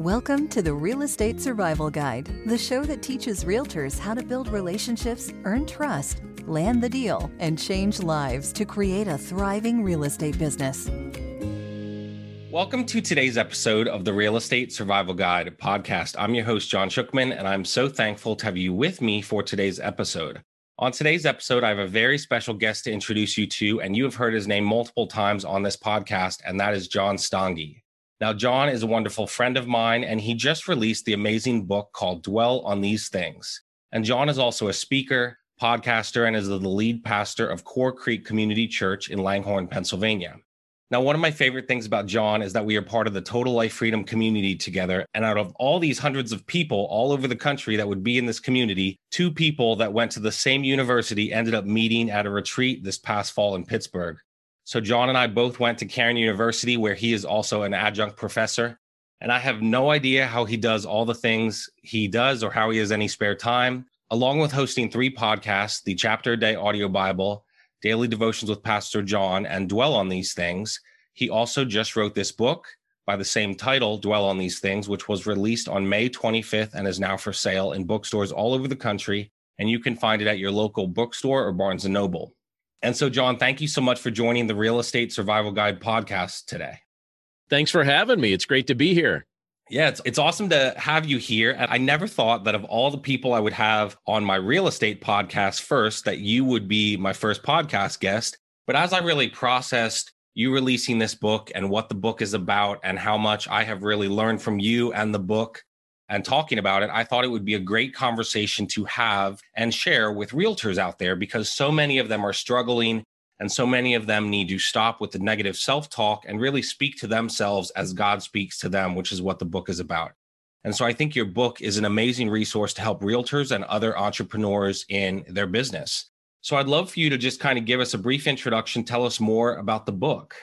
Welcome 0.00 0.48
to 0.48 0.62
the 0.62 0.72
Real 0.72 1.02
Estate 1.02 1.42
Survival 1.42 1.90
Guide, 1.90 2.26
the 2.46 2.56
show 2.56 2.84
that 2.84 3.02
teaches 3.02 3.44
realtors 3.44 3.98
how 3.98 4.14
to 4.14 4.22
build 4.22 4.48
relationships, 4.48 5.30
earn 5.44 5.66
trust, 5.66 6.22
land 6.46 6.82
the 6.82 6.88
deal, 6.88 7.30
and 7.38 7.58
change 7.58 8.00
lives 8.02 8.50
to 8.54 8.64
create 8.64 9.08
a 9.08 9.18
thriving 9.18 9.84
real 9.84 10.04
estate 10.04 10.38
business. 10.38 10.88
Welcome 12.50 12.86
to 12.86 13.02
today's 13.02 13.36
episode 13.36 13.88
of 13.88 14.06
the 14.06 14.14
Real 14.14 14.38
Estate 14.38 14.72
Survival 14.72 15.12
Guide 15.12 15.54
podcast. 15.58 16.16
I'm 16.18 16.34
your 16.34 16.46
host, 16.46 16.70
John 16.70 16.88
Shookman, 16.88 17.38
and 17.38 17.46
I'm 17.46 17.66
so 17.66 17.86
thankful 17.86 18.36
to 18.36 18.46
have 18.46 18.56
you 18.56 18.72
with 18.72 19.02
me 19.02 19.20
for 19.20 19.42
today's 19.42 19.78
episode. 19.78 20.40
On 20.78 20.92
today's 20.92 21.26
episode, 21.26 21.62
I 21.62 21.68
have 21.68 21.78
a 21.78 21.86
very 21.86 22.16
special 22.16 22.54
guest 22.54 22.84
to 22.84 22.90
introduce 22.90 23.36
you 23.36 23.46
to, 23.48 23.82
and 23.82 23.94
you 23.94 24.04
have 24.04 24.14
heard 24.14 24.32
his 24.32 24.48
name 24.48 24.64
multiple 24.64 25.08
times 25.08 25.44
on 25.44 25.62
this 25.62 25.76
podcast, 25.76 26.40
and 26.46 26.58
that 26.58 26.72
is 26.72 26.88
John 26.88 27.16
Stange. 27.18 27.79
Now, 28.20 28.34
John 28.34 28.68
is 28.68 28.82
a 28.82 28.86
wonderful 28.86 29.26
friend 29.26 29.56
of 29.56 29.66
mine, 29.66 30.04
and 30.04 30.20
he 30.20 30.34
just 30.34 30.68
released 30.68 31.06
the 31.06 31.14
amazing 31.14 31.64
book 31.64 31.88
called 31.94 32.22
Dwell 32.22 32.60
on 32.60 32.82
These 32.82 33.08
Things. 33.08 33.62
And 33.92 34.04
John 34.04 34.28
is 34.28 34.38
also 34.38 34.68
a 34.68 34.74
speaker, 34.74 35.38
podcaster, 35.58 36.26
and 36.26 36.36
is 36.36 36.46
the 36.46 36.56
lead 36.58 37.02
pastor 37.02 37.48
of 37.48 37.64
Core 37.64 37.92
Creek 37.92 38.26
Community 38.26 38.68
Church 38.68 39.08
in 39.08 39.22
Langhorne, 39.22 39.68
Pennsylvania. 39.68 40.36
Now, 40.90 41.00
one 41.00 41.14
of 41.14 41.20
my 41.22 41.30
favorite 41.30 41.66
things 41.66 41.86
about 41.86 42.04
John 42.04 42.42
is 42.42 42.52
that 42.52 42.64
we 42.64 42.76
are 42.76 42.82
part 42.82 43.06
of 43.06 43.14
the 43.14 43.22
Total 43.22 43.54
Life 43.54 43.72
Freedom 43.72 44.04
community 44.04 44.54
together. 44.54 45.06
And 45.14 45.24
out 45.24 45.38
of 45.38 45.54
all 45.58 45.78
these 45.78 45.98
hundreds 45.98 46.30
of 46.30 46.46
people 46.46 46.88
all 46.90 47.12
over 47.12 47.26
the 47.26 47.36
country 47.36 47.76
that 47.76 47.88
would 47.88 48.04
be 48.04 48.18
in 48.18 48.26
this 48.26 48.40
community, 48.40 48.98
two 49.10 49.30
people 49.30 49.76
that 49.76 49.94
went 49.94 50.12
to 50.12 50.20
the 50.20 50.32
same 50.32 50.62
university 50.62 51.32
ended 51.32 51.54
up 51.54 51.64
meeting 51.64 52.10
at 52.10 52.26
a 52.26 52.30
retreat 52.30 52.84
this 52.84 52.98
past 52.98 53.32
fall 53.32 53.54
in 53.54 53.64
Pittsburgh. 53.64 54.18
So 54.70 54.80
John 54.80 55.08
and 55.08 55.18
I 55.18 55.26
both 55.26 55.58
went 55.58 55.78
to 55.78 55.84
Cairn 55.84 56.16
University, 56.16 56.76
where 56.76 56.94
he 56.94 57.12
is 57.12 57.24
also 57.24 57.62
an 57.62 57.74
adjunct 57.74 58.16
professor. 58.16 58.78
And 59.20 59.32
I 59.32 59.40
have 59.40 59.62
no 59.62 59.90
idea 59.90 60.28
how 60.28 60.44
he 60.44 60.56
does 60.56 60.86
all 60.86 61.04
the 61.04 61.12
things 61.12 61.68
he 61.82 62.06
does 62.06 62.44
or 62.44 62.52
how 62.52 62.70
he 62.70 62.78
has 62.78 62.92
any 62.92 63.08
spare 63.08 63.34
time. 63.34 63.86
Along 64.10 64.38
with 64.38 64.52
hosting 64.52 64.88
three 64.88 65.12
podcasts, 65.12 65.82
the 65.82 65.96
Chapter 65.96 66.34
a 66.34 66.36
Day 66.36 66.54
Audio 66.54 66.88
Bible, 66.88 67.44
Daily 67.82 68.06
Devotions 68.06 68.48
with 68.48 68.62
Pastor 68.62 69.02
John, 69.02 69.44
and 69.44 69.68
Dwell 69.68 69.92
on 69.92 70.08
These 70.08 70.34
Things, 70.34 70.78
he 71.14 71.28
also 71.28 71.64
just 71.64 71.96
wrote 71.96 72.14
this 72.14 72.30
book 72.30 72.68
by 73.06 73.16
the 73.16 73.24
same 73.24 73.56
title, 73.56 73.98
Dwell 73.98 74.24
on 74.24 74.38
These 74.38 74.60
Things, 74.60 74.88
which 74.88 75.08
was 75.08 75.26
released 75.26 75.68
on 75.68 75.88
May 75.88 76.08
25th 76.08 76.74
and 76.74 76.86
is 76.86 77.00
now 77.00 77.16
for 77.16 77.32
sale 77.32 77.72
in 77.72 77.86
bookstores 77.86 78.30
all 78.30 78.54
over 78.54 78.68
the 78.68 78.76
country. 78.76 79.32
And 79.58 79.68
you 79.68 79.80
can 79.80 79.96
find 79.96 80.22
it 80.22 80.28
at 80.28 80.38
your 80.38 80.52
local 80.52 80.86
bookstore 80.86 81.44
or 81.44 81.52
Barnes 81.52 81.86
and 81.86 81.94
Noble. 81.94 82.36
And 82.82 82.96
so, 82.96 83.10
John, 83.10 83.36
thank 83.36 83.60
you 83.60 83.68
so 83.68 83.80
much 83.80 84.00
for 84.00 84.10
joining 84.10 84.46
the 84.46 84.54
Real 84.54 84.78
Estate 84.78 85.12
Survival 85.12 85.52
Guide 85.52 85.80
podcast 85.80 86.46
today. 86.46 86.78
Thanks 87.50 87.70
for 87.70 87.84
having 87.84 88.20
me. 88.20 88.32
It's 88.32 88.46
great 88.46 88.68
to 88.68 88.74
be 88.74 88.94
here. 88.94 89.26
Yeah, 89.68 89.88
it's, 89.88 90.00
it's 90.04 90.18
awesome 90.18 90.48
to 90.48 90.74
have 90.76 91.06
you 91.06 91.18
here. 91.18 91.52
And 91.52 91.70
I 91.70 91.78
never 91.78 92.06
thought 92.06 92.44
that 92.44 92.54
of 92.54 92.64
all 92.64 92.90
the 92.90 92.98
people 92.98 93.34
I 93.34 93.40
would 93.40 93.52
have 93.52 93.96
on 94.06 94.24
my 94.24 94.36
real 94.36 94.66
estate 94.66 95.02
podcast 95.02 95.60
first, 95.60 96.06
that 96.06 96.18
you 96.18 96.44
would 96.44 96.68
be 96.68 96.96
my 96.96 97.12
first 97.12 97.42
podcast 97.42 98.00
guest. 98.00 98.38
But 98.66 98.76
as 98.76 98.92
I 98.92 98.98
really 98.98 99.28
processed 99.28 100.12
you 100.34 100.52
releasing 100.52 100.98
this 100.98 101.14
book 101.14 101.50
and 101.54 101.70
what 101.70 101.88
the 101.88 101.94
book 101.94 102.22
is 102.22 102.34
about 102.34 102.80
and 102.82 102.98
how 102.98 103.18
much 103.18 103.46
I 103.48 103.64
have 103.64 103.82
really 103.82 104.08
learned 104.08 104.40
from 104.40 104.58
you 104.58 104.92
and 104.92 105.14
the 105.14 105.18
book, 105.18 105.62
and 106.10 106.24
talking 106.24 106.58
about 106.58 106.82
it, 106.82 106.90
I 106.92 107.04
thought 107.04 107.24
it 107.24 107.30
would 107.30 107.44
be 107.44 107.54
a 107.54 107.60
great 107.60 107.94
conversation 107.94 108.66
to 108.68 108.84
have 108.84 109.40
and 109.54 109.72
share 109.72 110.12
with 110.12 110.32
realtors 110.32 110.76
out 110.76 110.98
there 110.98 111.14
because 111.14 111.48
so 111.48 111.70
many 111.70 111.98
of 111.98 112.08
them 112.08 112.26
are 112.26 112.32
struggling 112.32 113.04
and 113.38 113.50
so 113.50 113.64
many 113.64 113.94
of 113.94 114.06
them 114.06 114.28
need 114.28 114.48
to 114.48 114.58
stop 114.58 115.00
with 115.00 115.12
the 115.12 115.20
negative 115.20 115.56
self 115.56 115.88
talk 115.88 116.24
and 116.26 116.40
really 116.40 116.62
speak 116.62 116.98
to 116.98 117.06
themselves 117.06 117.70
as 117.70 117.92
God 117.92 118.22
speaks 118.22 118.58
to 118.58 118.68
them, 118.68 118.96
which 118.96 119.12
is 119.12 119.22
what 119.22 119.38
the 119.38 119.44
book 119.44 119.70
is 119.70 119.78
about. 119.78 120.10
And 120.64 120.74
so 120.74 120.84
I 120.84 120.92
think 120.92 121.14
your 121.14 121.24
book 121.24 121.62
is 121.62 121.78
an 121.78 121.86
amazing 121.86 122.28
resource 122.28 122.74
to 122.74 122.82
help 122.82 123.00
realtors 123.00 123.54
and 123.54 123.64
other 123.64 123.96
entrepreneurs 123.96 124.84
in 124.88 125.24
their 125.28 125.46
business. 125.46 126.10
So 126.42 126.56
I'd 126.56 126.66
love 126.66 126.90
for 126.90 127.00
you 127.00 127.08
to 127.08 127.18
just 127.18 127.40
kind 127.40 127.58
of 127.58 127.64
give 127.64 127.80
us 127.80 127.94
a 127.94 127.98
brief 127.98 128.26
introduction, 128.26 128.82
tell 128.82 129.06
us 129.06 129.20
more 129.20 129.54
about 129.56 129.86
the 129.86 129.92
book. 129.92 130.34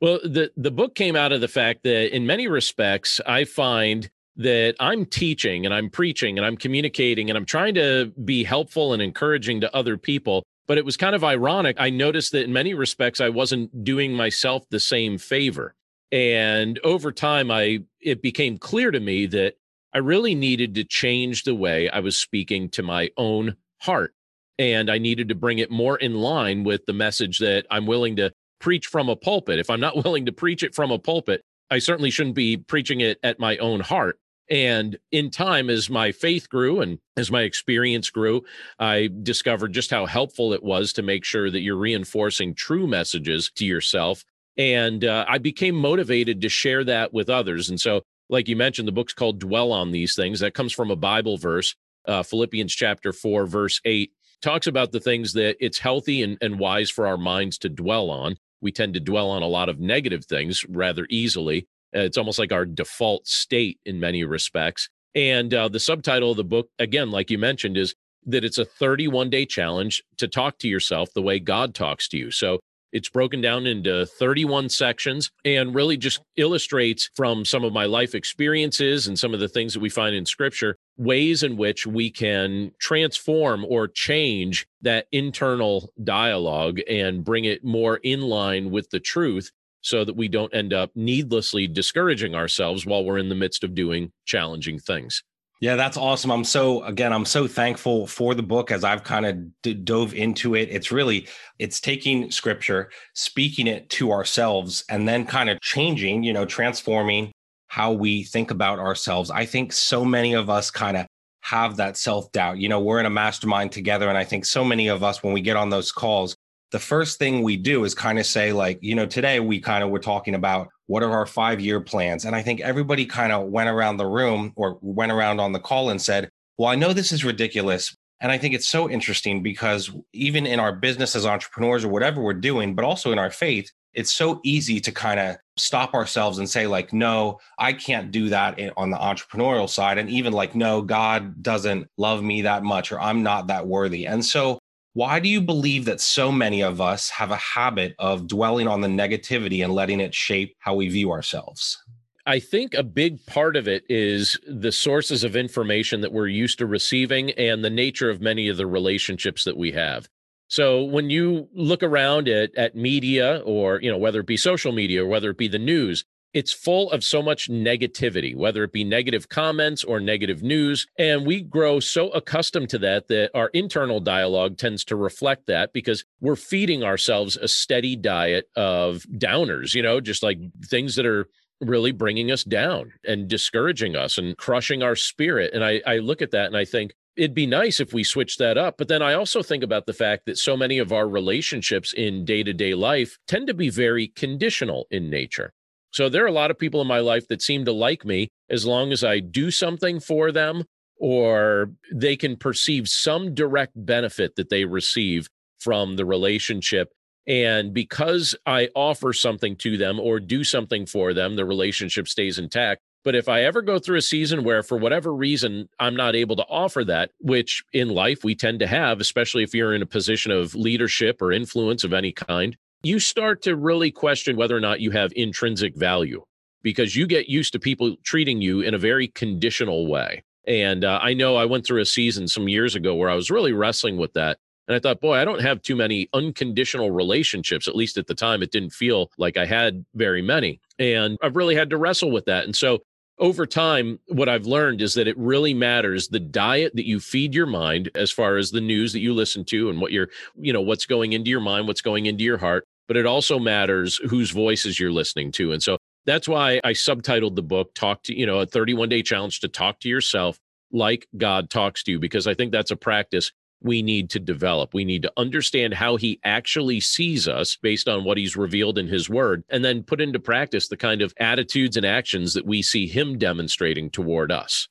Well, 0.00 0.20
the 0.22 0.50
the 0.56 0.70
book 0.70 0.94
came 0.94 1.16
out 1.16 1.32
of 1.32 1.40
the 1.40 1.48
fact 1.48 1.82
that 1.82 2.14
in 2.14 2.26
many 2.26 2.48
respects 2.48 3.20
I 3.26 3.44
find 3.44 4.10
that 4.36 4.74
I'm 4.80 5.04
teaching 5.04 5.64
and 5.64 5.74
I'm 5.74 5.90
preaching 5.90 6.38
and 6.38 6.46
I'm 6.46 6.56
communicating 6.56 7.28
and 7.30 7.36
I'm 7.36 7.44
trying 7.44 7.74
to 7.74 8.12
be 8.24 8.44
helpful 8.44 8.92
and 8.92 9.02
encouraging 9.02 9.60
to 9.60 9.76
other 9.76 9.96
people. 9.96 10.42
But 10.66 10.78
it 10.78 10.84
was 10.84 10.96
kind 10.96 11.14
of 11.14 11.24
ironic. 11.24 11.76
I 11.78 11.90
noticed 11.90 12.32
that 12.32 12.44
in 12.44 12.52
many 12.52 12.72
respects, 12.72 13.20
I 13.20 13.28
wasn't 13.28 13.84
doing 13.84 14.14
myself 14.14 14.64
the 14.70 14.80
same 14.80 15.18
favor. 15.18 15.74
And 16.12 16.78
over 16.84 17.10
time, 17.10 17.50
I 17.50 17.80
it 18.00 18.22
became 18.22 18.58
clear 18.58 18.90
to 18.90 19.00
me 19.00 19.26
that 19.26 19.54
I 19.94 19.98
really 19.98 20.34
needed 20.34 20.74
to 20.76 20.84
change 20.84 21.44
the 21.44 21.54
way 21.54 21.88
I 21.88 22.00
was 22.00 22.16
speaking 22.16 22.68
to 22.70 22.82
my 22.82 23.10
own 23.16 23.56
heart. 23.80 24.14
And 24.58 24.90
I 24.90 24.98
needed 24.98 25.28
to 25.28 25.34
bring 25.34 25.58
it 25.58 25.70
more 25.70 25.96
in 25.96 26.14
line 26.14 26.64
with 26.64 26.86
the 26.86 26.92
message 26.92 27.38
that 27.38 27.66
I'm 27.70 27.86
willing 27.86 28.16
to 28.16 28.32
preach 28.60 28.86
from 28.86 29.08
a 29.08 29.16
pulpit. 29.16 29.58
If 29.58 29.68
I'm 29.68 29.80
not 29.80 29.96
willing 30.04 30.26
to 30.26 30.32
preach 30.32 30.62
it 30.62 30.74
from 30.74 30.90
a 30.90 30.98
pulpit, 30.98 31.42
I 31.72 31.78
certainly 31.78 32.10
shouldn't 32.10 32.36
be 32.36 32.58
preaching 32.58 33.00
it 33.00 33.18
at 33.22 33.40
my 33.40 33.56
own 33.56 33.80
heart. 33.80 34.18
And 34.50 34.98
in 35.10 35.30
time, 35.30 35.70
as 35.70 35.88
my 35.88 36.12
faith 36.12 36.50
grew 36.50 36.82
and 36.82 36.98
as 37.16 37.30
my 37.30 37.42
experience 37.42 38.10
grew, 38.10 38.42
I 38.78 39.08
discovered 39.22 39.72
just 39.72 39.90
how 39.90 40.04
helpful 40.04 40.52
it 40.52 40.62
was 40.62 40.92
to 40.92 41.02
make 41.02 41.24
sure 41.24 41.50
that 41.50 41.60
you're 41.60 41.76
reinforcing 41.76 42.54
true 42.54 42.86
messages 42.86 43.50
to 43.56 43.64
yourself. 43.64 44.22
And 44.58 45.06
uh, 45.06 45.24
I 45.26 45.38
became 45.38 45.74
motivated 45.74 46.42
to 46.42 46.50
share 46.50 46.84
that 46.84 47.14
with 47.14 47.30
others. 47.30 47.70
And 47.70 47.80
so, 47.80 48.02
like 48.28 48.48
you 48.48 48.56
mentioned, 48.56 48.86
the 48.86 48.92
book's 48.92 49.14
called 49.14 49.40
Dwell 49.40 49.72
on 49.72 49.92
These 49.92 50.14
Things. 50.14 50.40
That 50.40 50.52
comes 50.52 50.74
from 50.74 50.90
a 50.90 50.96
Bible 50.96 51.38
verse, 51.38 51.74
uh, 52.06 52.22
Philippians 52.22 52.74
chapter 52.74 53.14
4, 53.14 53.46
verse 53.46 53.80
8 53.86 54.12
talks 54.42 54.66
about 54.66 54.92
the 54.92 55.00
things 55.00 55.32
that 55.32 55.56
it's 55.60 55.78
healthy 55.78 56.22
and, 56.22 56.36
and 56.42 56.58
wise 56.58 56.90
for 56.90 57.06
our 57.06 57.16
minds 57.16 57.56
to 57.58 57.68
dwell 57.70 58.10
on. 58.10 58.36
We 58.62 58.72
tend 58.72 58.94
to 58.94 59.00
dwell 59.00 59.30
on 59.30 59.42
a 59.42 59.48
lot 59.48 59.68
of 59.68 59.80
negative 59.80 60.24
things 60.24 60.64
rather 60.68 61.06
easily. 61.10 61.66
It's 61.92 62.16
almost 62.16 62.38
like 62.38 62.52
our 62.52 62.64
default 62.64 63.26
state 63.26 63.78
in 63.84 64.00
many 64.00 64.24
respects. 64.24 64.88
And 65.14 65.52
uh, 65.52 65.68
the 65.68 65.80
subtitle 65.80 66.30
of 66.30 66.38
the 66.38 66.44
book, 66.44 66.68
again, 66.78 67.10
like 67.10 67.30
you 67.30 67.36
mentioned, 67.36 67.76
is 67.76 67.94
that 68.24 68.44
it's 68.44 68.58
a 68.58 68.64
31 68.64 69.28
day 69.28 69.44
challenge 69.44 70.02
to 70.16 70.28
talk 70.28 70.58
to 70.58 70.68
yourself 70.68 71.12
the 71.12 71.22
way 71.22 71.38
God 71.38 71.74
talks 71.74 72.08
to 72.08 72.16
you. 72.16 72.30
So 72.30 72.60
it's 72.92 73.08
broken 73.08 73.40
down 73.40 73.66
into 73.66 74.06
31 74.06 74.68
sections 74.68 75.30
and 75.44 75.74
really 75.74 75.96
just 75.96 76.20
illustrates 76.36 77.10
from 77.16 77.44
some 77.44 77.64
of 77.64 77.72
my 77.72 77.86
life 77.86 78.14
experiences 78.14 79.06
and 79.06 79.18
some 79.18 79.34
of 79.34 79.40
the 79.40 79.48
things 79.48 79.74
that 79.74 79.80
we 79.80 79.88
find 79.88 80.14
in 80.14 80.26
scripture 80.26 80.76
ways 80.96 81.42
in 81.42 81.56
which 81.56 81.86
we 81.86 82.10
can 82.10 82.72
transform 82.80 83.64
or 83.68 83.88
change 83.88 84.66
that 84.82 85.06
internal 85.12 85.92
dialogue 86.04 86.80
and 86.88 87.24
bring 87.24 87.44
it 87.44 87.64
more 87.64 87.96
in 87.98 88.20
line 88.22 88.70
with 88.70 88.90
the 88.90 89.00
truth 89.00 89.50
so 89.80 90.04
that 90.04 90.16
we 90.16 90.28
don't 90.28 90.54
end 90.54 90.72
up 90.72 90.90
needlessly 90.94 91.66
discouraging 91.66 92.34
ourselves 92.34 92.86
while 92.86 93.04
we're 93.04 93.18
in 93.18 93.28
the 93.28 93.34
midst 93.34 93.64
of 93.64 93.74
doing 93.74 94.12
challenging 94.24 94.78
things. 94.78 95.22
Yeah, 95.60 95.76
that's 95.76 95.96
awesome. 95.96 96.32
I'm 96.32 96.42
so 96.42 96.82
again, 96.82 97.12
I'm 97.12 97.24
so 97.24 97.46
thankful 97.46 98.08
for 98.08 98.34
the 98.34 98.42
book 98.42 98.72
as 98.72 98.82
I've 98.82 99.04
kind 99.04 99.24
of 99.24 99.62
d- 99.62 99.74
dove 99.74 100.12
into 100.12 100.56
it. 100.56 100.68
It's 100.72 100.90
really 100.90 101.28
it's 101.60 101.80
taking 101.80 102.32
scripture, 102.32 102.90
speaking 103.14 103.68
it 103.68 103.88
to 103.90 104.10
ourselves 104.10 104.84
and 104.88 105.06
then 105.06 105.24
kind 105.24 105.48
of 105.48 105.60
changing, 105.60 106.24
you 106.24 106.32
know, 106.32 106.44
transforming 106.44 107.31
how 107.72 107.90
we 107.90 108.22
think 108.22 108.50
about 108.50 108.78
ourselves. 108.78 109.30
I 109.30 109.46
think 109.46 109.72
so 109.72 110.04
many 110.04 110.34
of 110.34 110.50
us 110.50 110.70
kind 110.70 110.94
of 110.94 111.06
have 111.40 111.78
that 111.78 111.96
self-doubt. 111.96 112.58
You 112.58 112.68
know, 112.68 112.78
we're 112.78 113.00
in 113.00 113.06
a 113.06 113.10
mastermind 113.10 113.72
together 113.72 114.10
and 114.10 114.18
I 114.18 114.24
think 114.24 114.44
so 114.44 114.62
many 114.62 114.88
of 114.88 115.02
us 115.02 115.22
when 115.22 115.32
we 115.32 115.40
get 115.40 115.56
on 115.56 115.70
those 115.70 115.90
calls, 115.90 116.36
the 116.70 116.78
first 116.78 117.18
thing 117.18 117.42
we 117.42 117.56
do 117.56 117.84
is 117.84 117.94
kind 117.94 118.18
of 118.18 118.26
say 118.26 118.52
like, 118.52 118.78
you 118.82 118.94
know, 118.94 119.06
today 119.06 119.40
we 119.40 119.58
kind 119.58 119.82
of 119.82 119.88
were 119.88 120.00
talking 120.00 120.34
about 120.34 120.68
what 120.84 121.02
are 121.02 121.12
our 121.12 121.24
five 121.24 121.60
year 121.60 121.80
plans? 121.80 122.26
And 122.26 122.36
I 122.36 122.42
think 122.42 122.60
everybody 122.60 123.06
kind 123.06 123.32
of 123.32 123.48
went 123.48 123.70
around 123.70 123.96
the 123.96 124.06
room 124.06 124.52
or 124.54 124.78
went 124.82 125.10
around 125.10 125.40
on 125.40 125.52
the 125.52 125.58
call 125.58 125.88
and 125.88 126.02
said, 126.02 126.28
Well, 126.58 126.68
I 126.68 126.74
know 126.74 126.92
this 126.92 127.10
is 127.10 127.24
ridiculous. 127.24 127.96
And 128.20 128.30
I 128.30 128.36
think 128.36 128.54
it's 128.54 128.68
so 128.68 128.90
interesting 128.90 129.42
because 129.42 129.90
even 130.12 130.44
in 130.44 130.60
our 130.60 130.74
business 130.74 131.16
as 131.16 131.24
entrepreneurs 131.24 131.86
or 131.86 131.88
whatever 131.88 132.20
we're 132.20 132.34
doing, 132.34 132.74
but 132.74 132.84
also 132.84 133.12
in 133.12 133.18
our 133.18 133.30
faith, 133.30 133.72
it's 133.94 134.12
so 134.12 134.40
easy 134.42 134.80
to 134.80 134.92
kind 134.92 135.20
of 135.20 135.36
stop 135.56 135.94
ourselves 135.94 136.38
and 136.38 136.48
say, 136.48 136.66
like, 136.66 136.92
no, 136.92 137.38
I 137.58 137.72
can't 137.72 138.10
do 138.10 138.28
that 138.30 138.58
on 138.76 138.90
the 138.90 138.96
entrepreneurial 138.96 139.68
side. 139.68 139.98
And 139.98 140.08
even 140.08 140.32
like, 140.32 140.54
no, 140.54 140.82
God 140.82 141.42
doesn't 141.42 141.88
love 141.98 142.22
me 142.22 142.42
that 142.42 142.62
much 142.62 142.90
or 142.92 143.00
I'm 143.00 143.22
not 143.22 143.48
that 143.48 143.66
worthy. 143.66 144.06
And 144.06 144.24
so 144.24 144.58
why 144.94 145.20
do 145.20 145.28
you 145.28 145.40
believe 145.40 145.86
that 145.86 146.00
so 146.00 146.30
many 146.30 146.62
of 146.62 146.80
us 146.80 147.08
have 147.10 147.30
a 147.30 147.36
habit 147.36 147.94
of 147.98 148.26
dwelling 148.26 148.68
on 148.68 148.82
the 148.82 148.88
negativity 148.88 149.64
and 149.64 149.72
letting 149.72 150.00
it 150.00 150.14
shape 150.14 150.54
how 150.58 150.74
we 150.74 150.88
view 150.88 151.10
ourselves? 151.10 151.82
I 152.24 152.38
think 152.38 152.74
a 152.74 152.82
big 152.82 153.24
part 153.26 153.56
of 153.56 153.66
it 153.66 153.84
is 153.88 154.38
the 154.46 154.70
sources 154.70 155.24
of 155.24 155.34
information 155.34 156.02
that 156.02 156.12
we're 156.12 156.28
used 156.28 156.58
to 156.58 156.66
receiving 156.66 157.32
and 157.32 157.64
the 157.64 157.70
nature 157.70 158.10
of 158.10 158.20
many 158.20 158.48
of 158.48 158.56
the 158.56 158.66
relationships 158.66 159.44
that 159.44 159.56
we 159.56 159.72
have. 159.72 160.08
So 160.52 160.82
when 160.82 161.08
you 161.08 161.48
look 161.54 161.82
around 161.82 162.28
at, 162.28 162.54
at 162.56 162.76
media 162.76 163.38
or, 163.46 163.80
you 163.80 163.90
know, 163.90 163.96
whether 163.96 164.20
it 164.20 164.26
be 164.26 164.36
social 164.36 164.70
media 164.70 165.02
or 165.02 165.06
whether 165.06 165.30
it 165.30 165.38
be 165.38 165.48
the 165.48 165.58
news, 165.58 166.04
it's 166.34 166.52
full 166.52 166.90
of 166.90 167.02
so 167.02 167.22
much 167.22 167.48
negativity, 167.48 168.36
whether 168.36 168.62
it 168.62 168.70
be 168.70 168.84
negative 168.84 169.30
comments 169.30 169.82
or 169.82 169.98
negative 169.98 170.42
news. 170.42 170.86
And 170.98 171.24
we 171.24 171.40
grow 171.40 171.80
so 171.80 172.10
accustomed 172.10 172.68
to 172.68 172.78
that 172.80 173.08
that 173.08 173.30
our 173.34 173.48
internal 173.54 173.98
dialogue 173.98 174.58
tends 174.58 174.84
to 174.84 174.96
reflect 174.96 175.46
that 175.46 175.72
because 175.72 176.04
we're 176.20 176.36
feeding 176.36 176.84
ourselves 176.84 177.38
a 177.38 177.48
steady 177.48 177.96
diet 177.96 178.50
of 178.54 179.06
downers, 179.16 179.72
you 179.72 179.80
know, 179.82 180.02
just 180.02 180.22
like 180.22 180.36
things 180.66 180.96
that 180.96 181.06
are 181.06 181.30
really 181.62 181.92
bringing 181.92 182.30
us 182.30 182.44
down 182.44 182.92
and 183.08 183.26
discouraging 183.26 183.96
us 183.96 184.18
and 184.18 184.36
crushing 184.36 184.82
our 184.82 184.96
spirit. 184.96 185.54
And 185.54 185.64
I, 185.64 185.80
I 185.86 185.96
look 185.96 186.20
at 186.20 186.32
that 186.32 186.48
and 186.48 186.58
I 186.58 186.66
think, 186.66 186.92
it'd 187.16 187.34
be 187.34 187.46
nice 187.46 187.80
if 187.80 187.92
we 187.92 188.04
switch 188.04 188.38
that 188.38 188.56
up. 188.56 188.76
But 188.78 188.88
then 188.88 189.02
I 189.02 189.14
also 189.14 189.42
think 189.42 189.62
about 189.62 189.86
the 189.86 189.92
fact 189.92 190.26
that 190.26 190.38
so 190.38 190.56
many 190.56 190.78
of 190.78 190.92
our 190.92 191.08
relationships 191.08 191.92
in 191.92 192.24
day 192.24 192.42
to 192.42 192.52
day 192.52 192.74
life 192.74 193.18
tend 193.26 193.46
to 193.48 193.54
be 193.54 193.68
very 193.68 194.08
conditional 194.08 194.86
in 194.90 195.10
nature. 195.10 195.52
So 195.90 196.08
there 196.08 196.24
are 196.24 196.28
a 196.28 196.32
lot 196.32 196.50
of 196.50 196.58
people 196.58 196.80
in 196.80 196.86
my 196.86 197.00
life 197.00 197.28
that 197.28 197.42
seem 197.42 197.64
to 197.66 197.72
like 197.72 198.04
me 198.04 198.28
as 198.48 198.64
long 198.64 198.92
as 198.92 199.04
I 199.04 199.20
do 199.20 199.50
something 199.50 200.00
for 200.00 200.32
them 200.32 200.64
or 200.96 201.72
they 201.92 202.16
can 202.16 202.36
perceive 202.36 202.88
some 202.88 203.34
direct 203.34 203.72
benefit 203.74 204.36
that 204.36 204.48
they 204.48 204.64
receive 204.64 205.28
from 205.58 205.96
the 205.96 206.06
relationship. 206.06 206.92
And 207.26 207.74
because 207.74 208.34
I 208.46 208.68
offer 208.74 209.12
something 209.12 209.56
to 209.56 209.76
them 209.76 210.00
or 210.00 210.18
do 210.18 210.44
something 210.44 210.86
for 210.86 211.12
them, 211.12 211.36
the 211.36 211.44
relationship 211.44 212.08
stays 212.08 212.38
intact. 212.38 212.80
But 213.04 213.16
if 213.16 213.28
I 213.28 213.42
ever 213.42 213.62
go 213.62 213.78
through 213.78 213.98
a 213.98 214.02
season 214.02 214.44
where, 214.44 214.62
for 214.62 214.78
whatever 214.78 215.12
reason, 215.12 215.68
I'm 215.80 215.96
not 215.96 216.14
able 216.14 216.36
to 216.36 216.46
offer 216.48 216.84
that, 216.84 217.10
which 217.20 217.64
in 217.72 217.88
life 217.88 218.22
we 218.22 218.34
tend 218.34 218.60
to 218.60 218.66
have, 218.66 219.00
especially 219.00 219.42
if 219.42 219.54
you're 219.54 219.74
in 219.74 219.82
a 219.82 219.86
position 219.86 220.30
of 220.30 220.54
leadership 220.54 221.20
or 221.20 221.32
influence 221.32 221.82
of 221.82 221.92
any 221.92 222.12
kind, 222.12 222.56
you 222.82 223.00
start 223.00 223.42
to 223.42 223.56
really 223.56 223.90
question 223.90 224.36
whether 224.36 224.56
or 224.56 224.60
not 224.60 224.80
you 224.80 224.90
have 224.92 225.12
intrinsic 225.14 225.76
value 225.76 226.22
because 226.62 226.94
you 226.94 227.06
get 227.06 227.28
used 227.28 227.52
to 227.52 227.58
people 227.58 227.96
treating 228.04 228.40
you 228.40 228.60
in 228.60 228.74
a 228.74 228.78
very 228.78 229.08
conditional 229.08 229.88
way. 229.88 230.22
And 230.46 230.84
uh, 230.84 230.98
I 231.02 231.14
know 231.14 231.36
I 231.36 231.44
went 231.44 231.66
through 231.66 231.80
a 231.80 231.86
season 231.86 232.26
some 232.28 232.48
years 232.48 232.74
ago 232.74 232.94
where 232.94 233.10
I 233.10 233.14
was 233.14 233.30
really 233.30 233.52
wrestling 233.52 233.96
with 233.96 234.12
that. 234.14 234.38
And 234.68 234.76
I 234.76 234.80
thought, 234.80 235.00
boy, 235.00 235.14
I 235.14 235.24
don't 235.24 235.42
have 235.42 235.60
too 235.62 235.74
many 235.74 236.08
unconditional 236.14 236.92
relationships. 236.92 237.66
At 237.66 237.74
least 237.76 237.98
at 237.98 238.06
the 238.06 238.14
time, 238.14 238.42
it 238.42 238.52
didn't 238.52 238.70
feel 238.70 239.10
like 239.18 239.36
I 239.36 239.44
had 239.44 239.84
very 239.94 240.22
many. 240.22 240.60
And 240.78 241.18
I've 241.20 241.36
really 241.36 241.56
had 241.56 241.70
to 241.70 241.76
wrestle 241.76 242.12
with 242.12 242.26
that. 242.26 242.44
And 242.44 242.54
so 242.54 242.78
over 243.18 243.46
time, 243.46 244.00
what 244.08 244.28
I've 244.28 244.46
learned 244.46 244.80
is 244.82 244.94
that 244.94 245.06
it 245.06 245.16
really 245.18 245.54
matters 245.54 246.08
the 246.08 246.20
diet 246.20 246.74
that 246.74 246.86
you 246.86 246.98
feed 246.98 247.34
your 247.34 247.46
mind 247.46 247.90
as 247.94 248.10
far 248.10 248.36
as 248.36 248.50
the 248.50 248.60
news 248.60 248.92
that 248.92 249.00
you 249.00 249.14
listen 249.14 249.44
to 249.46 249.70
and 249.70 249.80
what 249.80 249.92
you're, 249.92 250.08
you 250.36 250.52
know, 250.52 250.60
what's 250.60 250.86
going 250.86 251.12
into 251.12 251.30
your 251.30 251.40
mind, 251.40 251.68
what's 251.68 251.82
going 251.82 252.06
into 252.06 252.24
your 252.24 252.38
heart 252.38 252.64
but 252.88 252.96
it 252.96 253.06
also 253.06 253.38
matters 253.38 253.96
whose 254.10 254.30
voices 254.30 254.78
you're 254.78 254.92
listening 254.92 255.32
to. 255.32 255.52
And 255.52 255.62
so 255.62 255.78
that's 256.04 256.28
why 256.28 256.60
I 256.64 256.72
subtitled 256.72 257.36
the 257.36 257.42
book 257.42 257.74
Talk 257.74 258.02
to, 258.04 258.14
you 258.14 258.26
know, 258.26 258.40
a 258.40 258.46
31 258.46 258.90
day 258.90 259.02
challenge 259.02 259.40
to 259.40 259.48
talk 259.48 259.80
to 259.80 259.88
yourself 259.88 260.38
like 260.72 261.06
God 261.16 261.48
talks 261.50 261.82
to 261.84 261.92
you, 261.92 261.98
because 261.98 262.26
I 262.26 262.34
think 262.34 262.52
that's 262.52 262.70
a 262.70 262.76
practice 262.76 263.32
we 263.64 263.82
need 263.82 264.10
to 264.10 264.20
develop. 264.20 264.74
We 264.74 264.84
need 264.84 265.02
to 265.02 265.12
understand 265.16 265.74
how 265.74 265.96
he 265.96 266.20
actually 266.24 266.80
sees 266.80 267.28
us 267.28 267.56
based 267.56 267.88
on 267.88 268.04
what 268.04 268.18
he's 268.18 268.36
revealed 268.36 268.78
in 268.78 268.88
his 268.88 269.08
word, 269.08 269.44
and 269.48 269.64
then 269.64 269.82
put 269.82 270.00
into 270.00 270.18
practice 270.18 270.68
the 270.68 270.76
kind 270.76 271.02
of 271.02 271.14
attitudes 271.18 271.76
and 271.76 271.86
actions 271.86 272.34
that 272.34 272.46
we 272.46 272.62
see 272.62 272.86
him 272.86 273.18
demonstrating 273.18 273.90
toward 273.90 274.32
us. 274.32 274.68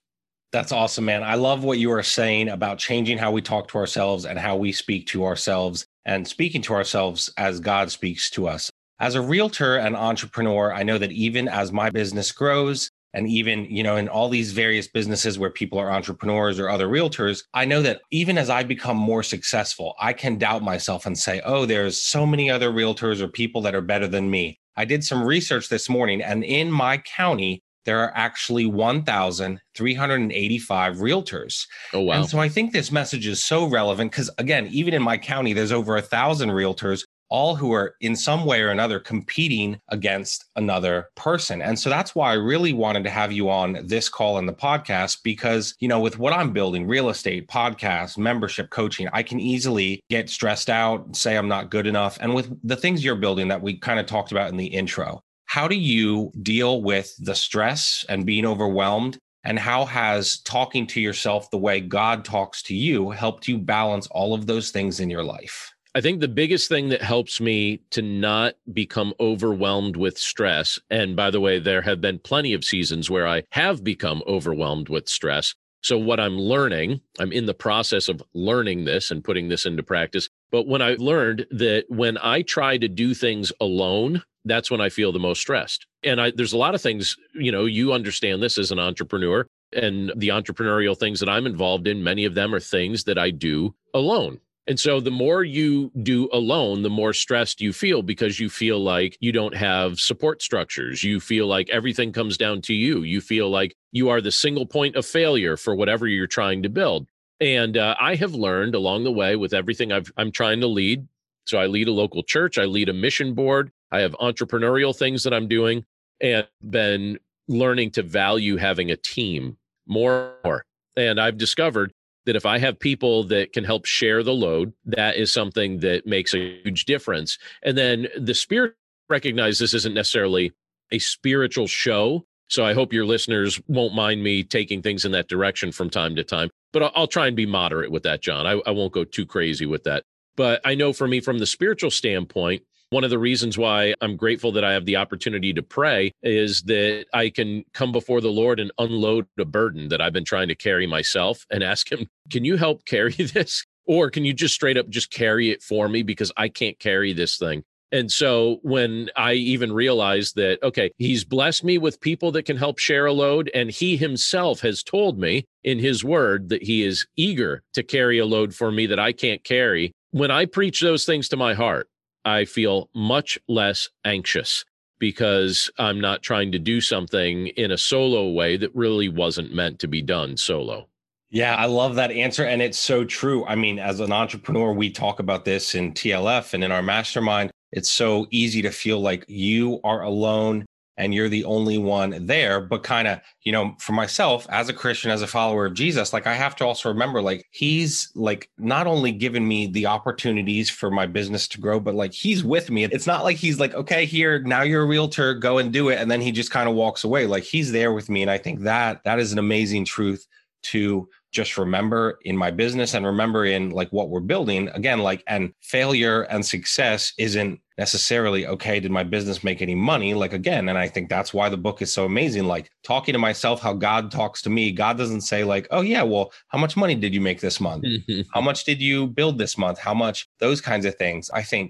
That's 0.51 0.73
awesome, 0.73 1.05
man. 1.05 1.23
I 1.23 1.35
love 1.35 1.63
what 1.63 1.79
you 1.79 1.91
are 1.93 2.03
saying 2.03 2.49
about 2.49 2.77
changing 2.77 3.17
how 3.17 3.31
we 3.31 3.41
talk 3.41 3.69
to 3.69 3.77
ourselves 3.77 4.25
and 4.25 4.37
how 4.37 4.57
we 4.57 4.73
speak 4.73 5.07
to 5.07 5.23
ourselves 5.23 5.85
and 6.05 6.27
speaking 6.27 6.61
to 6.63 6.73
ourselves 6.73 7.31
as 7.37 7.61
God 7.61 7.89
speaks 7.89 8.29
to 8.31 8.47
us. 8.47 8.69
As 8.99 9.15
a 9.15 9.21
realtor 9.21 9.77
and 9.77 9.95
entrepreneur, 9.95 10.73
I 10.73 10.83
know 10.83 10.97
that 10.97 11.11
even 11.11 11.47
as 11.47 11.71
my 11.71 11.89
business 11.89 12.31
grows, 12.31 12.91
and 13.13 13.27
even 13.27 13.65
you 13.65 13.83
know 13.83 13.97
in 13.97 14.07
all 14.07 14.29
these 14.29 14.51
various 14.51 14.87
businesses 14.87 15.37
where 15.37 15.49
people 15.49 15.79
are 15.79 15.91
entrepreneurs 15.91 16.59
or 16.59 16.69
other 16.69 16.87
realtors 16.87 17.43
i 17.53 17.65
know 17.65 17.81
that 17.81 18.01
even 18.11 18.37
as 18.37 18.49
i 18.49 18.63
become 18.63 18.97
more 18.97 19.23
successful 19.23 19.95
i 19.99 20.13
can 20.13 20.37
doubt 20.37 20.63
myself 20.63 21.05
and 21.05 21.17
say 21.17 21.41
oh 21.45 21.65
there's 21.65 22.01
so 22.01 22.25
many 22.25 22.49
other 22.49 22.71
realtors 22.71 23.21
or 23.21 23.27
people 23.27 23.61
that 23.61 23.75
are 23.75 23.81
better 23.81 24.07
than 24.07 24.29
me 24.29 24.59
i 24.75 24.85
did 24.85 25.03
some 25.03 25.23
research 25.23 25.69
this 25.69 25.89
morning 25.89 26.21
and 26.21 26.43
in 26.43 26.71
my 26.71 26.97
county 26.97 27.61
there 27.85 27.99
are 27.99 28.11
actually 28.15 28.67
1,385 28.67 30.97
realtors. 30.97 31.65
Oh, 31.93 32.01
wow. 32.01 32.19
And 32.19 32.29
so 32.29 32.37
I 32.39 32.47
think 32.47 32.71
this 32.71 32.91
message 32.91 33.25
is 33.25 33.43
so 33.43 33.65
relevant 33.65 34.11
because, 34.11 34.29
again, 34.37 34.67
even 34.67 34.93
in 34.93 35.01
my 35.01 35.17
county, 35.17 35.53
there's 35.53 35.71
over 35.71 35.97
a 35.97 36.01
thousand 36.01 36.49
realtors, 36.49 37.07
all 37.31 37.55
who 37.55 37.71
are 37.71 37.95
in 38.01 38.15
some 38.15 38.45
way 38.45 38.61
or 38.61 38.69
another 38.69 38.99
competing 38.99 39.79
against 39.89 40.45
another 40.57 41.09
person. 41.15 41.61
And 41.61 41.79
so 41.79 41.89
that's 41.89 42.13
why 42.13 42.31
I 42.31 42.35
really 42.35 42.73
wanted 42.73 43.03
to 43.05 43.09
have 43.09 43.31
you 43.31 43.49
on 43.49 43.79
this 43.85 44.09
call 44.09 44.37
in 44.37 44.45
the 44.45 44.53
podcast 44.53 45.19
because, 45.23 45.73
you 45.79 45.87
know, 45.87 45.99
with 45.99 46.19
what 46.19 46.33
I'm 46.33 46.51
building, 46.51 46.85
real 46.85 47.09
estate, 47.09 47.47
podcast, 47.47 48.17
membership, 48.17 48.69
coaching, 48.69 49.07
I 49.13 49.23
can 49.23 49.39
easily 49.39 50.01
get 50.09 50.29
stressed 50.29 50.69
out, 50.69 51.15
say 51.15 51.37
I'm 51.37 51.47
not 51.47 51.71
good 51.71 51.87
enough. 51.87 52.17
And 52.21 52.35
with 52.35 52.55
the 52.67 52.75
things 52.75 53.03
you're 53.03 53.15
building 53.15 53.47
that 53.47 53.61
we 53.61 53.77
kind 53.77 53.99
of 53.99 54.05
talked 54.05 54.31
about 54.31 54.49
in 54.49 54.57
the 54.57 54.67
intro, 54.67 55.21
how 55.45 55.67
do 55.67 55.75
you 55.75 56.31
deal 56.41 56.81
with 56.81 57.15
the 57.17 57.35
stress 57.35 58.05
and 58.09 58.25
being 58.25 58.45
overwhelmed? 58.45 59.17
And 59.43 59.57
how 59.57 59.85
has 59.85 60.39
talking 60.39 60.85
to 60.87 61.01
yourself 61.01 61.49
the 61.49 61.57
way 61.57 61.79
God 61.79 62.23
talks 62.23 62.61
to 62.63 62.75
you 62.75 63.09
helped 63.09 63.47
you 63.47 63.57
balance 63.57 64.07
all 64.11 64.33
of 64.33 64.45
those 64.45 64.71
things 64.71 64.99
in 64.99 65.09
your 65.09 65.23
life? 65.23 65.73
I 65.93 65.99
think 65.99 66.21
the 66.21 66.29
biggest 66.29 66.69
thing 66.69 66.87
that 66.89 67.01
helps 67.01 67.41
me 67.41 67.81
to 67.89 68.01
not 68.01 68.55
become 68.71 69.13
overwhelmed 69.19 69.97
with 69.97 70.17
stress, 70.17 70.79
and 70.89 71.17
by 71.17 71.29
the 71.29 71.41
way, 71.41 71.59
there 71.59 71.81
have 71.81 71.99
been 71.99 72.19
plenty 72.19 72.53
of 72.53 72.63
seasons 72.63 73.09
where 73.09 73.27
I 73.27 73.43
have 73.49 73.83
become 73.83 74.23
overwhelmed 74.25 74.87
with 74.87 75.09
stress. 75.09 75.53
So, 75.83 75.97
what 75.97 76.19
I'm 76.19 76.37
learning, 76.37 77.01
I'm 77.19 77.33
in 77.33 77.45
the 77.45 77.53
process 77.53 78.07
of 78.07 78.23
learning 78.33 78.85
this 78.85 79.11
and 79.11 79.23
putting 79.23 79.49
this 79.49 79.65
into 79.65 79.83
practice. 79.83 80.29
But 80.49 80.65
when 80.65 80.81
I 80.81 80.95
learned 80.97 81.45
that 81.51 81.85
when 81.89 82.17
I 82.19 82.43
try 82.43 82.77
to 82.77 82.87
do 82.87 83.13
things 83.13 83.51
alone, 83.59 84.23
that's 84.45 84.71
when 84.71 84.79
I 84.79 84.87
feel 84.87 85.11
the 85.11 85.19
most 85.19 85.41
stressed. 85.41 85.87
And 86.03 86.21
I, 86.21 86.31
there's 86.31 86.53
a 86.53 86.57
lot 86.57 86.73
of 86.73 86.81
things, 86.81 87.17
you 87.33 87.51
know, 87.51 87.65
you 87.65 87.91
understand 87.91 88.41
this 88.41 88.57
as 88.57 88.71
an 88.71 88.79
entrepreneur 88.79 89.45
and 89.73 90.11
the 90.15 90.29
entrepreneurial 90.29 90.97
things 90.97 91.19
that 91.19 91.29
I'm 91.29 91.45
involved 91.45 91.87
in, 91.87 92.03
many 92.03 92.25
of 92.25 92.33
them 92.33 92.53
are 92.53 92.59
things 92.59 93.03
that 93.05 93.17
I 93.17 93.31
do 93.31 93.75
alone. 93.93 94.39
And 94.67 94.79
so 94.79 94.99
the 94.99 95.11
more 95.11 95.43
you 95.43 95.91
do 96.03 96.29
alone, 96.31 96.83
the 96.83 96.89
more 96.89 97.13
stressed 97.13 97.61
you 97.61 97.73
feel 97.73 98.03
because 98.03 98.39
you 98.39 98.49
feel 98.49 98.79
like 98.79 99.17
you 99.19 99.31
don't 99.31 99.55
have 99.55 99.99
support 99.99 100.41
structures. 100.41 101.03
You 101.03 101.19
feel 101.19 101.47
like 101.47 101.69
everything 101.69 102.11
comes 102.13 102.37
down 102.37 102.61
to 102.63 102.73
you. 102.73 103.01
You 103.01 103.21
feel 103.21 103.49
like 103.49 103.75
you 103.91 104.09
are 104.09 104.21
the 104.21 104.31
single 104.31 104.67
point 104.67 104.95
of 104.95 105.05
failure 105.05 105.57
for 105.57 105.75
whatever 105.75 106.07
you're 106.07 106.27
trying 106.27 106.61
to 106.63 106.69
build. 106.69 107.07
And 107.39 107.75
uh, 107.75 107.95
I 107.99 108.13
have 108.15 108.35
learned 108.35 108.75
along 108.75 109.03
the 109.03 109.11
way 109.11 109.35
with 109.35 109.53
everything 109.53 109.91
i 109.91 110.01
am 110.17 110.31
trying 110.31 110.61
to 110.61 110.67
lead. 110.67 111.07
So 111.45 111.57
I 111.57 111.65
lead 111.65 111.87
a 111.87 111.91
local 111.91 112.21
church, 112.21 112.59
I 112.59 112.65
lead 112.65 112.87
a 112.87 112.93
mission 112.93 113.33
board, 113.33 113.71
I 113.91 114.01
have 114.01 114.13
entrepreneurial 114.13 114.95
things 114.95 115.23
that 115.23 115.33
I'm 115.33 115.47
doing 115.47 115.83
and 116.21 116.47
been 116.69 117.17
learning 117.47 117.91
to 117.91 118.03
value 118.03 118.57
having 118.57 118.91
a 118.91 118.95
team 118.95 119.57
more. 119.87 120.65
And 120.95 121.19
I've 121.19 121.37
discovered 121.37 121.93
that 122.25 122.35
if 122.35 122.45
I 122.45 122.59
have 122.59 122.79
people 122.79 123.23
that 123.25 123.53
can 123.53 123.63
help 123.63 123.85
share 123.85 124.23
the 124.23 124.33
load, 124.33 124.73
that 124.85 125.15
is 125.15 125.33
something 125.33 125.79
that 125.79 126.05
makes 126.05 126.33
a 126.33 126.61
huge 126.63 126.85
difference. 126.85 127.37
And 127.63 127.77
then 127.77 128.07
the 128.17 128.33
spirit 128.33 128.75
recognize 129.09 129.59
this 129.59 129.73
isn't 129.73 129.93
necessarily 129.93 130.53
a 130.91 130.99
spiritual 130.99 131.67
show. 131.67 132.25
So 132.47 132.65
I 132.65 132.73
hope 132.73 132.93
your 132.93 133.05
listeners 133.05 133.61
won't 133.67 133.95
mind 133.95 134.23
me 134.23 134.43
taking 134.43 134.81
things 134.81 135.05
in 135.05 135.11
that 135.13 135.29
direction 135.29 135.71
from 135.71 135.89
time 135.89 136.15
to 136.17 136.23
time. 136.23 136.49
But 136.73 136.83
I'll, 136.83 136.91
I'll 136.95 137.07
try 137.07 137.27
and 137.27 137.35
be 137.35 137.45
moderate 137.45 137.91
with 137.91 138.03
that, 138.03 138.21
John. 138.21 138.45
I, 138.45 138.61
I 138.65 138.71
won't 138.71 138.93
go 138.93 139.03
too 139.03 139.25
crazy 139.25 139.65
with 139.65 139.83
that. 139.85 140.03
But 140.35 140.61
I 140.63 140.75
know 140.75 140.93
for 140.93 141.07
me, 141.07 141.19
from 141.19 141.39
the 141.39 141.45
spiritual 141.45 141.91
standpoint, 141.91 142.63
one 142.91 143.05
of 143.05 143.09
the 143.09 143.17
reasons 143.17 143.57
why 143.57 143.95
I'm 144.01 144.17
grateful 144.17 144.51
that 144.51 144.65
I 144.65 144.73
have 144.73 144.85
the 144.85 144.97
opportunity 144.97 145.53
to 145.53 145.63
pray 145.63 146.11
is 146.21 146.61
that 146.63 147.05
I 147.13 147.29
can 147.29 147.63
come 147.73 147.93
before 147.93 148.19
the 148.19 148.31
Lord 148.31 148.59
and 148.59 148.69
unload 148.77 149.27
a 149.39 149.45
burden 149.45 149.87
that 149.89 150.01
I've 150.01 150.13
been 150.13 150.25
trying 150.25 150.49
to 150.49 150.55
carry 150.55 150.85
myself 150.85 151.45
and 151.49 151.63
ask 151.63 151.89
Him, 151.89 152.07
Can 152.29 152.43
you 152.45 152.57
help 152.57 152.85
carry 152.85 153.13
this? 153.13 153.65
Or 153.87 154.09
can 154.09 154.25
you 154.25 154.33
just 154.33 154.53
straight 154.53 154.77
up 154.77 154.89
just 154.89 155.09
carry 155.09 155.49
it 155.49 155.63
for 155.63 155.87
me 155.89 156.03
because 156.03 156.31
I 156.37 156.49
can't 156.49 156.77
carry 156.79 157.13
this 157.13 157.37
thing? 157.37 157.63
And 157.93 158.11
so 158.11 158.59
when 158.61 159.09
I 159.15 159.33
even 159.33 159.73
realized 159.73 160.35
that, 160.35 160.61
okay, 160.63 160.91
he's 160.97 161.25
blessed 161.25 161.63
me 161.63 161.77
with 161.77 161.99
people 161.99 162.31
that 162.33 162.45
can 162.45 162.55
help 162.55 162.77
share 162.79 163.05
a 163.05 163.13
load, 163.13 163.49
and 163.53 163.69
he 163.69 163.97
himself 163.97 164.61
has 164.61 164.83
told 164.83 165.17
me 165.17 165.45
in 165.63 165.79
his 165.79 166.03
word 166.03 166.49
that 166.49 166.63
he 166.63 166.83
is 166.83 167.05
eager 167.17 167.63
to 167.73 167.83
carry 167.83 168.19
a 168.19 168.25
load 168.25 168.53
for 168.53 168.71
me 168.71 168.85
that 168.85 168.99
I 168.99 169.11
can't 169.11 169.43
carry. 169.43 169.91
When 170.11 170.31
I 170.31 170.45
preach 170.45 170.81
those 170.81 171.05
things 171.05 171.27
to 171.29 171.37
my 171.37 171.53
heart, 171.53 171.87
I 172.25 172.45
feel 172.45 172.89
much 172.93 173.39
less 173.47 173.89
anxious 174.05 174.65
because 174.99 175.69
I'm 175.79 175.99
not 175.99 176.21
trying 176.21 176.51
to 176.51 176.59
do 176.59 176.79
something 176.79 177.47
in 177.47 177.71
a 177.71 177.77
solo 177.77 178.29
way 178.31 178.55
that 178.57 178.75
really 178.75 179.09
wasn't 179.09 179.53
meant 179.53 179.79
to 179.79 179.87
be 179.87 180.01
done 180.01 180.37
solo. 180.37 180.87
Yeah, 181.31 181.55
I 181.55 181.65
love 181.65 181.95
that 181.95 182.11
answer. 182.11 182.43
And 182.43 182.61
it's 182.61 182.77
so 182.77 183.03
true. 183.05 183.45
I 183.45 183.55
mean, 183.55 183.79
as 183.79 183.99
an 183.99 184.11
entrepreneur, 184.11 184.73
we 184.73 184.91
talk 184.91 185.19
about 185.19 185.45
this 185.45 185.75
in 185.75 185.93
TLF 185.93 186.53
and 186.53 186.63
in 186.63 186.71
our 186.71 186.83
mastermind. 186.83 187.51
It's 187.71 187.91
so 187.91 188.27
easy 188.31 188.61
to 188.61 188.69
feel 188.69 188.99
like 188.99 189.25
you 189.27 189.79
are 189.83 190.03
alone 190.03 190.65
and 190.97 191.13
you're 191.13 191.29
the 191.29 191.45
only 191.45 191.77
one 191.77 192.25
there 192.25 192.61
but 192.61 192.83
kind 192.83 193.07
of 193.07 193.19
you 193.43 193.51
know 193.51 193.75
for 193.79 193.93
myself 193.93 194.45
as 194.49 194.69
a 194.69 194.73
christian 194.73 195.09
as 195.11 195.21
a 195.21 195.27
follower 195.27 195.65
of 195.65 195.73
jesus 195.73 196.13
like 196.13 196.27
i 196.27 196.33
have 196.33 196.55
to 196.55 196.65
also 196.65 196.89
remember 196.89 197.21
like 197.21 197.45
he's 197.51 198.11
like 198.15 198.49
not 198.57 198.87
only 198.87 199.11
given 199.11 199.47
me 199.47 199.67
the 199.67 199.85
opportunities 199.85 200.69
for 200.69 200.91
my 200.91 201.05
business 201.05 201.47
to 201.47 201.59
grow 201.59 201.79
but 201.79 201.95
like 201.95 202.13
he's 202.13 202.43
with 202.43 202.69
me. 202.69 202.83
It's 202.83 203.07
not 203.07 203.23
like 203.23 203.37
he's 203.37 203.59
like 203.59 203.73
okay 203.73 204.05
here 204.05 204.41
now 204.41 204.61
you're 204.61 204.83
a 204.83 204.87
realtor 204.87 205.33
go 205.33 205.57
and 205.57 205.71
do 205.71 205.89
it 205.89 205.99
and 205.99 206.09
then 206.09 206.21
he 206.21 206.31
just 206.31 206.51
kind 206.51 206.69
of 206.69 206.75
walks 206.75 207.03
away. 207.03 207.25
Like 207.25 207.43
he's 207.43 207.71
there 207.71 207.93
with 207.93 208.09
me 208.09 208.21
and 208.21 208.31
i 208.31 208.37
think 208.37 208.61
that 208.61 209.03
that 209.03 209.19
is 209.19 209.31
an 209.31 209.39
amazing 209.39 209.85
truth 209.85 210.27
to 210.63 211.07
just 211.31 211.57
remember 211.57 212.19
in 212.23 212.35
my 212.35 212.51
business 212.51 212.93
and 212.93 213.05
remember 213.05 213.45
in 213.45 213.69
like 213.71 213.89
what 213.91 214.09
we're 214.09 214.19
building. 214.19 214.67
Again 214.69 214.99
like 214.99 215.23
and 215.27 215.53
failure 215.61 216.23
and 216.23 216.45
success 216.45 217.13
isn't 217.17 217.59
necessarily 217.83 218.41
okay 218.45 218.79
did 218.79 218.91
my 218.91 219.05
business 219.15 219.43
make 219.43 219.59
any 219.61 219.75
money? 219.75 220.13
Like 220.13 220.33
again 220.41 220.69
and 220.69 220.77
i 220.77 220.87
think 220.93 221.09
that's 221.09 221.33
why 221.37 221.47
the 221.49 221.63
book 221.65 221.81
is 221.81 221.91
so 221.97 222.03
amazing 222.05 222.45
like 222.55 222.65
talking 222.91 223.13
to 223.13 223.27
myself 223.27 223.57
how 223.65 223.73
god 223.73 224.11
talks 224.19 224.39
to 224.43 224.49
me. 224.57 224.71
God 224.83 224.95
doesn't 225.01 225.25
say 225.31 225.41
like 225.53 225.65
oh 225.75 225.83
yeah 225.93 226.03
well 226.11 226.27
how 226.51 226.59
much 226.63 226.77
money 226.83 226.95
did 227.03 227.13
you 227.15 227.21
make 227.29 227.39
this 227.41 227.59
month? 227.59 227.83
Mm-hmm. 227.83 228.21
How 228.35 228.41
much 228.49 228.59
did 228.69 228.79
you 228.87 229.07
build 229.19 229.35
this 229.37 229.57
month? 229.57 229.77
How 229.79 229.95
much 230.05 230.17
those 230.39 230.61
kinds 230.69 230.85
of 230.85 230.95
things. 231.03 231.23
I 231.41 231.43
think 231.51 231.69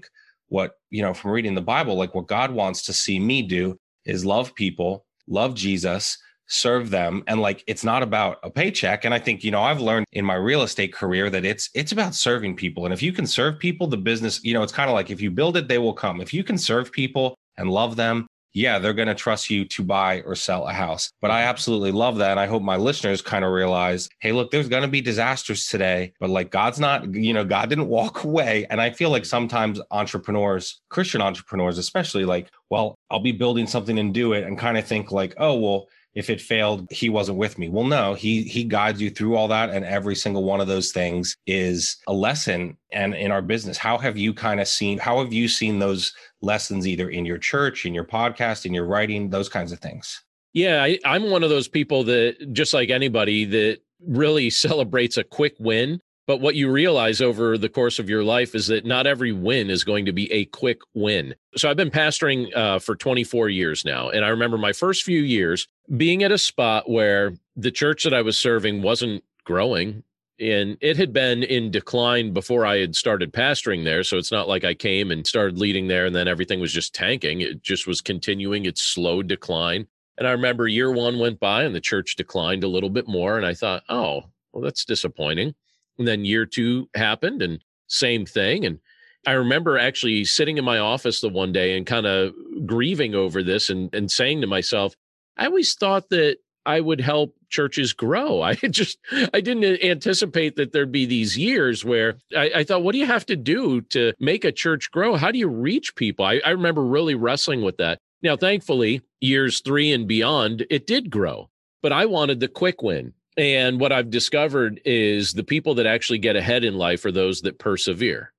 what 0.52 0.72
you 0.90 1.02
know 1.04 1.14
from 1.14 1.30
reading 1.30 1.54
the 1.54 1.68
bible 1.74 1.94
like 2.02 2.14
what 2.14 2.26
god 2.26 2.50
wants 2.60 2.82
to 2.82 2.92
see 2.92 3.18
me 3.18 3.40
do 3.40 3.64
is 4.04 4.26
love 4.34 4.54
people 4.54 5.06
love 5.26 5.54
jesus 5.54 6.18
serve 6.48 6.90
them 6.90 7.22
and 7.26 7.40
like 7.40 7.64
it's 7.66 7.84
not 7.84 8.02
about 8.02 8.38
a 8.42 8.50
paycheck 8.50 9.04
and 9.04 9.14
i 9.14 9.18
think 9.18 9.42
you 9.42 9.50
know 9.50 9.62
i've 9.62 9.80
learned 9.80 10.04
in 10.12 10.24
my 10.24 10.34
real 10.34 10.62
estate 10.62 10.92
career 10.92 11.30
that 11.30 11.44
it's 11.44 11.70
it's 11.74 11.92
about 11.92 12.14
serving 12.14 12.54
people 12.54 12.84
and 12.84 12.92
if 12.92 13.02
you 13.02 13.12
can 13.12 13.26
serve 13.26 13.58
people 13.58 13.86
the 13.86 13.96
business 13.96 14.42
you 14.44 14.52
know 14.52 14.62
it's 14.62 14.72
kind 14.72 14.90
of 14.90 14.94
like 14.94 15.10
if 15.10 15.20
you 15.20 15.30
build 15.30 15.56
it 15.56 15.68
they 15.68 15.78
will 15.78 15.94
come. 15.94 16.20
If 16.20 16.34
you 16.34 16.44
can 16.44 16.58
serve 16.58 16.92
people 16.92 17.34
and 17.56 17.70
love 17.70 17.96
them 17.96 18.26
yeah 18.54 18.78
they're 18.78 18.92
going 18.92 19.08
to 19.08 19.14
trust 19.14 19.48
you 19.48 19.64
to 19.64 19.82
buy 19.82 20.20
or 20.22 20.34
sell 20.34 20.66
a 20.66 20.72
house 20.72 21.10
but 21.20 21.30
i 21.30 21.42
absolutely 21.42 21.90
love 21.90 22.18
that 22.18 22.32
and 22.32 22.40
i 22.40 22.46
hope 22.46 22.62
my 22.62 22.76
listeners 22.76 23.22
kind 23.22 23.44
of 23.44 23.52
realize 23.52 24.08
hey 24.20 24.32
look 24.32 24.50
there's 24.50 24.68
going 24.68 24.82
to 24.82 24.88
be 24.88 25.00
disasters 25.00 25.66
today 25.66 26.12
but 26.20 26.28
like 26.28 26.50
god's 26.50 26.78
not 26.78 27.14
you 27.14 27.32
know 27.32 27.44
god 27.44 27.68
didn't 27.68 27.88
walk 27.88 28.24
away 28.24 28.66
and 28.68 28.80
i 28.80 28.90
feel 28.90 29.10
like 29.10 29.24
sometimes 29.24 29.80
entrepreneurs 29.90 30.80
christian 30.90 31.22
entrepreneurs 31.22 31.78
especially 31.78 32.24
like 32.24 32.50
well 32.70 32.94
i'll 33.10 33.20
be 33.20 33.32
building 33.32 33.66
something 33.66 33.98
and 33.98 34.12
do 34.12 34.34
it 34.34 34.44
and 34.44 34.58
kind 34.58 34.76
of 34.76 34.86
think 34.86 35.10
like 35.10 35.34
oh 35.38 35.58
well 35.58 35.86
if 36.14 36.30
it 36.30 36.40
failed 36.40 36.86
he 36.90 37.08
wasn't 37.08 37.38
with 37.38 37.58
me. 37.58 37.68
Well 37.68 37.84
no 37.84 38.14
he 38.14 38.42
he 38.42 38.64
guides 38.64 39.00
you 39.00 39.10
through 39.10 39.36
all 39.36 39.48
that 39.48 39.70
and 39.70 39.84
every 39.84 40.14
single 40.14 40.44
one 40.44 40.60
of 40.60 40.68
those 40.68 40.92
things 40.92 41.36
is 41.46 41.96
a 42.06 42.12
lesson 42.12 42.76
and 42.92 43.14
in 43.14 43.30
our 43.30 43.42
business. 43.42 43.78
How 43.78 43.98
have 43.98 44.16
you 44.16 44.34
kind 44.34 44.60
of 44.60 44.68
seen 44.68 44.98
how 44.98 45.22
have 45.22 45.32
you 45.32 45.48
seen 45.48 45.78
those 45.78 46.12
lessons 46.40 46.86
either 46.86 47.10
in 47.10 47.24
your 47.24 47.38
church 47.38 47.86
in 47.86 47.94
your 47.94 48.04
podcast 48.04 48.66
in 48.66 48.74
your 48.74 48.86
writing 48.86 49.30
those 49.30 49.48
kinds 49.48 49.72
of 49.72 49.78
things? 49.80 50.22
Yeah 50.52 50.82
I, 50.82 50.98
i'm 51.04 51.30
one 51.30 51.42
of 51.42 51.50
those 51.50 51.68
people 51.68 52.04
that 52.04 52.52
just 52.52 52.74
like 52.74 52.90
anybody 52.90 53.44
that 53.46 53.78
really 54.06 54.50
celebrates 54.66 55.16
a 55.16 55.24
quick 55.24 55.54
win 55.58 56.00
but 56.26 56.40
what 56.40 56.54
you 56.54 56.70
realize 56.70 57.20
over 57.20 57.58
the 57.58 57.68
course 57.68 57.98
of 57.98 58.08
your 58.08 58.22
life 58.22 58.54
is 58.54 58.68
that 58.68 58.86
not 58.86 59.06
every 59.06 59.32
win 59.32 59.70
is 59.70 59.82
going 59.82 60.06
to 60.06 60.12
be 60.12 60.30
a 60.32 60.44
quick 60.46 60.80
win. 60.94 61.34
So 61.56 61.68
I've 61.68 61.76
been 61.76 61.90
pastoring 61.90 62.54
uh, 62.56 62.78
for 62.78 62.94
24 62.94 63.48
years 63.48 63.84
now. 63.84 64.08
And 64.08 64.24
I 64.24 64.28
remember 64.28 64.56
my 64.56 64.72
first 64.72 65.02
few 65.02 65.20
years 65.20 65.66
being 65.96 66.22
at 66.22 66.30
a 66.30 66.38
spot 66.38 66.88
where 66.88 67.34
the 67.56 67.72
church 67.72 68.04
that 68.04 68.14
I 68.14 68.22
was 68.22 68.38
serving 68.38 68.82
wasn't 68.82 69.24
growing. 69.44 70.04
And 70.38 70.76
it 70.80 70.96
had 70.96 71.12
been 71.12 71.42
in 71.42 71.70
decline 71.70 72.32
before 72.32 72.64
I 72.64 72.78
had 72.78 72.94
started 72.94 73.32
pastoring 73.32 73.84
there. 73.84 74.04
So 74.04 74.16
it's 74.16 74.32
not 74.32 74.48
like 74.48 74.64
I 74.64 74.74
came 74.74 75.10
and 75.10 75.26
started 75.26 75.58
leading 75.58 75.88
there 75.88 76.06
and 76.06 76.14
then 76.14 76.28
everything 76.28 76.60
was 76.60 76.72
just 76.72 76.94
tanking. 76.94 77.40
It 77.40 77.62
just 77.62 77.86
was 77.86 78.00
continuing 78.00 78.64
its 78.64 78.82
slow 78.82 79.22
decline. 79.22 79.86
And 80.18 80.28
I 80.28 80.32
remember 80.32 80.68
year 80.68 80.92
one 80.92 81.18
went 81.18 81.40
by 81.40 81.64
and 81.64 81.74
the 81.74 81.80
church 81.80 82.16
declined 82.16 82.64
a 82.64 82.68
little 82.68 82.90
bit 82.90 83.08
more. 83.08 83.36
And 83.36 83.46
I 83.46 83.54
thought, 83.54 83.82
oh, 83.88 84.22
well, 84.52 84.62
that's 84.62 84.84
disappointing. 84.84 85.54
And 85.98 86.08
then 86.08 86.24
year 86.24 86.46
two 86.46 86.88
happened 86.94 87.42
and 87.42 87.60
same 87.86 88.26
thing. 88.26 88.64
And 88.64 88.78
I 89.26 89.32
remember 89.32 89.78
actually 89.78 90.24
sitting 90.24 90.58
in 90.58 90.64
my 90.64 90.78
office 90.78 91.20
the 91.20 91.28
one 91.28 91.52
day 91.52 91.76
and 91.76 91.86
kind 91.86 92.06
of 92.06 92.32
grieving 92.66 93.14
over 93.14 93.42
this 93.42 93.70
and, 93.70 93.94
and 93.94 94.10
saying 94.10 94.40
to 94.40 94.46
myself, 94.46 94.94
I 95.36 95.46
always 95.46 95.74
thought 95.74 96.08
that 96.10 96.38
I 96.64 96.80
would 96.80 97.00
help 97.00 97.34
churches 97.48 97.92
grow. 97.92 98.42
I 98.42 98.54
just 98.54 98.98
I 99.32 99.40
didn't 99.40 99.82
anticipate 99.82 100.56
that 100.56 100.72
there'd 100.72 100.92
be 100.92 101.06
these 101.06 101.36
years 101.36 101.84
where 101.84 102.16
I, 102.36 102.50
I, 102.56 102.64
thought, 102.64 102.82
what 102.82 102.92
do 102.92 102.98
you 102.98 103.06
have 103.06 103.26
to 103.26 103.36
do 103.36 103.80
to 103.82 104.12
make 104.18 104.44
a 104.44 104.52
church 104.52 104.90
grow? 104.90 105.16
How 105.16 105.30
do 105.30 105.38
you 105.38 105.48
reach 105.48 105.94
people? 105.94 106.24
I, 106.24 106.40
I 106.44 106.50
remember 106.50 106.84
really 106.84 107.14
wrestling 107.14 107.62
with 107.62 107.76
that. 107.78 107.98
Now, 108.22 108.36
thankfully, 108.36 109.02
years 109.20 109.60
three 109.60 109.92
and 109.92 110.06
beyond, 110.06 110.66
it 110.70 110.86
did 110.86 111.10
grow. 111.10 111.50
But 111.82 111.92
I 111.92 112.06
wanted 112.06 112.38
the 112.38 112.48
quick 112.48 112.82
win. 112.82 113.12
And 113.36 113.80
what 113.80 113.92
I've 113.92 114.10
discovered 114.10 114.80
is 114.84 115.32
the 115.32 115.44
people 115.44 115.74
that 115.76 115.86
actually 115.86 116.18
get 116.18 116.36
ahead 116.36 116.64
in 116.64 116.74
life 116.74 117.04
are 117.04 117.12
those 117.12 117.40
that 117.42 117.58
persevere. 117.58 118.32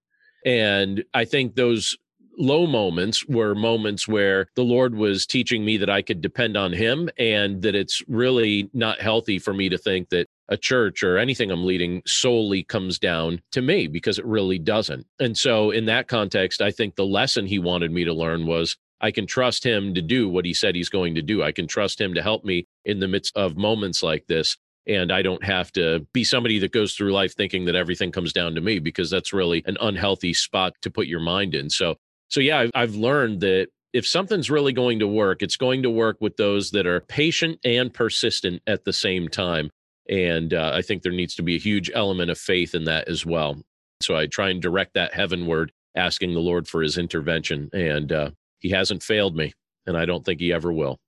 And 0.46 1.04
I 1.14 1.26
think 1.26 1.56
those 1.56 1.98
low 2.38 2.66
moments 2.66 3.26
were 3.28 3.56
moments 3.56 4.08
where 4.08 4.48
the 4.56 4.64
Lord 4.64 4.96
was 4.96 5.26
teaching 5.26 5.64
me 5.64 5.78
that 5.78 5.90
I 5.90 6.02
could 6.02 6.22
depend 6.22 6.58
on 6.58 6.74
Him 6.74 7.10
and 7.18 7.62
that 7.62 7.76
it's 7.76 8.02
really 8.08 8.70
not 8.74 9.02
healthy 9.02 9.40
for 9.40 9.54
me 9.54 9.70
to 9.70 9.78
think 9.78 10.10
that 10.10 10.28
a 10.50 10.58
church 10.58 11.04
or 11.04 11.18
anything 11.18 11.52
I'm 11.52 11.66
leading 11.66 12.02
solely 12.06 12.64
comes 12.64 13.00
down 13.00 13.42
to 13.52 13.62
me 13.62 13.88
because 13.88 14.20
it 14.20 14.26
really 14.26 14.60
doesn't. 14.60 15.06
And 15.20 15.38
so, 15.38 15.72
in 15.72 15.86
that 15.86 16.08
context, 16.08 16.62
I 16.62 16.72
think 16.72 16.96
the 16.96 17.06
lesson 17.06 17.46
He 17.46 17.60
wanted 17.60 17.92
me 17.92 18.04
to 18.04 18.14
learn 18.14 18.46
was 18.46 18.78
I 19.00 19.12
can 19.12 19.26
trust 19.26 19.64
Him 19.64 19.94
to 19.94 20.02
do 20.02 20.28
what 20.28 20.46
He 20.46 20.54
said 20.54 20.76
He's 20.76 20.90
going 20.90 21.16
to 21.16 21.22
do. 21.22 21.44
I 21.44 21.52
can 21.52 21.68
trust 21.68 22.00
Him 22.00 22.14
to 22.16 22.22
help 22.22 22.44
me 22.44 22.68
in 22.86 23.00
the 23.00 23.08
midst 23.08 23.36
of 23.38 23.58
moments 23.58 24.04
like 24.04 24.28
this 24.28 24.58
and 24.88 25.12
I 25.12 25.22
don't 25.22 25.44
have 25.44 25.72
to 25.74 26.06
be 26.14 26.24
somebody 26.24 26.60
that 26.60 26.72
goes 26.72 26.94
through 26.94 27.14
life 27.14 27.36
thinking 27.36 27.66
that 27.66 27.76
everything 27.76 28.12
comes 28.12 28.34
down 28.34 28.56
to 28.56 28.62
me 28.62 28.80
because 28.80 29.10
that's 29.10 29.34
really 29.34 29.64
an 29.66 29.78
unhealthy 29.80 30.34
spot 30.34 30.74
to 30.82 30.92
put 30.92 31.08
your 31.08 31.20
mind 31.20 31.56
in. 31.56 31.70
So, 31.70 31.96
so 32.30 32.40
yeah, 32.40 32.68
I've, 32.74 32.96
learned 32.96 33.42
that 33.42 33.68
if 33.94 34.08
something's 34.08 34.50
really 34.50 34.74
going 34.74 35.00
to 35.00 35.08
work, 35.08 35.42
it's 35.42 35.56
going 35.56 35.84
to 35.84 35.90
work 35.90 36.18
with 36.20 36.36
those 36.38 36.72
that 36.72 36.86
are 36.86 37.00
patient 37.02 37.60
and 37.64 37.94
persistent 37.94 38.62
at 38.68 38.84
the 38.84 38.94
same 38.94 39.30
time. 39.30 39.70
And 40.10 40.54
uh, 40.54 40.72
I 40.74 40.82
think 40.82 41.02
there 41.02 41.12
needs 41.12 41.36
to 41.36 41.44
be 41.44 41.56
a 41.56 41.60
huge 41.60 41.90
element 41.94 42.30
of 42.30 42.38
faith 42.38 42.76
in 42.76 42.84
that 42.86 43.08
as 43.08 43.26
well. 43.26 43.62
So 44.02 44.18
I 44.18 44.28
try 44.28 44.50
and 44.50 44.62
direct 44.62 44.96
that 44.96 45.14
heavenward, 45.14 45.72
asking 45.96 46.34
the 46.34 46.40
Lord 46.40 46.68
for 46.68 46.82
his 46.82 46.98
intervention. 46.98 47.70
And 47.72 48.12
uh, 48.12 48.32
he 48.60 48.70
hasn't 48.72 49.04
failed 49.04 49.36
me, 49.36 49.54
and 49.86 49.96
I 49.96 50.06
don't 50.06 50.26
think 50.26 50.42
he 50.42 50.52
ever 50.52 50.74
will. 50.74 51.00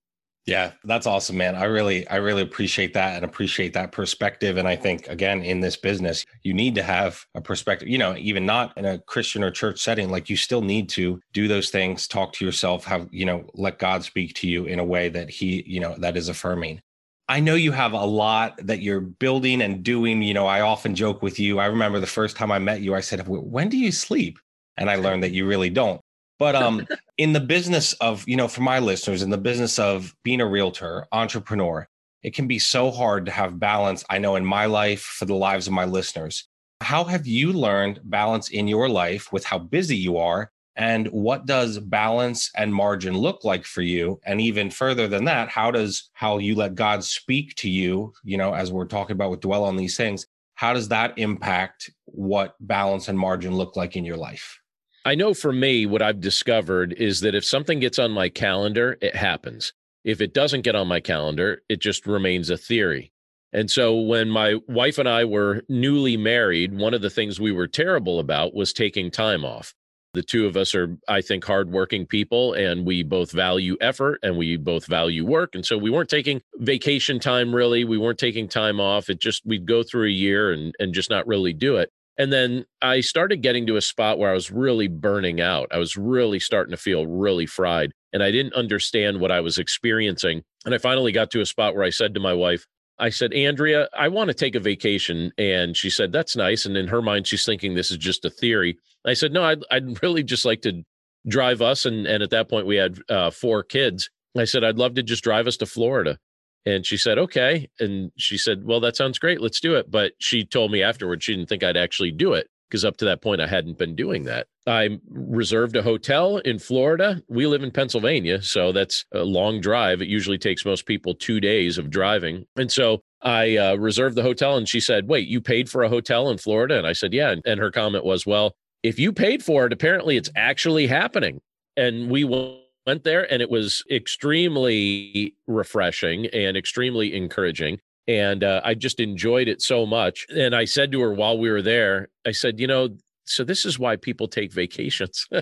Yeah, 0.45 0.73
that's 0.83 1.07
awesome, 1.07 1.37
man. 1.37 1.55
I 1.55 1.63
really, 1.63 2.07
I 2.07 2.17
really 2.17 2.43
appreciate 2.43 2.93
that 2.93 3.15
and 3.15 3.25
appreciate 3.25 3.73
that 3.73 3.91
perspective. 3.91 4.57
And 4.57 4.67
I 4.67 4.75
think, 4.75 5.07
again, 5.07 5.41
in 5.41 5.59
this 5.59 5.75
business, 5.75 6.23
you 6.43 6.53
need 6.53 6.75
to 6.75 6.83
have 6.83 7.25
a 7.33 7.41
perspective, 7.41 7.87
you 7.87 7.97
know, 7.97 8.15
even 8.15 8.45
not 8.45 8.77
in 8.77 8.85
a 8.85 8.99
Christian 8.99 9.43
or 9.43 9.49
church 9.49 9.79
setting, 9.81 10.11
like 10.11 10.29
you 10.29 10.37
still 10.37 10.61
need 10.61 10.87
to 10.89 11.19
do 11.33 11.47
those 11.47 11.71
things, 11.71 12.07
talk 12.07 12.31
to 12.33 12.45
yourself, 12.45 12.85
have, 12.85 13.07
you 13.11 13.25
know, 13.25 13.49
let 13.55 13.79
God 13.79 14.03
speak 14.03 14.35
to 14.35 14.47
you 14.47 14.65
in 14.65 14.77
a 14.77 14.83
way 14.85 15.09
that 15.09 15.31
He, 15.31 15.63
you 15.65 15.79
know, 15.79 15.95
that 15.97 16.15
is 16.15 16.29
affirming. 16.29 16.79
I 17.27 17.39
know 17.39 17.55
you 17.55 17.71
have 17.71 17.93
a 17.93 18.05
lot 18.05 18.55
that 18.67 18.81
you're 18.83 19.01
building 19.01 19.63
and 19.63 19.81
doing. 19.83 20.21
You 20.21 20.35
know, 20.35 20.45
I 20.45 20.61
often 20.61 20.93
joke 20.93 21.23
with 21.23 21.39
you. 21.39 21.57
I 21.57 21.65
remember 21.65 21.99
the 21.99 22.05
first 22.05 22.35
time 22.37 22.51
I 22.51 22.59
met 22.59 22.81
you, 22.81 22.93
I 22.93 22.99
said, 22.99 23.27
When 23.27 23.67
do 23.69 23.77
you 23.77 23.91
sleep? 23.91 24.37
And 24.77 24.91
I 24.91 24.95
learned 24.97 25.23
that 25.23 25.31
you 25.31 25.47
really 25.47 25.71
don't. 25.71 25.99
But 26.39 26.55
um, 26.63 26.87
in 27.17 27.33
the 27.33 27.39
business 27.39 27.93
of, 27.93 28.27
you 28.27 28.35
know, 28.35 28.47
for 28.47 28.61
my 28.61 28.79
listeners, 28.79 29.21
in 29.21 29.29
the 29.29 29.37
business 29.37 29.79
of 29.79 30.15
being 30.23 30.41
a 30.41 30.45
realtor, 30.45 31.05
entrepreneur, 31.11 31.87
it 32.23 32.33
can 32.33 32.47
be 32.47 32.59
so 32.59 32.91
hard 32.91 33.25
to 33.27 33.31
have 33.31 33.59
balance. 33.59 34.03
I 34.09 34.17
know 34.17 34.35
in 34.35 34.45
my 34.45 34.65
life, 34.65 35.01
for 35.01 35.25
the 35.25 35.35
lives 35.35 35.67
of 35.67 35.73
my 35.73 35.85
listeners. 35.85 36.47
How 36.81 37.03
have 37.03 37.25
you 37.25 37.53
learned 37.53 38.01
balance 38.03 38.49
in 38.49 38.67
your 38.67 38.89
life 38.89 39.31
with 39.31 39.45
how 39.45 39.59
busy 39.59 39.95
you 39.95 40.17
are? 40.17 40.51
And 40.75 41.07
what 41.07 41.45
does 41.45 41.79
balance 41.79 42.51
and 42.57 42.73
margin 42.73 43.15
look 43.17 43.45
like 43.45 43.63
for 43.63 43.81
you? 43.81 44.19
And 44.25 44.41
even 44.41 44.69
further 44.69 45.07
than 45.07 45.23
that, 45.25 45.47
how 45.47 45.71
does 45.71 46.09
how 46.13 46.37
you 46.37 46.55
let 46.55 46.75
God 46.75 47.03
speak 47.03 47.55
to 47.55 47.69
you, 47.69 48.11
you 48.23 48.37
know, 48.37 48.53
as 48.53 48.73
we're 48.73 48.85
talking 48.85 49.13
about 49.13 49.31
with 49.31 49.39
dwell 49.39 49.63
on 49.63 49.77
these 49.77 49.95
things, 49.95 50.27
how 50.55 50.73
does 50.73 50.89
that 50.89 51.17
impact 51.17 51.91
what 52.05 52.55
balance 52.59 53.07
and 53.07 53.17
margin 53.17 53.55
look 53.55 53.75
like 53.75 53.95
in 53.95 54.03
your 54.03 54.17
life? 54.17 54.59
I 55.07 55.13
know 55.13 55.35
for 55.35 55.53
me, 55.53 55.85
what 55.85 56.01
I've 56.01 56.19
discovered 56.19 56.93
is 56.93 57.19
that 57.19 57.35
if 57.35 57.45
something 57.45 57.79
gets 57.79 57.99
on 57.99 58.11
my 58.11 58.27
calendar, 58.27 58.97
it 59.01 59.15
happens. 59.15 59.71
If 60.03 60.19
it 60.19 60.33
doesn't 60.33 60.63
get 60.63 60.75
on 60.75 60.87
my 60.87 60.99
calendar, 60.99 61.61
it 61.69 61.79
just 61.79 62.07
remains 62.07 62.49
a 62.49 62.57
theory. 62.57 63.11
And 63.53 63.69
so 63.69 63.95
when 63.95 64.31
my 64.31 64.55
wife 64.67 64.97
and 64.97 65.07
I 65.07 65.23
were 65.25 65.61
newly 65.69 66.17
married, 66.17 66.75
one 66.75 66.95
of 66.95 67.03
the 67.03 67.11
things 67.11 67.39
we 67.39 67.51
were 67.51 67.67
terrible 67.67 68.19
about 68.19 68.55
was 68.55 68.73
taking 68.73 69.11
time 69.11 69.45
off. 69.45 69.75
The 70.15 70.23
two 70.23 70.47
of 70.47 70.57
us 70.57 70.73
are, 70.73 70.97
I 71.07 71.21
think, 71.21 71.43
hardworking 71.43 72.07
people, 72.07 72.53
and 72.53 72.83
we 72.85 73.03
both 73.03 73.31
value 73.31 73.77
effort 73.81 74.19
and 74.23 74.37
we 74.37 74.57
both 74.57 74.87
value 74.87 75.23
work. 75.25 75.53
And 75.53 75.65
so 75.65 75.77
we 75.77 75.91
weren't 75.91 76.09
taking 76.09 76.41
vacation 76.55 77.19
time 77.19 77.53
really. 77.53 77.83
We 77.83 77.97
weren't 77.97 78.17
taking 78.17 78.47
time 78.47 78.79
off. 78.79 79.09
It 79.09 79.19
just, 79.19 79.45
we'd 79.45 79.67
go 79.67 79.83
through 79.83 80.07
a 80.07 80.11
year 80.11 80.51
and, 80.51 80.73
and 80.79 80.93
just 80.93 81.11
not 81.11 81.27
really 81.27 81.53
do 81.53 81.75
it. 81.75 81.91
And 82.17 82.31
then 82.31 82.65
I 82.81 83.01
started 83.01 83.41
getting 83.41 83.67
to 83.67 83.75
a 83.75 83.81
spot 83.81 84.17
where 84.17 84.31
I 84.31 84.33
was 84.33 84.51
really 84.51 84.87
burning 84.87 85.41
out. 85.41 85.67
I 85.71 85.77
was 85.77 85.97
really 85.97 86.39
starting 86.39 86.71
to 86.71 86.77
feel 86.77 87.05
really 87.05 87.45
fried 87.45 87.91
and 88.13 88.23
I 88.23 88.31
didn't 88.31 88.53
understand 88.53 89.19
what 89.19 89.31
I 89.31 89.41
was 89.41 89.57
experiencing. 89.57 90.41
And 90.63 90.73
I 90.73 90.77
finally 90.77 91.11
got 91.11 91.31
to 91.31 91.41
a 91.41 91.45
spot 91.45 91.75
where 91.75 91.83
I 91.83 91.89
said 91.89 92.13
to 92.13 92.21
my 92.21 92.33
wife, 92.33 92.65
I 92.97 93.09
said, 93.09 93.33
Andrea, 93.33 93.89
I 93.93 94.07
want 94.07 94.29
to 94.29 94.33
take 94.33 94.55
a 94.55 94.59
vacation. 94.61 95.33
And 95.37 95.75
she 95.75 95.89
said, 95.89 96.13
That's 96.13 96.37
nice. 96.37 96.65
And 96.65 96.77
in 96.77 96.87
her 96.87 97.01
mind, 97.01 97.27
she's 97.27 97.45
thinking 97.45 97.73
this 97.73 97.91
is 97.91 97.97
just 97.97 98.23
a 98.23 98.29
theory. 98.29 98.77
I 99.05 99.15
said, 99.15 99.33
No, 99.33 99.43
I'd, 99.43 99.63
I'd 99.69 100.01
really 100.01 100.23
just 100.23 100.45
like 100.45 100.61
to 100.61 100.83
drive 101.27 101.61
us. 101.61 101.85
And, 101.85 102.07
and 102.07 102.23
at 102.23 102.29
that 102.29 102.49
point, 102.49 102.67
we 102.67 102.77
had 102.77 102.99
uh, 103.09 103.31
four 103.31 103.63
kids. 103.63 104.09
I 104.37 104.45
said, 104.45 104.63
I'd 104.63 104.77
love 104.77 104.95
to 104.95 105.03
just 105.03 105.23
drive 105.23 105.47
us 105.47 105.57
to 105.57 105.65
Florida. 105.65 106.17
And 106.65 106.85
she 106.85 106.97
said, 106.97 107.17
okay. 107.19 107.69
And 107.79 108.11
she 108.17 108.37
said, 108.37 108.65
well, 108.65 108.79
that 108.79 108.95
sounds 108.95 109.19
great. 109.19 109.41
Let's 109.41 109.59
do 109.59 109.75
it. 109.75 109.91
But 109.91 110.13
she 110.19 110.43
told 110.43 110.71
me 110.71 110.81
afterwards 110.81 111.23
she 111.23 111.35
didn't 111.35 111.49
think 111.49 111.63
I'd 111.63 111.77
actually 111.77 112.11
do 112.11 112.33
it 112.33 112.47
because 112.69 112.83
up 112.83 112.97
to 112.97 113.05
that 113.05 113.21
point, 113.21 113.41
I 113.41 113.47
hadn't 113.47 113.77
been 113.77 113.95
doing 113.95 114.23
that. 114.23 114.47
I 114.65 114.99
reserved 115.09 115.75
a 115.75 115.83
hotel 115.83 116.37
in 116.37 116.57
Florida. 116.57 117.21
We 117.29 117.45
live 117.45 117.61
in 117.61 117.69
Pennsylvania. 117.69 118.41
So 118.41 118.71
that's 118.71 119.05
a 119.13 119.23
long 119.23 119.61
drive. 119.61 120.01
It 120.01 120.07
usually 120.07 120.39
takes 120.39 120.65
most 120.65 120.87
people 120.87 121.13
two 121.13 121.39
days 121.39 121.77
of 121.77 121.91
driving. 121.91 122.45
And 122.55 122.71
so 122.71 123.01
I 123.21 123.57
uh, 123.57 123.75
reserved 123.75 124.15
the 124.15 124.23
hotel 124.23 124.57
and 124.57 124.67
she 124.67 124.79
said, 124.79 125.07
wait, 125.07 125.27
you 125.27 125.41
paid 125.41 125.69
for 125.69 125.83
a 125.83 125.89
hotel 125.89 126.29
in 126.29 126.39
Florida? 126.39 126.77
And 126.77 126.87
I 126.87 126.93
said, 126.93 127.13
yeah. 127.13 127.35
And 127.45 127.59
her 127.59 127.71
comment 127.71 128.03
was, 128.03 128.25
well, 128.25 128.55
if 128.81 128.97
you 128.97 129.13
paid 129.13 129.43
for 129.43 129.67
it, 129.67 129.73
apparently 129.73 130.17
it's 130.17 130.29
actually 130.35 130.87
happening. 130.87 131.41
And 131.77 132.09
we 132.09 132.23
went 132.23 132.64
there 133.03 133.31
and 133.31 133.41
it 133.41 133.49
was 133.49 133.83
extremely 133.89 135.35
refreshing 135.47 136.27
and 136.27 136.55
extremely 136.55 137.15
encouraging 137.15 137.79
and 138.07 138.43
uh, 138.43 138.61
i 138.63 138.73
just 138.73 138.99
enjoyed 138.99 139.47
it 139.47 139.61
so 139.61 139.85
much 139.85 140.25
and 140.35 140.55
i 140.55 140.65
said 140.65 140.91
to 140.91 141.01
her 141.01 141.13
while 141.13 141.37
we 141.37 141.49
were 141.49 141.61
there 141.61 142.07
i 142.25 142.31
said 142.31 142.59
you 142.59 142.67
know 142.67 142.89
so 143.27 143.43
this 143.43 143.65
is 143.65 143.79
why 143.79 143.95
people 143.95 144.27
take 144.27 144.53
vacations. 144.53 145.27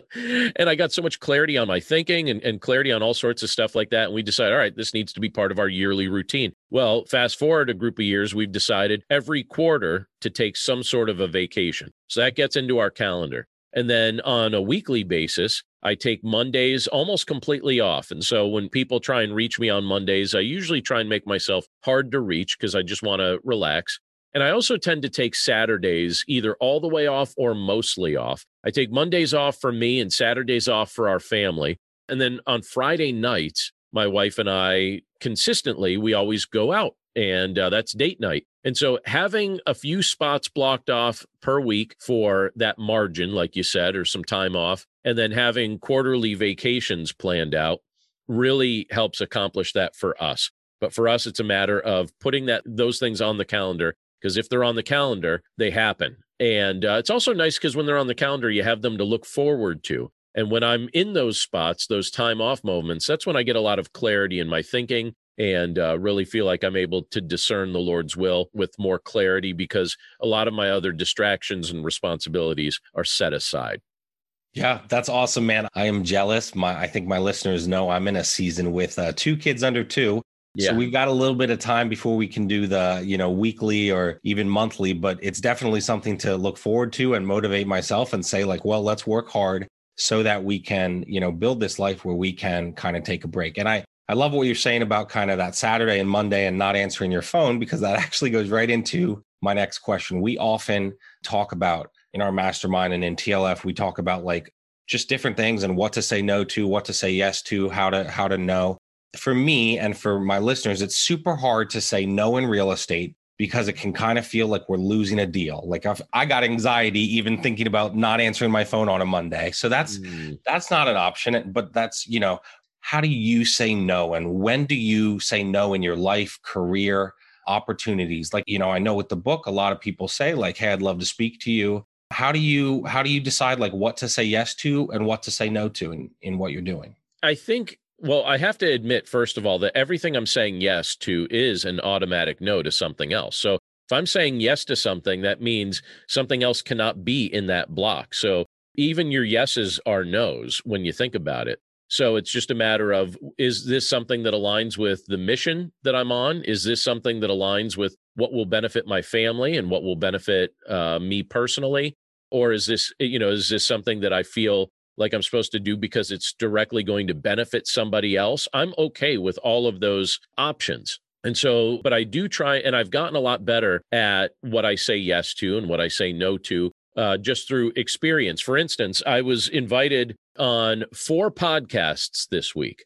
And 0.56 0.70
i 0.70 0.76
got 0.76 0.92
so 0.92 1.02
much 1.02 1.20
clarity 1.20 1.58
on 1.58 1.68
my 1.68 1.80
thinking 1.80 2.30
and, 2.30 2.42
and 2.44 2.62
clarity 2.62 2.92
on 2.92 3.04
all 3.04 3.14
sorts 3.14 3.44
of 3.44 3.50
stuff 3.50 3.76
like 3.76 3.90
that 3.90 4.06
and 4.06 4.14
we 4.14 4.24
decided 4.24 4.54
all 4.54 4.60
right 4.60 4.76
this 4.76 4.94
needs 4.94 5.12
to 5.14 5.20
be 5.20 5.30
part 5.30 5.52
of 5.52 5.60
our 5.60 5.68
yearly 5.68 6.08
routine. 6.08 6.54
Well 6.70 7.06
fast 7.06 7.38
forward 7.38 7.70
a 7.70 7.74
group 7.74 8.00
of 8.00 8.06
years 8.06 8.34
we've 8.34 8.52
decided 8.52 9.04
every 9.10 9.44
quarter 9.44 10.08
to 10.22 10.30
take 10.30 10.56
some 10.56 10.84
sort 10.84 11.10
of 11.10 11.20
a 11.20 11.28
vacation. 11.28 11.92
So 12.08 12.22
that 12.22 12.36
gets 12.36 12.56
into 12.56 12.78
our 12.78 12.90
calendar 12.90 13.48
and 13.74 13.90
then 13.90 14.22
on 14.22 14.54
a 14.54 14.62
weekly 14.62 15.04
basis, 15.04 15.64
I 15.82 15.96
take 15.96 16.24
Mondays 16.24 16.88
almost 16.88 17.28
completely 17.28 17.80
off. 17.80 18.12
And 18.12 18.24
so 18.24 18.48
when 18.48 18.70
people 18.70 19.00
try 19.00 19.22
and 19.24 19.36
reach 19.36 19.60
me 19.60 19.70
on 19.70 19.84
Mondays, 19.84 20.34
I 20.34 20.40
usually 20.40 20.82
try 20.82 21.02
and 21.02 21.10
make 21.10 21.28
myself 21.28 21.66
hard 21.84 22.12
to 22.12 22.22
reach 22.22 22.58
because 22.58 22.76
I 22.76 22.84
just 22.84 23.04
want 23.04 23.20
to 23.20 23.40
relax. 23.44 24.00
And 24.34 24.44
I 24.44 24.52
also 24.52 24.78
tend 24.78 25.02
to 25.04 25.10
take 25.10 25.36
Saturdays 25.36 26.24
either 26.28 26.56
all 26.60 26.80
the 26.80 26.88
way 26.88 27.08
off 27.08 27.34
or 27.38 27.54
mostly 27.54 28.16
off. 28.16 28.46
I 28.66 28.72
take 28.72 28.92
Mondays 28.92 29.34
off 29.34 29.58
for 29.60 29.72
me 29.72 30.00
and 30.00 30.12
Saturdays 30.12 30.68
off 30.68 30.92
for 30.92 31.10
our 31.10 31.20
family. 31.20 31.80
And 32.08 32.20
then 32.20 32.40
on 32.48 32.62
Friday 32.62 33.12
nights, 33.12 33.72
my 33.92 34.08
wife 34.08 34.40
and 34.40 34.50
I 34.50 35.02
consistently, 35.20 35.98
we 35.98 36.14
always 36.14 36.46
go 36.46 36.72
out 36.72 36.96
and 37.16 37.58
uh, 37.58 37.70
that's 37.70 37.94
date 37.94 38.20
night. 38.20 38.46
And 38.64 38.78
so 38.78 39.00
having 39.06 39.60
a 39.66 39.74
few 39.74 40.02
spots 40.02 40.48
blocked 40.48 40.90
off 40.90 41.26
per 41.42 41.60
week 41.60 41.96
for 42.00 42.52
that 42.56 42.80
margin, 42.80 43.34
like 43.34 43.56
you 43.56 43.64
said, 43.64 43.96
or 43.96 44.06
some 44.06 44.24
time 44.24 44.56
off, 44.56 44.86
and 45.04 45.18
then 45.18 45.32
having 45.32 45.80
quarterly 45.80 46.34
vacations 46.34 47.12
planned 47.12 47.54
out 47.54 47.80
really 48.28 48.88
helps 48.90 49.22
accomplish 49.22 49.74
that 49.74 49.96
for 49.96 50.22
us. 50.22 50.50
But 50.80 50.94
for 50.94 51.08
us, 51.08 51.26
it's 51.26 51.40
a 51.40 51.46
matter 51.46 51.80
of 51.80 52.18
putting 52.20 52.46
that 52.48 52.64
those 52.66 53.00
things 53.00 53.22
on 53.22 53.38
the 53.38 53.46
calendar 53.46 53.96
because 54.20 54.38
if 54.38 54.48
they're 54.48 54.64
on 54.64 54.76
the 54.76 54.84
calendar, 54.84 55.44
they 55.58 55.70
happen. 55.70 56.18
And 56.40 56.86
uh, 56.86 56.94
it's 56.94 57.10
also 57.10 57.34
nice 57.34 57.58
because 57.58 57.76
when 57.76 57.86
they're 57.86 57.98
on 57.98 58.08
the 58.08 58.16
calendar, 58.16 58.50
you 58.50 58.64
have 58.64 58.82
them 58.82 58.98
to 58.98 59.04
look 59.04 59.26
forward 59.26 59.84
to. 59.86 60.12
And 60.34 60.50
when 60.50 60.64
I'm 60.64 60.90
in 60.94 61.14
those 61.14 61.40
spots, 61.40 61.88
those 61.88 62.10
time 62.10 62.42
off 62.42 62.64
moments, 62.64 63.06
that's 63.06 63.28
when 63.28 63.36
I 63.36 63.44
get 63.44 63.56
a 63.56 63.62
lot 63.62 63.80
of 63.80 63.94
clarity 63.94 64.40
in 64.40 64.48
my 64.48 64.62
thinking 64.62 65.14
and 65.38 65.80
uh, 65.80 65.98
really 66.00 66.26
feel 66.26 66.46
like 66.46 66.64
I'm 66.64 66.76
able 66.76 67.04
to 67.12 67.22
discern 67.22 67.74
the 67.74 67.80
Lord's 67.80 68.16
will 68.16 68.50
with 68.54 68.78
more 68.78 69.00
clarity 69.00 69.54
because 69.54 69.98
a 70.22 70.28
lot 70.28 70.48
of 70.48 70.54
my 70.54 70.70
other 70.70 70.92
distractions 70.92 71.72
and 71.72 71.84
responsibilities 71.84 72.80
are 72.96 73.04
set 73.04 73.34
aside. 73.34 73.82
Yeah, 74.54 74.82
that's 74.88 75.10
awesome, 75.10 75.48
man. 75.48 75.68
I 75.74 75.86
am 75.86 76.04
jealous. 76.04 76.54
My, 76.54 76.80
I 76.80 76.86
think 76.86 77.08
my 77.08 77.18
listeners 77.18 77.68
know 77.68 77.90
I'm 77.90 78.08
in 78.08 78.16
a 78.16 78.24
season 78.24 78.72
with 78.72 79.00
uh, 79.00 79.12
two 79.16 79.36
kids 79.36 79.64
under 79.64 79.84
two. 79.84 80.22
Yeah. 80.56 80.70
So 80.70 80.76
we've 80.76 80.92
got 80.92 81.08
a 81.08 81.12
little 81.12 81.36
bit 81.36 81.50
of 81.50 81.58
time 81.58 81.90
before 81.90 82.16
we 82.16 82.28
can 82.28 82.46
do 82.46 82.68
the, 82.68 83.02
you 83.04 83.18
know, 83.18 83.32
weekly 83.32 83.92
or 83.92 84.20
even 84.22 84.48
monthly, 84.48 84.94
but 84.94 85.18
it's 85.24 85.42
definitely 85.42 85.82
something 85.82 86.16
to 86.20 86.38
look 86.38 86.60
forward 86.60 86.94
to 86.94 87.16
and 87.16 87.26
motivate 87.26 87.66
myself 87.66 88.14
and 88.14 88.24
say 88.24 88.44
like, 88.44 88.64
well, 88.64 88.84
let's 88.84 89.08
work 89.08 89.30
hard 89.30 89.68
so 89.98 90.22
that 90.22 90.44
we 90.44 90.60
can, 90.60 91.04
you 91.08 91.20
know, 91.20 91.32
build 91.32 91.60
this 91.60 91.80
life 91.80 92.06
where 92.06 92.16
we 92.16 92.32
can 92.32 92.74
kind 92.74 92.96
of 92.96 93.04
take 93.04 93.24
a 93.24 93.28
break. 93.28 93.58
And 93.58 93.68
I 93.68 93.84
I 94.10 94.14
love 94.14 94.34
what 94.34 94.48
you're 94.48 94.56
saying 94.56 94.82
about 94.82 95.10
kind 95.10 95.32
of 95.32 95.38
that 95.38 95.56
Saturday 95.56 96.00
and 96.00 96.10
Monday 96.10 96.46
and 96.46 96.58
not 96.58 96.76
answering 96.76 97.12
your 97.12 97.22
phone 97.22 97.60
because 97.60 97.82
that 97.82 98.00
actually 98.00 98.30
goes 98.30 98.50
right 98.50 98.70
into 98.70 99.24
my 99.42 99.54
next 99.54 99.80
question. 99.80 100.22
We 100.22 100.38
often 100.38 100.94
talk 101.24 101.52
about 101.52 101.90
in 102.14 102.22
our 102.22 102.32
mastermind 102.32 102.94
and 102.94 103.04
in 103.04 103.16
TLF, 103.16 103.64
we 103.64 103.74
talk 103.74 103.98
about 103.98 104.24
like 104.24 104.54
just 104.88 105.10
different 105.10 105.38
things 105.38 105.64
and 105.64 105.78
what 105.78 105.94
to 105.94 106.02
say 106.02 106.22
no 106.22 106.44
to, 106.44 106.68
what 106.68 106.86
to 106.86 106.94
say 106.94 107.12
yes 107.12 107.42
to, 107.44 107.70
how 107.70 107.90
to 107.90 108.10
how 108.10 108.28
to 108.28 108.38
know. 108.38 108.78
For 109.18 109.34
me 109.34 109.78
and 109.78 109.96
for 109.96 110.20
my 110.20 110.40
listeners, 110.40 110.82
it's 110.82 110.96
super 110.96 111.36
hard 111.36 111.70
to 111.72 111.82
say 111.82 112.06
no 112.06 112.38
in 112.38 112.48
real 112.48 112.72
estate 112.72 113.16
because 113.38 113.68
it 113.68 113.74
can 113.74 113.94
kind 113.94 114.18
of 114.20 114.26
feel 114.26 114.48
like 114.48 114.68
we're 114.70 114.78
losing 114.78 115.20
a 115.20 115.26
deal. 115.26 115.64
Like 115.66 115.86
I've, 115.86 116.02
I 116.14 116.26
got 116.26 116.44
anxiety 116.44 117.00
even 117.16 117.42
thinking 117.42 117.68
about 117.68 117.96
not 117.96 118.20
answering 118.22 118.52
my 118.52 118.64
phone 118.64 118.90
on 118.90 119.02
a 119.02 119.06
Monday. 119.06 119.52
So 119.52 119.70
that's 119.70 120.00
mm. 120.00 120.40
that's 120.46 120.70
not 120.70 120.88
an 120.88 120.98
option. 120.98 121.52
But 121.52 121.74
that's 121.74 122.08
you 122.08 122.20
know 122.20 122.40
how 122.84 123.00
do 123.00 123.08
you 123.08 123.46
say 123.46 123.74
no? 123.74 124.14
And 124.14 124.36
when 124.36 124.66
do 124.66 124.76
you 124.76 125.18
say 125.22 125.42
no 125.42 125.74
in 125.74 125.82
your 125.82 125.96
life 125.96 126.38
career 126.44 127.14
opportunities? 127.48 128.34
Like 128.34 128.44
you 128.46 128.60
know 128.60 128.70
i 128.70 128.78
know 128.78 128.94
with 128.94 129.10
the 129.10 129.16
book 129.16 129.46
a 129.46 129.52
lot 129.52 129.72
of 129.72 129.80
people 129.80 130.08
say 130.08 130.34
like 130.34 130.58
hey 130.58 130.72
i'd 130.72 130.82
love 130.82 131.00
to 131.00 131.06
speak 131.06 131.40
to 131.42 131.52
you. 131.52 131.86
How 132.12 132.32
do 132.32 132.40
you 132.40 132.86
how 132.86 133.02
do 133.02 133.10
you 133.10 133.22
decide 133.22 133.58
like 133.58 133.72
what 133.72 133.98
to 133.98 134.10
say 134.10 134.24
yes 134.24 134.54
to 134.56 134.90
and 134.92 135.06
what 135.06 135.24
to 135.24 135.32
say 135.32 135.50
no 135.50 135.70
to 135.70 135.94
in, 135.94 136.12
in 136.22 136.38
what 136.38 136.52
you're 136.52 136.62
doing? 136.62 136.96
I 137.24 137.36
think 137.36 137.80
well 138.00 138.26
i 138.26 138.38
have 138.38 138.58
to 138.58 138.70
admit 138.70 139.08
first 139.08 139.38
of 139.38 139.46
all 139.46 139.60
that 139.60 139.78
everything 139.78 140.16
i'm 140.18 140.26
saying 140.26 140.60
yes 140.60 140.96
to 140.98 141.26
is 141.32 141.64
an 141.64 141.80
automatic 141.80 142.42
no 142.42 142.62
to 142.62 142.72
something 142.72 143.14
else. 143.14 143.38
So 143.38 143.56
if 143.56 143.94
i'm 143.94 144.06
saying 144.06 144.42
yes 144.42 144.66
to 144.66 144.76
something 144.76 145.22
that 145.22 145.42
means 145.42 145.82
something 146.08 146.44
else 146.44 146.62
cannot 146.62 147.06
be 147.06 147.34
in 147.34 147.48
that 147.48 147.74
block. 147.74 148.14
So 148.14 148.46
even 148.76 149.10
your 149.10 149.24
yeses 149.24 149.80
are 149.86 150.04
nos 150.04 150.62
when 150.66 150.84
you 150.84 150.92
think 150.92 151.16
about 151.16 151.48
it 151.48 151.60
so 151.94 152.16
it's 152.16 152.32
just 152.32 152.50
a 152.50 152.56
matter 152.56 152.92
of 152.92 153.16
is 153.38 153.68
this 153.68 153.88
something 153.88 154.24
that 154.24 154.34
aligns 154.34 154.80
with 154.80 155.06
the 155.06 155.18
mission 155.20 155.72
that 155.84 155.96
I'm 155.96 156.12
on? 156.12 156.42
Is 156.42 156.64
this 156.64 156.84
something 156.84 157.20
that 157.20 157.30
aligns 157.30 157.78
with 157.78 157.96
what 158.16 158.34
will 158.34 158.48
benefit 158.48 158.88
my 158.88 159.04
family 159.04 159.58
and 159.58 159.70
what 159.70 159.84
will 159.84 159.96
benefit 159.96 160.56
uh, 160.68 160.98
me 160.98 161.22
personally? 161.22 161.96
Or 162.32 162.52
is 162.52 162.66
this, 162.66 162.92
you 162.98 163.20
know, 163.20 163.30
is 163.30 163.48
this 163.48 163.68
something 163.68 164.00
that 164.00 164.12
I 164.12 164.24
feel 164.24 164.72
like 164.98 165.14
I'm 165.14 165.22
supposed 165.22 165.52
to 165.52 165.60
do 165.60 165.78
because 165.78 166.10
it's 166.10 166.34
directly 166.34 166.82
going 166.82 167.06
to 167.10 167.14
benefit 167.14 167.68
somebody 167.68 168.18
else? 168.18 168.48
I'm 168.56 168.74
okay 168.76 169.20
with 169.20 169.38
all 169.44 169.68
of 169.68 169.80
those 169.80 170.20
options. 170.36 171.00
And 171.24 171.38
so, 171.38 171.78
but 171.84 171.94
I 171.94 172.06
do 172.06 172.28
try, 172.28 172.56
and 172.56 172.76
I've 172.76 172.90
gotten 172.90 173.16
a 173.16 173.20
lot 173.20 173.46
better 173.46 173.84
at 173.92 174.32
what 174.42 174.66
I 174.66 174.74
say 174.74 174.98
yes 174.98 175.36
to 175.36 175.60
and 175.60 175.70
what 175.70 175.80
I 175.80 175.90
say 175.90 176.12
no 176.12 176.40
to 176.40 176.72
uh, 176.96 177.18
just 177.18 177.48
through 177.48 177.72
experience. 177.76 178.42
For 178.42 178.58
instance, 178.58 179.02
I 179.06 179.22
was 179.22 179.48
invited 179.48 180.16
on 180.38 180.86
four 180.94 181.32
podcasts 181.32 182.28
this 182.30 182.56
week. 182.56 182.86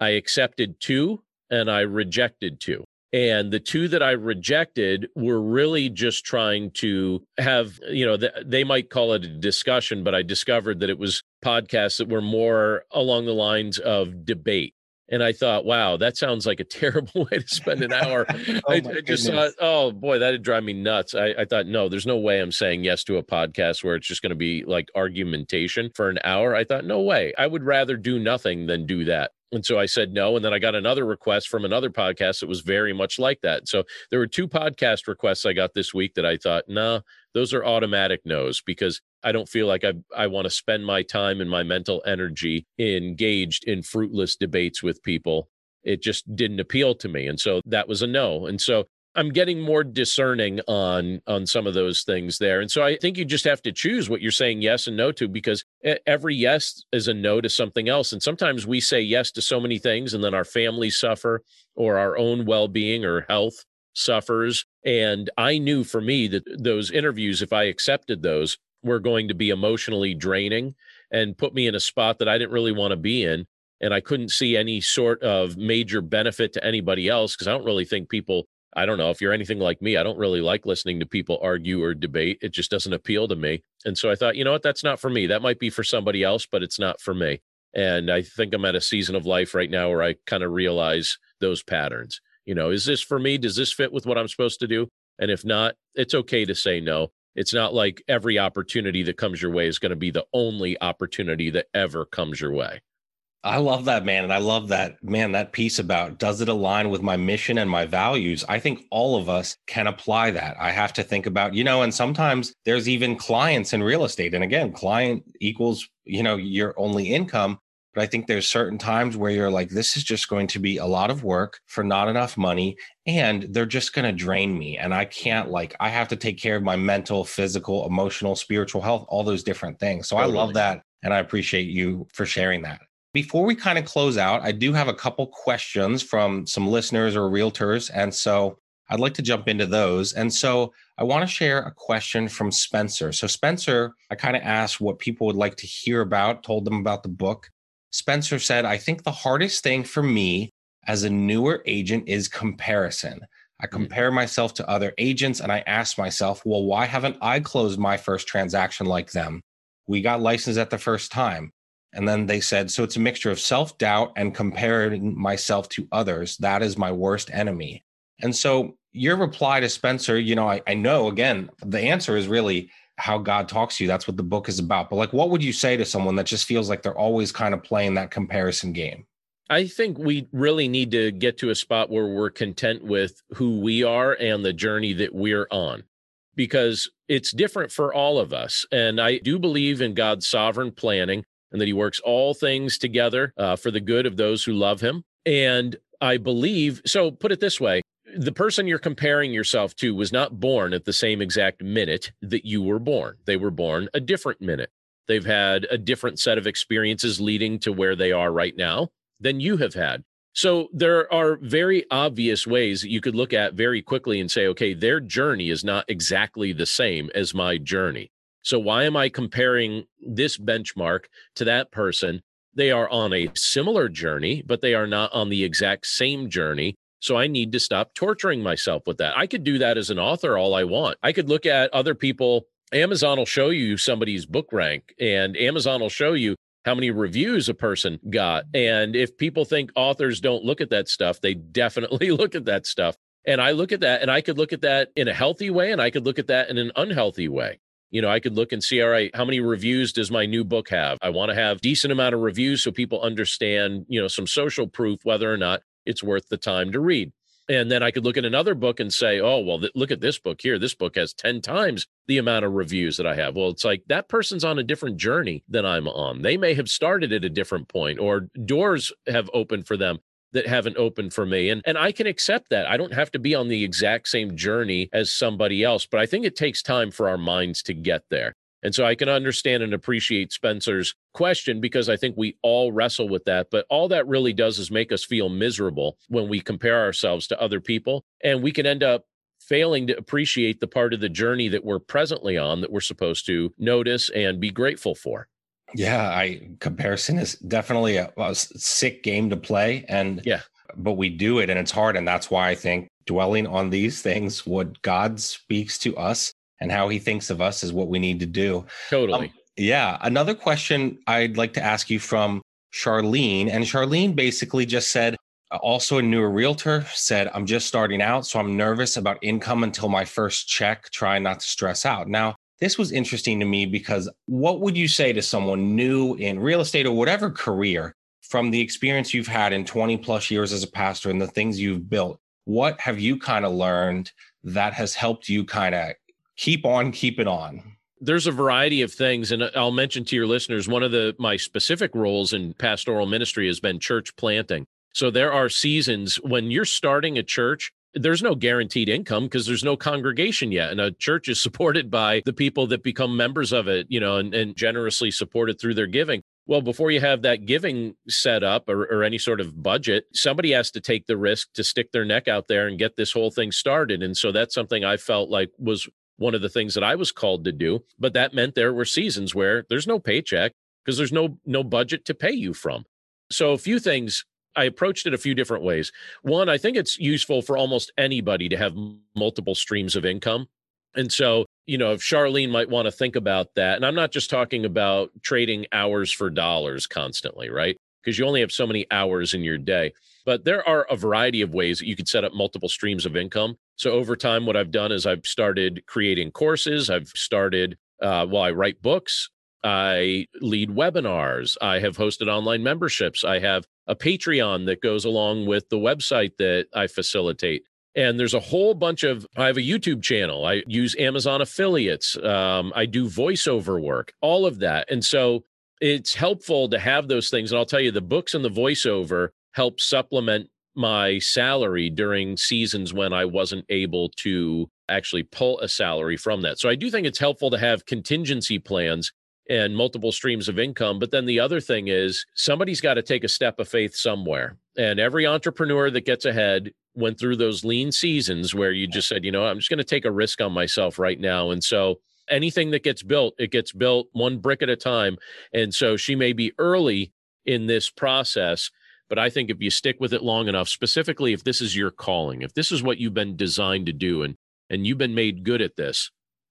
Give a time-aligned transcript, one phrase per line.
[0.00, 2.84] I accepted two and I rejected two.
[3.12, 8.64] And the two that I rejected were really just trying to have, you know, they
[8.64, 12.84] might call it a discussion, but I discovered that it was podcasts that were more
[12.92, 14.74] along the lines of debate.
[15.10, 18.26] And I thought, wow, that sounds like a terrible way to spend an hour.
[18.30, 21.14] oh I, I, just thought, oh boy, that'd drive me nuts.
[21.14, 24.06] I, I, thought, no, there's no way I'm saying yes to a podcast where it's
[24.06, 26.54] just going to be like argumentation for an hour.
[26.54, 27.32] I thought, no way.
[27.38, 29.32] I would rather do nothing than do that.
[29.52, 30.36] And so I said no.
[30.36, 33.68] And then I got another request from another podcast that was very much like that.
[33.68, 37.00] So there were two podcast requests I got this week that I thought, nah,
[37.34, 41.02] those are automatic no's because I don't feel like I I want to spend my
[41.02, 45.48] time and my mental energy engaged in fruitless debates with people.
[45.82, 47.26] It just didn't appeal to me.
[47.26, 48.46] And so that was a no.
[48.46, 48.84] And so
[49.18, 52.60] I'm getting more discerning on on some of those things there.
[52.60, 55.10] And so I think you just have to choose what you're saying yes and no
[55.10, 55.64] to because
[56.06, 58.12] every yes is a no to something else.
[58.12, 61.42] And sometimes we say yes to so many things and then our families suffer
[61.74, 64.64] or our own well-being or health suffers.
[64.84, 69.34] And I knew for me that those interviews, if I accepted those, were going to
[69.34, 70.76] be emotionally draining
[71.10, 73.48] and put me in a spot that I didn't really want to be in.
[73.80, 77.64] And I couldn't see any sort of major benefit to anybody else because I don't
[77.64, 79.96] really think people I don't know if you're anything like me.
[79.96, 82.38] I don't really like listening to people argue or debate.
[82.42, 83.62] It just doesn't appeal to me.
[83.84, 84.62] And so I thought, you know what?
[84.62, 85.26] That's not for me.
[85.26, 87.40] That might be for somebody else, but it's not for me.
[87.74, 90.52] And I think I'm at a season of life right now where I kind of
[90.52, 92.20] realize those patterns.
[92.44, 93.38] You know, is this for me?
[93.38, 94.88] Does this fit with what I'm supposed to do?
[95.18, 97.08] And if not, it's okay to say no.
[97.34, 100.80] It's not like every opportunity that comes your way is going to be the only
[100.80, 102.80] opportunity that ever comes your way.
[103.44, 104.24] I love that, man.
[104.24, 107.70] And I love that, man, that piece about does it align with my mission and
[107.70, 108.44] my values?
[108.48, 110.56] I think all of us can apply that.
[110.58, 114.34] I have to think about, you know, and sometimes there's even clients in real estate.
[114.34, 117.60] And again, client equals, you know, your only income.
[117.94, 120.76] But I think there's certain times where you're like, this is just going to be
[120.76, 122.76] a lot of work for not enough money.
[123.06, 124.78] And they're just going to drain me.
[124.78, 128.82] And I can't, like, I have to take care of my mental, physical, emotional, spiritual
[128.82, 130.08] health, all those different things.
[130.08, 130.36] So totally.
[130.36, 130.82] I love that.
[131.02, 132.80] And I appreciate you for sharing that.
[133.12, 137.16] Before we kind of close out, I do have a couple questions from some listeners
[137.16, 137.90] or realtors.
[137.92, 138.58] And so
[138.90, 140.12] I'd like to jump into those.
[140.12, 143.12] And so I want to share a question from Spencer.
[143.12, 146.80] So, Spencer, I kind of asked what people would like to hear about, told them
[146.80, 147.50] about the book.
[147.92, 150.50] Spencer said, I think the hardest thing for me
[150.86, 153.20] as a newer agent is comparison.
[153.60, 153.70] I mm.
[153.70, 157.96] compare myself to other agents and I ask myself, well, why haven't I closed my
[157.96, 159.42] first transaction like them?
[159.86, 161.52] We got licensed at the first time.
[161.94, 165.88] And then they said, so it's a mixture of self doubt and comparing myself to
[165.92, 166.36] others.
[166.38, 167.84] That is my worst enemy.
[168.20, 172.26] And so your reply to Spencer, you know, I, I know again, the answer is
[172.26, 173.88] really how God talks to you.
[173.88, 174.90] That's what the book is about.
[174.90, 177.54] But like, what would you say to someone that just feels like they're always kind
[177.54, 179.06] of playing that comparison game?
[179.50, 183.60] I think we really need to get to a spot where we're content with who
[183.60, 185.84] we are and the journey that we're on
[186.34, 188.66] because it's different for all of us.
[188.70, 193.32] And I do believe in God's sovereign planning and that he works all things together
[193.36, 195.04] uh, for the good of those who love him.
[195.26, 197.82] And I believe, so put it this way
[198.16, 202.44] the person you're comparing yourself to was not born at the same exact minute that
[202.44, 203.16] you were born.
[203.26, 204.70] They were born a different minute.
[205.06, 208.88] They've had a different set of experiences leading to where they are right now
[209.20, 210.04] than you have had.
[210.34, 214.46] So there are very obvious ways that you could look at very quickly and say,
[214.48, 218.10] okay, their journey is not exactly the same as my journey.
[218.48, 221.00] So why am I comparing this benchmark
[221.34, 222.22] to that person?
[222.54, 226.74] They are on a similar journey, but they are not on the exact same journey.
[226.98, 229.14] So I need to stop torturing myself with that.
[229.18, 230.96] I could do that as an author all I want.
[231.02, 232.46] I could look at other people.
[232.72, 236.34] Amazon will show you somebody's book rank, and Amazon will show you
[236.64, 238.44] how many reviews a person got.
[238.54, 242.66] And if people think authors don't look at that stuff, they definitely look at that
[242.66, 242.96] stuff.
[243.26, 245.70] And I look at that and I could look at that in a healthy way
[245.70, 247.58] and I could look at that in an unhealthy way
[247.90, 250.44] you know i could look and see all right how many reviews does my new
[250.44, 250.98] book have?
[251.02, 254.66] I want to have decent amount of reviews so people understand you know some social
[254.68, 257.12] proof whether or not it's worth the time to read.
[257.50, 260.00] And then i could look at another book and say oh well th- look at
[260.00, 260.58] this book here.
[260.58, 263.34] This book has 10 times the amount of reviews that i have.
[263.34, 266.22] Well it's like that person's on a different journey than i'm on.
[266.22, 269.98] They may have started at a different point or doors have opened for them
[270.32, 271.50] that haven't opened for me.
[271.50, 272.66] And and I can accept that.
[272.66, 276.06] I don't have to be on the exact same journey as somebody else, but I
[276.06, 278.34] think it takes time for our minds to get there.
[278.62, 283.08] And so I can understand and appreciate Spencer's question because I think we all wrestle
[283.08, 283.48] with that.
[283.50, 287.40] But all that really does is make us feel miserable when we compare ourselves to
[287.40, 288.04] other people.
[288.24, 289.04] And we can end up
[289.40, 293.26] failing to appreciate the part of the journey that we're presently on that we're supposed
[293.26, 295.28] to notice and be grateful for.
[295.74, 300.40] Yeah, I comparison is definitely a, a sick game to play, and yeah,
[300.76, 304.02] but we do it, and it's hard, and that's why I think dwelling on these
[304.02, 307.98] things, what God speaks to us and how He thinks of us, is what we
[307.98, 308.64] need to do.
[308.90, 309.28] Totally.
[309.28, 309.98] Um, yeah.
[310.02, 315.16] Another question I'd like to ask you from Charlene, and Charlene basically just said,
[315.62, 319.88] also a newer realtor said, I'm just starting out, so I'm nervous about income until
[319.88, 322.08] my first check, trying not to stress out.
[322.08, 326.40] Now, this was interesting to me because what would you say to someone new in
[326.40, 330.62] real estate or whatever career from the experience you've had in 20 plus years as
[330.62, 332.20] a pastor and the things you've built?
[332.44, 334.10] What have you kind of learned
[334.44, 335.92] that has helped you kind of
[336.36, 337.62] keep on keeping on?
[338.00, 341.36] There's a variety of things, and I'll mention to your listeners one of the my
[341.36, 344.66] specific roles in pastoral ministry has been church planting.
[344.94, 349.64] So there are seasons when you're starting a church there's no guaranteed income because there's
[349.64, 350.70] no congregation yet.
[350.70, 354.16] And a church is supported by the people that become members of it, you know,
[354.16, 356.22] and, and generously supported through their giving.
[356.46, 360.52] Well, before you have that giving set up or, or, any sort of budget, somebody
[360.52, 363.30] has to take the risk to stick their neck out there and get this whole
[363.30, 364.02] thing started.
[364.02, 367.12] And so that's something I felt like was one of the things that I was
[367.12, 367.84] called to do.
[367.98, 370.52] But that meant there were seasons where there's no paycheck
[370.84, 372.84] because there's no no budget to pay you from.
[373.30, 374.24] So a few things
[374.58, 375.92] I approached it a few different ways.
[376.22, 378.76] One, I think it's useful for almost anybody to have
[379.14, 380.48] multiple streams of income.
[380.94, 384.10] And so you know, if Charlene might want to think about that, and I'm not
[384.10, 387.76] just talking about trading hours for dollars constantly, right?
[388.02, 389.92] Because you only have so many hours in your day.
[390.24, 393.16] But there are a variety of ways that you could set up multiple streams of
[393.16, 393.58] income.
[393.76, 396.88] So over time, what I've done is I've started creating courses.
[396.88, 399.28] I've started, uh, well, I write books.
[399.64, 401.56] I lead webinars.
[401.60, 403.24] I have hosted online memberships.
[403.24, 407.64] I have a Patreon that goes along with the website that I facilitate.
[407.96, 410.44] And there's a whole bunch of, I have a YouTube channel.
[410.44, 412.16] I use Amazon affiliates.
[412.22, 414.88] Um, I do voiceover work, all of that.
[414.90, 415.44] And so
[415.80, 417.50] it's helpful to have those things.
[417.50, 422.94] And I'll tell you, the books and the voiceover help supplement my salary during seasons
[422.94, 426.60] when I wasn't able to actually pull a salary from that.
[426.60, 429.12] So I do think it's helpful to have contingency plans
[429.48, 430.98] and multiple streams of income.
[430.98, 434.58] But then the other thing is somebody's got to take a step of faith somewhere.
[434.76, 439.24] And every entrepreneur that gets ahead went through those lean seasons where you just said,
[439.24, 441.50] you know, I'm just going to take a risk on myself right now.
[441.50, 445.16] And so anything that gets built, it gets built one brick at a time.
[445.52, 447.12] And so she may be early
[447.46, 448.70] in this process.
[449.08, 451.90] But I think if you stick with it long enough, specifically if this is your
[451.90, 454.36] calling, if this is what you've been designed to do and
[454.70, 456.10] and you've been made good at this,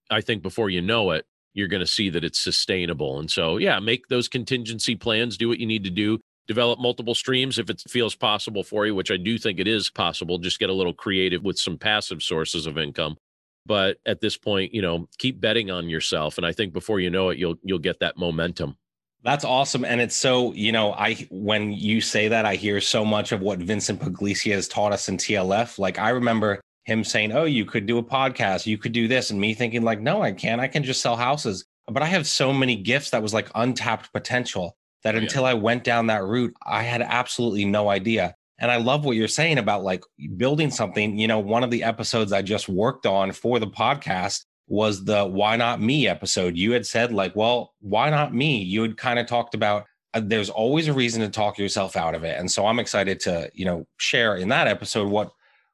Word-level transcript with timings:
I 0.10 0.22
think 0.22 0.42
before 0.42 0.72
you 0.72 0.82
know 0.82 1.12
it, 1.12 1.28
you're 1.58 1.68
going 1.68 1.82
to 1.82 1.88
see 1.88 2.10
that 2.12 2.24
it's 2.24 2.40
sustainable. 2.40 3.20
And 3.20 3.30
so, 3.30 3.58
yeah, 3.58 3.80
make 3.80 4.08
those 4.08 4.28
contingency 4.28 4.96
plans, 4.96 5.38
do 5.38 5.50
what 5.50 5.60
you 5.60 5.66
need 5.66 5.84
to 5.86 5.90
do 5.90 6.20
develop 6.48 6.80
multiple 6.80 7.14
streams 7.14 7.60
if 7.60 7.70
it 7.70 7.84
feels 7.88 8.16
possible 8.16 8.64
for 8.64 8.86
you, 8.86 8.96
which 8.96 9.12
I 9.12 9.18
do 9.18 9.38
think 9.38 9.60
it 9.60 9.68
is 9.68 9.90
possible. 9.90 10.38
Just 10.38 10.60
get 10.60 10.70
a 10.70 10.74
little 10.74 10.94
creative 10.94 11.44
with 11.44 11.60
some 11.60 11.78
passive 11.78 12.24
sources 12.24 12.66
of 12.66 12.78
income. 12.78 13.18
But 13.66 13.98
at 14.06 14.22
this 14.22 14.38
point, 14.38 14.74
you 14.74 14.82
know, 14.82 15.10
keep 15.18 15.42
betting 15.42 15.70
on 15.70 15.90
yourself. 15.90 16.38
And 16.38 16.48
I 16.48 16.54
think 16.54 16.72
before 16.72 17.02
you 17.02 17.10
know 17.10 17.30
it, 17.30 17.38
you'll 17.38 17.56
you'll 17.64 17.80
get 17.80 18.00
that 18.00 18.18
momentum. 18.18 18.78
That's 19.24 19.44
awesome. 19.44 19.84
And 19.84 20.00
it's 20.00 20.16
so, 20.16 20.54
you 20.54 20.72
know, 20.72 20.94
I 20.94 21.28
when 21.30 21.74
you 21.74 22.00
say 22.00 22.30
that, 22.30 22.46
I 22.46 22.56
hear 22.56 22.80
so 22.80 23.04
much 23.04 23.34
of 23.34 23.42
what 23.42 23.60
Vincent 23.60 24.00
Pugliese 24.00 24.54
has 24.54 24.70
taught 24.70 24.94
us 24.94 25.10
in 25.10 25.18
TLF. 25.18 25.78
Like 25.78 26.00
I 26.00 26.12
remember 26.12 26.62
him 26.88 27.04
saying, 27.04 27.34
Oh, 27.34 27.44
you 27.44 27.66
could 27.66 27.86
do 27.86 27.98
a 27.98 28.04
podcast, 28.04 28.66
you 28.66 28.78
could 28.78 28.94
do 28.94 29.08
this, 29.08 29.30
and 29.30 29.40
me 29.40 29.54
thinking, 29.54 29.84
like, 29.84 30.00
no, 30.00 30.24
I 30.24 30.32
can't. 30.32 30.62
I 30.62 30.68
can 30.68 30.84
just 30.84 31.02
sell 31.02 31.18
houses. 31.18 31.66
But 31.88 32.02
I 32.02 32.08
have 32.08 32.26
so 32.26 32.52
many 32.52 32.76
gifts 32.76 33.12
that 33.12 33.22
was 33.22 33.34
like 33.34 33.50
untapped 33.56 34.12
potential 34.12 34.76
that 35.04 35.16
until 35.16 35.46
I 35.46 35.54
went 35.54 35.84
down 35.84 36.08
that 36.08 36.24
route, 36.24 36.54
I 36.66 36.84
had 36.84 37.02
absolutely 37.02 37.64
no 37.66 37.90
idea. 37.90 38.36
And 38.60 38.72
I 38.72 38.78
love 38.78 39.06
what 39.06 39.16
you're 39.16 39.28
saying 39.28 39.58
about 39.58 39.84
like 39.84 40.04
building 40.36 40.72
something. 40.72 41.18
You 41.18 41.28
know, 41.28 41.40
one 41.40 41.64
of 41.64 41.72
the 41.72 41.84
episodes 41.84 42.34
I 42.34 42.42
just 42.42 42.68
worked 42.68 43.06
on 43.06 43.32
for 43.32 43.60
the 43.60 43.68
podcast 43.68 44.46
was 44.68 45.06
the 45.06 45.26
why 45.26 45.56
not 45.56 45.80
me 45.82 46.08
episode. 46.08 46.58
You 46.58 46.72
had 46.72 46.86
said, 46.86 47.14
like, 47.14 47.36
well, 47.36 47.74
why 47.80 48.10
not 48.10 48.34
me? 48.34 48.62
You 48.62 48.82
had 48.82 48.98
kind 48.98 49.20
of 49.20 49.28
talked 49.28 49.54
about 49.54 49.86
uh, 50.14 50.22
there's 50.24 50.50
always 50.50 50.88
a 50.88 50.94
reason 50.94 51.22
to 51.22 51.30
talk 51.30 51.58
yourself 51.58 51.96
out 51.96 52.16
of 52.16 52.24
it. 52.24 52.38
And 52.38 52.52
so 52.52 52.66
I'm 52.66 52.80
excited 52.80 53.20
to, 53.22 53.50
you 53.54 53.66
know, 53.66 53.86
share 53.98 54.36
in 54.36 54.50
that 54.50 54.68
episode 54.68 55.10
what 55.10 55.32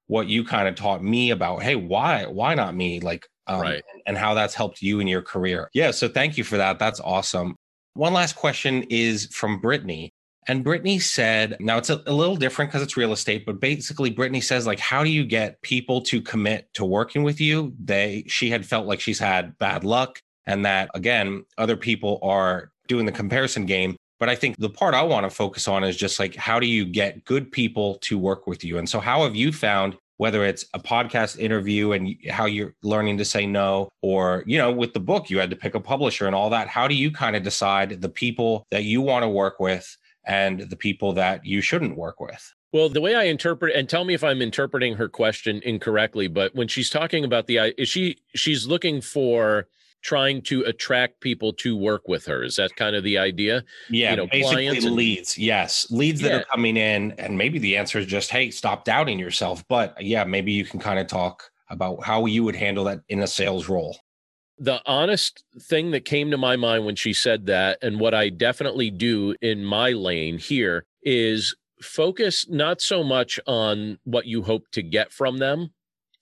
what 0.07 0.27
you 0.27 0.43
kind 0.43 0.67
of 0.67 0.75
taught 0.75 1.03
me 1.03 1.31
about, 1.31 1.63
hey, 1.63 1.75
why, 1.75 2.25
why 2.25 2.55
not 2.55 2.75
me? 2.75 2.99
Like 2.99 3.27
um, 3.47 3.61
right. 3.61 3.83
and 4.05 4.17
how 4.17 4.33
that's 4.33 4.53
helped 4.53 4.81
you 4.81 4.99
in 4.99 5.07
your 5.07 5.21
career. 5.21 5.69
Yeah. 5.73 5.91
So 5.91 6.07
thank 6.07 6.37
you 6.37 6.43
for 6.43 6.57
that. 6.57 6.79
That's 6.79 6.99
awesome. 6.99 7.55
One 7.93 8.13
last 8.13 8.35
question 8.35 8.83
is 8.89 9.27
from 9.27 9.59
Brittany. 9.59 10.11
And 10.47 10.63
Brittany 10.63 10.99
said, 10.99 11.55
now 11.59 11.77
it's 11.77 11.89
a, 11.89 12.03
a 12.05 12.11
little 12.13 12.35
different 12.35 12.69
because 12.69 12.81
it's 12.81 12.97
real 12.97 13.13
estate, 13.13 13.45
but 13.45 13.61
basically 13.61 14.09
Brittany 14.09 14.41
says, 14.41 14.67
like, 14.67 14.79
how 14.79 15.03
do 15.03 15.09
you 15.09 15.25
get 15.25 15.61
people 15.61 16.01
to 16.01 16.21
commit 16.21 16.67
to 16.73 16.83
working 16.83 17.23
with 17.23 17.39
you? 17.39 17.73
They 17.81 18.25
she 18.27 18.49
had 18.49 18.65
felt 18.65 18.85
like 18.85 18.99
she's 18.99 19.19
had 19.19 19.57
bad 19.57 19.83
luck 19.83 20.19
and 20.45 20.65
that 20.65 20.89
again, 20.95 21.45
other 21.57 21.77
people 21.77 22.19
are 22.21 22.71
doing 22.87 23.05
the 23.05 23.11
comparison 23.11 23.65
game. 23.65 23.95
But 24.23 24.29
I 24.29 24.35
think 24.35 24.55
the 24.55 24.69
part 24.69 24.93
I 24.93 25.01
want 25.01 25.25
to 25.25 25.29
focus 25.29 25.67
on 25.67 25.83
is 25.83 25.97
just 25.97 26.17
like 26.17 26.33
how 26.33 26.57
do 26.57 26.65
you 26.65 26.85
get 26.85 27.25
good 27.25 27.51
people 27.51 27.95
to 28.03 28.17
work 28.17 28.47
with 28.47 28.63
you? 28.63 28.77
And 28.77 28.87
so 28.87 29.01
how 29.01 29.23
have 29.23 29.35
you 29.35 29.51
found 29.51 29.97
whether 30.15 30.45
it's 30.45 30.63
a 30.73 30.79
podcast 30.79 31.37
interview 31.37 31.91
and 31.91 32.15
how 32.29 32.45
you're 32.45 32.73
learning 32.83 33.17
to 33.17 33.25
say 33.25 33.45
no 33.45 33.89
or 34.01 34.45
you 34.47 34.57
know 34.57 34.71
with 34.71 34.93
the 34.93 34.99
book 35.01 35.29
you 35.29 35.39
had 35.39 35.49
to 35.49 35.57
pick 35.57 35.75
a 35.75 35.79
publisher 35.81 36.25
and 36.25 36.33
all 36.33 36.49
that 36.51 36.69
how 36.69 36.87
do 36.87 36.95
you 36.95 37.11
kind 37.11 37.35
of 37.35 37.43
decide 37.43 38.01
the 38.01 38.07
people 38.07 38.65
that 38.71 38.85
you 38.85 39.01
want 39.01 39.23
to 39.23 39.27
work 39.27 39.59
with 39.59 39.97
and 40.23 40.69
the 40.69 40.77
people 40.77 41.11
that 41.11 41.45
you 41.45 41.59
shouldn't 41.59 41.97
work 41.97 42.21
with 42.21 42.53
well, 42.71 42.87
the 42.87 43.01
way 43.01 43.13
I 43.13 43.23
interpret 43.23 43.75
and 43.75 43.89
tell 43.89 44.05
me 44.05 44.13
if 44.13 44.23
I'm 44.23 44.41
interpreting 44.41 44.95
her 44.95 45.09
question 45.09 45.61
incorrectly, 45.65 46.27
but 46.27 46.55
when 46.55 46.69
she's 46.69 46.89
talking 46.89 47.25
about 47.25 47.47
the 47.47 47.57
is 47.77 47.89
she 47.89 48.19
she's 48.35 48.65
looking 48.67 49.01
for 49.01 49.67
trying 50.03 50.41
to 50.43 50.61
attract 50.63 51.21
people 51.21 51.53
to 51.53 51.75
work 51.75 52.07
with 52.07 52.25
her. 52.25 52.43
Is 52.43 52.57
that 52.57 52.75
kind 52.75 52.95
of 52.95 53.03
the 53.03 53.17
idea? 53.17 53.63
Yeah, 53.89 54.11
you 54.11 54.17
know, 54.17 54.27
basically 54.27 54.67
and- 54.67 54.83
leads. 54.91 55.37
Yes, 55.37 55.87
leads 55.89 56.21
that 56.21 56.29
yeah. 56.29 56.37
are 56.39 56.45
coming 56.45 56.77
in, 56.77 57.13
and 57.13 57.37
maybe 57.37 57.57
the 57.57 57.77
answer 57.77 57.97
is 57.99 58.05
just, 58.05 58.29
hey, 58.29 58.51
stop 58.51 58.85
doubting 58.85 59.17
yourself. 59.17 59.65
But 59.67 59.99
yeah, 60.01 60.23
maybe 60.23 60.51
you 60.51 60.65
can 60.65 60.79
kind 60.79 60.99
of 60.99 61.07
talk 61.07 61.49
about 61.69 62.03
how 62.03 62.25
you 62.25 62.43
would 62.43 62.55
handle 62.55 62.83
that 62.83 63.01
in 63.09 63.21
a 63.21 63.27
sales 63.27 63.67
role. 63.67 63.97
The 64.59 64.81
honest 64.85 65.43
thing 65.59 65.91
that 65.91 66.05
came 66.05 66.29
to 66.29 66.37
my 66.37 66.55
mind 66.55 66.85
when 66.85 66.95
she 66.95 67.13
said 67.13 67.47
that, 67.47 67.79
and 67.81 67.99
what 67.99 68.13
I 68.13 68.29
definitely 68.29 68.91
do 68.91 69.35
in 69.41 69.65
my 69.65 69.89
lane 69.89 70.37
here 70.37 70.85
is 71.01 71.55
focus 71.81 72.47
not 72.47 72.79
so 72.81 73.03
much 73.03 73.39
on 73.47 73.97
what 74.03 74.25
you 74.25 74.43
hope 74.43 74.69
to 74.71 74.83
get 74.83 75.11
from 75.11 75.37
them, 75.37 75.73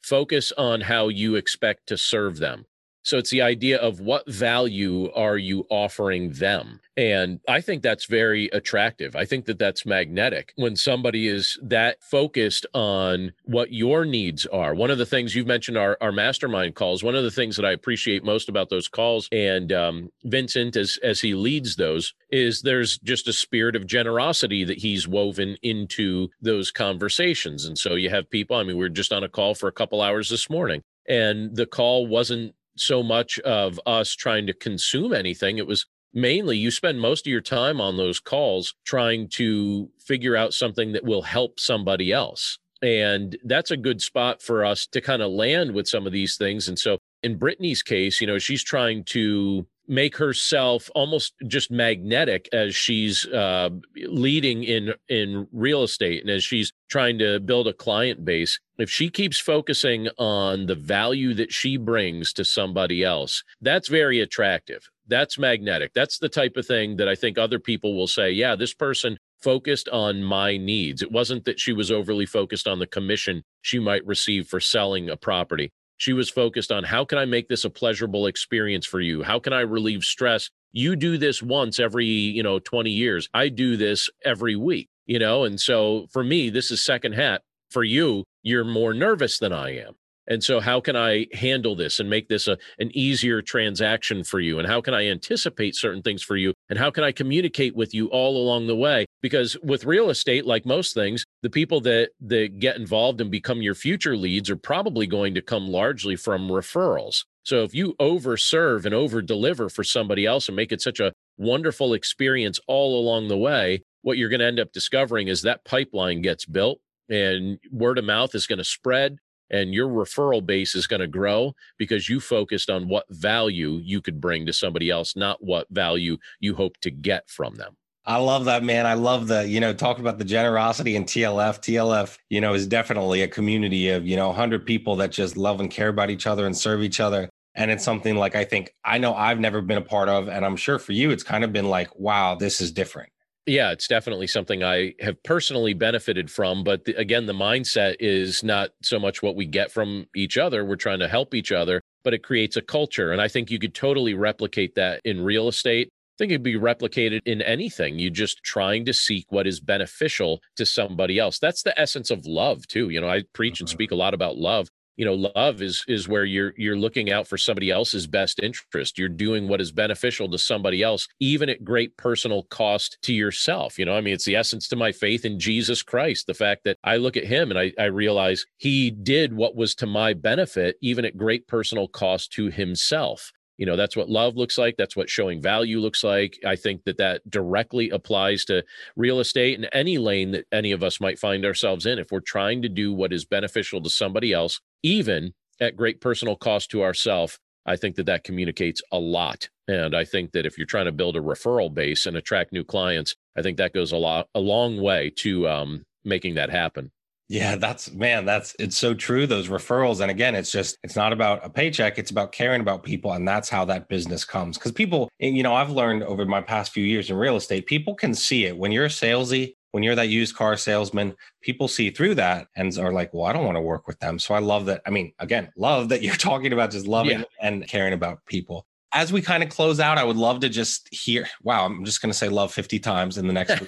focus 0.02 0.52
on 0.58 0.82
how 0.82 1.10
you 1.10 1.36
expect 1.36 1.88
to 1.88 1.98
serve 1.98 2.38
them. 2.38 2.66
So 3.04 3.18
it's 3.18 3.30
the 3.30 3.42
idea 3.42 3.78
of 3.78 4.00
what 4.00 4.30
value 4.30 5.12
are 5.14 5.38
you 5.38 5.66
offering 5.70 6.32
them? 6.34 6.80
And 6.98 7.40
I 7.48 7.62
think 7.62 7.82
that's 7.82 8.06
very 8.06 8.48
attractive. 8.50 9.16
I 9.16 9.26
think 9.26 9.46
that 9.46 9.58
that's 9.58 9.86
magnetic 9.86 10.54
when 10.56 10.76
somebody 10.76 11.28
is 11.28 11.58
that 11.64 12.04
focused 12.04 12.66
on 12.74 13.32
what 13.46 13.74
your 13.74 14.06
needs 14.06 14.46
are. 14.48 14.76
One 14.76 14.92
of 14.92 14.98
the 14.98 15.06
things 15.06 15.34
you've 15.34 15.48
mentioned 15.48 15.78
are 15.78 15.98
our 16.02 16.12
mastermind 16.12 16.76
calls. 16.76 17.04
One 17.04 17.16
of 17.16 17.24
the 17.24 17.32
things 17.32 17.56
that 17.56 17.66
I 17.66 17.72
appreciate 17.72 18.24
most 18.24 18.50
about 18.50 18.70
those 18.70 18.88
calls 18.88 19.28
and 19.32 19.72
um, 19.72 20.12
Vincent 20.26 20.76
as 20.76 21.00
as 21.02 21.22
he 21.22 21.34
leads 21.34 21.76
those 21.76 22.14
is 22.30 22.62
there's 22.62 23.00
just 23.00 23.28
a 23.28 23.34
spirit 23.34 23.76
of 23.76 23.88
generosity 23.88 24.64
that 24.66 24.78
he's 24.78 25.08
woven 25.08 25.58
into 25.64 26.30
those 26.42 26.72
conversations. 26.72 27.66
And 27.66 27.78
so 27.78 27.96
you 27.96 28.10
have 28.10 28.30
people. 28.30 28.58
I 28.58 28.64
mean, 28.64 28.78
we 28.78 28.86
are 28.86 28.90
just 28.90 29.14
on 29.14 29.24
a 29.24 29.30
call 29.30 29.56
for 29.56 29.68
a 29.68 29.74
couple 29.74 30.02
hours 30.02 30.30
this 30.30 30.50
morning, 30.50 30.84
and 31.08 31.56
the 31.56 31.66
call 31.66 32.06
wasn't 32.06 32.54
so 32.78 33.04
much 33.04 33.40
of 33.40 33.80
us 33.86 34.16
trying 34.16 34.48
to 34.48 34.54
consume 34.54 35.14
anything. 35.14 35.58
It 35.58 35.68
was 35.68 35.86
mainly 36.14 36.58
you 36.58 36.72
spend 36.72 37.00
most 37.00 37.26
of 37.26 37.32
your 37.32 37.42
time 37.42 37.80
on 37.80 37.98
those 37.98 38.20
calls 38.20 38.74
trying 38.86 39.30
to 39.30 39.90
figure 40.00 40.36
out 40.36 40.54
something 40.54 40.92
that 40.94 41.04
will 41.04 41.22
help 41.22 41.60
somebody 41.60 42.12
else. 42.12 42.58
And 42.82 43.38
that's 43.44 43.72
a 43.72 43.78
good 43.78 44.02
spot 44.02 44.42
for 44.42 44.66
us 44.66 44.88
to 44.88 45.02
kind 45.02 45.22
of 45.22 45.32
land 45.32 45.74
with 45.74 45.88
some 45.88 46.08
of 46.08 46.14
these 46.14 46.36
things. 46.36 46.68
And 46.68 46.80
so 46.80 46.98
in 47.22 47.38
Brittany's 47.38 47.84
case, 47.84 48.20
you 48.20 48.28
know, 48.28 48.40
she's 48.40 48.64
trying 48.64 49.04
to 49.06 49.68
make 49.92 50.16
herself 50.16 50.90
almost 50.96 51.34
just 51.48 51.70
magnetic 51.70 52.48
as 52.54 52.74
she's 52.74 53.28
uh, 53.28 53.70
leading 54.08 54.64
in 54.64 54.94
in 55.10 55.48
real 55.52 55.84
estate 55.84 56.22
and 56.22 56.30
as 56.30 56.44
she's 56.44 56.72
trying 56.90 57.20
to 57.20 57.40
build 57.42 57.68
a 57.68 57.74
client 57.74 58.24
base. 58.24 58.58
If 58.78 58.90
she 58.90 59.10
keeps 59.10 59.38
focusing 59.38 60.08
on 60.18 60.66
the 60.66 60.76
value 60.76 61.34
that 61.34 61.52
she 61.52 61.76
brings 61.76 62.32
to 62.34 62.46
somebody 62.46 63.04
else 63.04 63.44
that's 63.62 63.90
very 63.90 64.22
attractive. 64.22 64.90
That's 65.08 65.38
magnetic. 65.38 65.92
That's 65.94 66.20
the 66.20 66.30
type 66.30 66.56
of 66.56 66.66
thing 66.66 66.96
that 66.98 67.10
i 67.10 67.16
think 67.16 67.38
other 67.38 67.60
people 67.60 67.96
will 67.96 68.08
say 68.08 68.32
yeah 68.32 68.56
this 68.56 68.74
person 68.74 69.18
focused 69.42 69.90
on 69.90 70.24
my 70.24 70.56
needs. 70.56 71.02
It 71.02 71.12
wasn't 71.12 71.46
that 71.46 71.60
she 71.60 71.74
was 71.74 71.92
overly 71.92 72.26
focused 72.26 72.68
on 72.68 72.80
the 72.80 72.88
commission 72.88 73.44
she 73.62 73.80
might 73.80 74.06
receive 74.06 74.48
for 74.48 74.60
selling 74.60 75.10
a 75.10 75.18
property 75.18 75.72
she 76.02 76.14
was 76.14 76.32
focused 76.32 76.72
on 76.72 76.84
how 76.84 77.06
can 77.06 77.20
I 77.20 77.26
make 77.26 77.48
this 77.48 77.64
a 77.64 77.70
pleasurable 77.70 78.26
experience 78.26 78.88
for 78.88 79.00
you? 79.00 79.22
How 79.22 79.38
can 79.38 79.54
I 79.54 79.60
relieve 79.60 80.04
stress? 80.04 80.50
You 80.72 80.96
do 80.96 81.16
this 81.16 81.44
once 81.44 81.80
every, 81.80 82.08
you 82.08 82.42
know, 82.42 82.58
20 82.58 82.90
years. 82.90 83.30
I 83.36 83.50
do 83.50 83.78
this 83.78 84.10
every 84.26 84.56
week, 84.56 84.90
you 85.06 85.20
know? 85.20 85.44
And 85.44 85.62
so 85.62 86.08
for 86.12 86.24
me, 86.24 86.50
this 86.50 86.72
is 86.72 86.84
second 86.84 87.14
hat. 87.14 87.44
For 87.70 87.84
you, 87.84 88.24
you're 88.42 88.66
more 88.66 88.96
nervous 88.96 89.38
than 89.38 89.54
I 89.54 89.78
am. 89.78 89.94
And 90.28 90.44
so, 90.44 90.60
how 90.60 90.80
can 90.80 90.96
I 90.96 91.28
handle 91.34 91.76
this 91.76 92.00
and 92.00 92.10
make 92.10 92.30
this 92.30 92.48
a, 92.48 92.58
an 92.80 92.96
easier 92.96 93.42
transaction 93.42 94.24
for 94.24 94.40
you? 94.40 94.60
And 94.60 94.68
how 94.68 94.82
can 94.82 94.94
I 94.94 95.08
anticipate 95.08 95.76
certain 95.76 96.02
things 96.02 96.22
for 96.24 96.36
you? 96.36 96.54
And 96.70 96.78
how 96.78 96.92
can 96.92 97.04
I 97.04 97.12
communicate 97.12 97.76
with 97.76 97.94
you 97.94 98.08
all 98.08 98.38
along 98.38 98.68
the 98.68 98.76
way? 98.76 99.06
Because 99.22 99.58
with 99.64 99.86
real 99.86 100.10
estate, 100.10 100.46
like 100.46 100.66
most 100.66 100.94
things, 100.94 101.26
the 101.42 101.50
people 101.50 101.82
that 101.82 102.12
that 102.22 102.60
get 102.60 102.78
involved 102.78 103.20
and 103.20 103.32
become 103.32 103.62
your 103.62 103.76
future 103.76 104.16
leads 104.16 104.50
are 104.50 104.56
probably 104.56 105.08
going 105.08 105.34
to 105.36 105.42
come 105.42 105.68
largely 105.68 106.16
from 106.16 106.50
referrals. 106.50 107.24
So 107.44 107.64
if 107.64 107.74
you 107.74 107.96
overserve 108.00 108.86
and 108.86 108.94
over 108.94 109.22
deliver 109.22 109.70
for 109.70 109.84
somebody 109.84 110.26
else 110.26 110.48
and 110.48 110.56
make 110.56 110.72
it 110.72 110.82
such 110.82 111.00
a 111.00 111.14
wonderful 111.38 111.94
experience 111.94 112.60
all 112.68 113.00
along 113.00 113.28
the 113.28 113.38
way, 113.38 113.82
what 114.04 114.18
you're 114.18 114.30
going 114.30 114.42
to 114.42 114.46
end 114.46 114.60
up 114.60 114.72
discovering 114.72 115.28
is 115.28 115.42
that 115.42 115.66
pipeline 115.66 116.22
gets 116.22 116.46
built 116.46 116.80
and 117.10 117.60
word 117.72 117.98
of 117.98 118.06
mouth 118.06 118.36
is 118.36 118.48
going 118.48 118.60
to 118.60 118.64
spread 118.64 119.18
and 119.52 119.74
your 119.74 119.88
referral 119.88 120.44
base 120.44 120.74
is 120.74 120.88
going 120.88 121.02
to 121.02 121.08
grow 121.08 121.54
because 121.78 122.10
you 122.10 122.20
focused 122.20 122.70
on 122.70 122.88
what 122.88 123.06
value 123.10 123.80
you 123.84 124.02
could 124.02 124.20
bring 124.20 124.46
to 124.46 124.54
somebody 124.54 124.90
else, 124.90 125.16
not 125.16 125.44
what 125.44 125.68
value 125.70 126.18
you 126.40 126.56
hope 126.56 126.78
to 126.80 126.90
get 126.90 127.30
from 127.30 127.56
them. 127.56 127.76
I 128.04 128.18
love 128.18 128.46
that, 128.46 128.64
man. 128.64 128.88
I 128.88 128.96
love 128.96 129.28
the, 129.28 129.48
you 129.48 129.60
know, 129.60 129.74
talking 129.74 130.04
about 130.04 130.18
the 130.18 130.26
generosity 130.26 130.96
in 130.96 131.04
TLF. 131.04 131.60
TLF, 131.60 132.18
you 132.30 132.42
know, 132.42 132.56
is 132.56 132.66
definitely 132.66 133.22
a 133.22 133.28
community 133.28 133.90
of, 133.90 134.08
you 134.08 134.16
know, 134.16 134.28
100 134.28 134.66
people 134.66 134.96
that 134.96 135.12
just 135.12 135.38
love 135.38 135.60
and 135.60 135.70
care 135.70 135.90
about 135.90 136.10
each 136.10 136.26
other 136.26 136.48
and 136.48 136.58
serve 136.58 136.82
each 136.82 137.00
other. 137.00 137.30
And 137.54 137.70
it's 137.70 137.84
something 137.84 138.16
like 138.16 138.36
I 138.36 138.44
think 138.44 138.74
I 138.84 138.98
know 138.98 139.14
I've 139.14 139.40
never 139.40 139.62
been 139.62 139.78
a 139.78 139.84
part 139.84 140.10
of. 140.10 140.30
And 140.30 140.44
I'm 140.44 140.56
sure 140.56 140.80
for 140.80 140.94
you, 140.94 141.12
it's 141.12 141.24
kind 141.24 141.44
of 141.44 141.54
been 141.54 141.70
like, 141.70 141.96
wow, 141.96 142.34
this 142.34 142.60
is 142.60 142.72
different. 142.72 143.12
Yeah, 143.48 143.72
it's 143.72 143.88
definitely 143.88 144.28
something 144.28 144.64
I 144.64 144.94
have 145.00 145.22
personally 145.24 145.74
benefited 145.74 146.30
from. 146.30 146.64
But 146.64 146.86
the, 146.86 146.94
again, 146.96 147.26
the 147.26 147.34
mindset 147.34 147.96
is 148.00 148.44
not 148.44 148.70
so 148.84 149.00
much 149.00 149.24
what 149.24 149.36
we 149.36 149.46
get 149.46 149.72
from 149.72 150.06
each 150.16 150.38
other. 150.38 150.64
We're 150.64 150.76
trying 150.76 151.00
to 151.00 151.08
help 151.08 151.34
each 151.34 151.52
other, 151.52 151.82
but 152.04 152.14
it 152.14 152.24
creates 152.24 152.56
a 152.56 152.62
culture. 152.62 153.12
And 153.12 153.20
I 153.20 153.28
think 153.28 153.50
you 153.50 153.58
could 153.58 153.74
totally 153.74 154.14
replicate 154.14 154.76
that 154.76 155.02
in 155.04 155.24
real 155.24 155.48
estate. 155.48 155.90
I 155.90 156.16
think 156.20 156.32
it'd 156.32 156.44
be 156.44 156.54
replicated 156.54 157.22
in 157.26 157.42
anything. 157.42 157.98
You're 157.98 158.12
just 158.12 158.44
trying 158.44 158.86
to 158.86 158.94
seek 158.94 159.26
what 159.30 159.48
is 159.48 159.60
beneficial 159.60 160.40
to 160.58 160.66
somebody 160.66 161.18
else. 161.18 161.40
That's 161.40 161.64
the 161.64 161.80
essence 161.80 162.12
of 162.12 162.28
love, 162.28 162.68
too. 162.68 162.90
You 162.90 163.02
know, 163.02 163.10
I 163.10 163.24
preach 163.34 163.60
and 163.60 163.68
mm-hmm. 163.68 163.74
speak 163.74 163.92
a 163.92 163.96
lot 163.96 164.14
about 164.14 164.38
love 164.38 164.70
you 164.98 165.06
know 165.06 165.32
love 165.36 165.62
is 165.62 165.84
is 165.88 166.08
where 166.08 166.26
you're 166.26 166.54
you're 166.58 166.78
looking 166.78 167.12
out 167.12 167.28
for 167.28 167.38
somebody 167.38 167.72
else's 167.72 168.08
best 168.08 168.40
interest. 168.42 168.98
You're 168.98 169.10
doing 169.10 169.48
what 169.48 169.62
is 169.62 169.72
beneficial 169.72 170.30
to 170.32 170.38
somebody 170.38 170.84
else 170.84 171.08
even 171.20 171.50
at 171.50 171.64
great 171.64 171.96
personal 171.98 172.44
cost 172.44 172.98
to 173.04 173.14
yourself. 173.14 173.80
You 173.80 173.86
know 173.86 173.96
i 173.96 174.02
mean 174.02 174.14
it's 174.14 174.26
the 174.26 174.36
essence 174.36 174.68
to 174.68 174.76
my 174.76 174.92
faith 174.92 175.26
in 175.26 175.40
jesus 175.40 175.84
christ 175.84 176.28
the 176.28 176.34
fact 176.34 176.64
that 176.64 176.78
i 176.84 176.98
look 176.98 177.18
at 177.18 177.26
him 177.26 177.52
and 177.52 177.60
i, 177.60 177.72
I 177.78 177.86
realize 177.86 178.46
he 178.58 178.92
did 178.92 179.34
what 179.34 179.56
was 179.56 179.76
to 179.76 179.86
my 179.86 180.14
benefit 180.14 180.78
even 180.82 181.06
at 181.06 181.18
great 181.18 181.48
personal 181.48 181.88
cost 181.88 182.32
to 182.34 182.50
himself 182.50 183.32
you 183.62 183.68
know 183.68 183.76
that's 183.76 183.96
what 183.96 184.10
love 184.10 184.36
looks 184.36 184.58
like 184.58 184.76
that's 184.76 184.96
what 184.96 185.08
showing 185.08 185.40
value 185.40 185.80
looks 185.80 186.04
like. 186.04 186.40
I 186.44 186.56
think 186.56 186.84
that 186.86 186.98
that 186.98 187.22
directly 187.30 187.92
applies 187.92 188.44
to 188.46 188.64
real 188.96 189.20
estate 189.20 189.60
and 189.60 189.70
any 189.72 190.00
lane 190.00 190.32
that 190.32 190.48
any 190.52 190.72
of 190.72 190.82
us 190.82 191.00
might 191.00 191.20
find 191.20 191.46
ourselves 191.46 191.86
in. 191.86 192.00
If 192.00 192.12
we're 192.12 192.22
trying 192.22 192.64
to 192.64 192.70
do 192.70 192.92
what 192.92 193.14
is 193.14 193.24
beneficial 193.24 193.80
to 193.84 193.90
somebody 193.92 194.34
else 194.34 194.60
even 194.82 195.36
at 195.60 195.78
great 195.78 196.02
personal 196.02 196.36
cost 196.36 196.72
to 196.72 196.82
ourselves 196.82 197.38
i 197.68 197.76
think 197.76 197.96
that 197.98 198.08
that 198.08 198.24
communicates 198.24 198.82
a 198.92 198.98
lot. 198.98 199.48
And 199.68 199.96
i 199.96 200.06
think 200.06 200.32
that 200.32 200.48
if 200.48 200.58
you're 200.58 200.66
trying 200.66 200.86
to 200.86 200.92
build 200.92 201.16
a 201.16 201.22
referral 201.22 201.72
base 201.72 202.08
and 202.08 202.18
attract 202.18 202.52
new 202.52 202.64
clients 202.64 203.16
i 203.38 203.44
think 203.44 203.58
that 203.58 203.74
goes 203.74 203.92
a 203.92 203.98
lot 203.98 204.28
a 204.34 204.40
long 204.40 204.82
way 204.82 205.12
to 205.18 205.48
um, 205.48 205.86
making 206.04 206.34
that 206.34 206.50
happen 206.50 206.90
yeah, 207.32 207.56
that's 207.56 207.94
man, 207.94 208.26
that's 208.26 208.54
it's 208.60 208.76
so 208.76 208.94
true. 208.94 209.26
Those 209.26 209.48
referrals. 209.48 210.02
And 210.02 210.12
again, 210.12 210.36
it's 210.36 210.52
just, 210.52 210.78
it's 210.84 210.98
not 210.98 211.14
about 211.14 211.40
a 211.46 211.50
paycheck, 211.50 211.98
it's 211.98 212.12
about 212.12 212.34
caring 212.34 212.60
about 212.60 212.84
people. 212.84 213.14
And 213.14 213.26
that's 213.26 213.48
how 213.48 213.64
that 213.66 213.88
business 213.88 214.26
comes. 214.26 214.58
Cause 214.58 214.74
people, 214.74 215.10
eh, 215.22 215.30
you 215.30 215.42
know, 215.42 215.54
I've 215.54 215.70
learned 215.70 216.04
over 216.04 216.26
my 216.26 216.42
past 216.42 216.74
few 216.74 216.84
years 216.84 217.10
in 217.10 217.16
real 217.16 217.38
estate, 217.38 217.68
people 217.68 217.96
can 217.96 218.14
see 218.14 218.48
it 218.48 218.58
when 218.58 218.74
you're 218.74 218.90
salesy, 218.90 219.56
when 219.72 219.82
you're 219.82 219.96
that 219.96 220.10
used 220.10 220.36
car 220.36 220.58
salesman, 220.58 221.16
people 221.42 221.70
see 221.70 221.90
through 221.90 222.16
that 222.16 222.50
and 222.58 222.78
are 222.78 222.92
like, 222.92 223.14
well, 223.14 223.28
I 223.28 223.32
don't 223.32 223.46
want 223.46 223.56
to 223.56 223.62
work 223.62 223.88
with 223.88 223.98
them. 224.00 224.20
So 224.20 224.34
I 224.34 224.40
love 224.40 224.66
that. 224.66 224.82
I 224.86 224.90
mean, 224.90 225.14
again, 225.20 225.54
love 225.56 225.88
that 225.88 226.02
you're 226.02 226.16
talking 226.18 226.52
about 226.52 226.72
just 226.72 226.86
loving 226.86 227.20
yeah. 227.20 227.26
and 227.40 227.66
caring 227.66 227.94
about 227.94 228.26
people 228.26 228.66
as 228.94 229.14
we 229.14 229.22
kind 229.22 229.42
of 229.44 229.50
close 229.50 229.80
out, 229.80 229.98
I 229.98 230.04
would 230.04 230.18
love 230.18 230.42
to 230.42 230.50
just 230.50 230.90
hear. 230.94 231.28
Wow, 231.44 231.66
I'm 231.66 231.86
just 231.86 232.02
going 232.02 232.12
to 232.12 232.18
say 232.18 232.30
love 232.30 232.54
50 232.54 232.80
times 232.80 233.18
in 233.18 233.28
the 233.28 233.34
next 233.34 233.62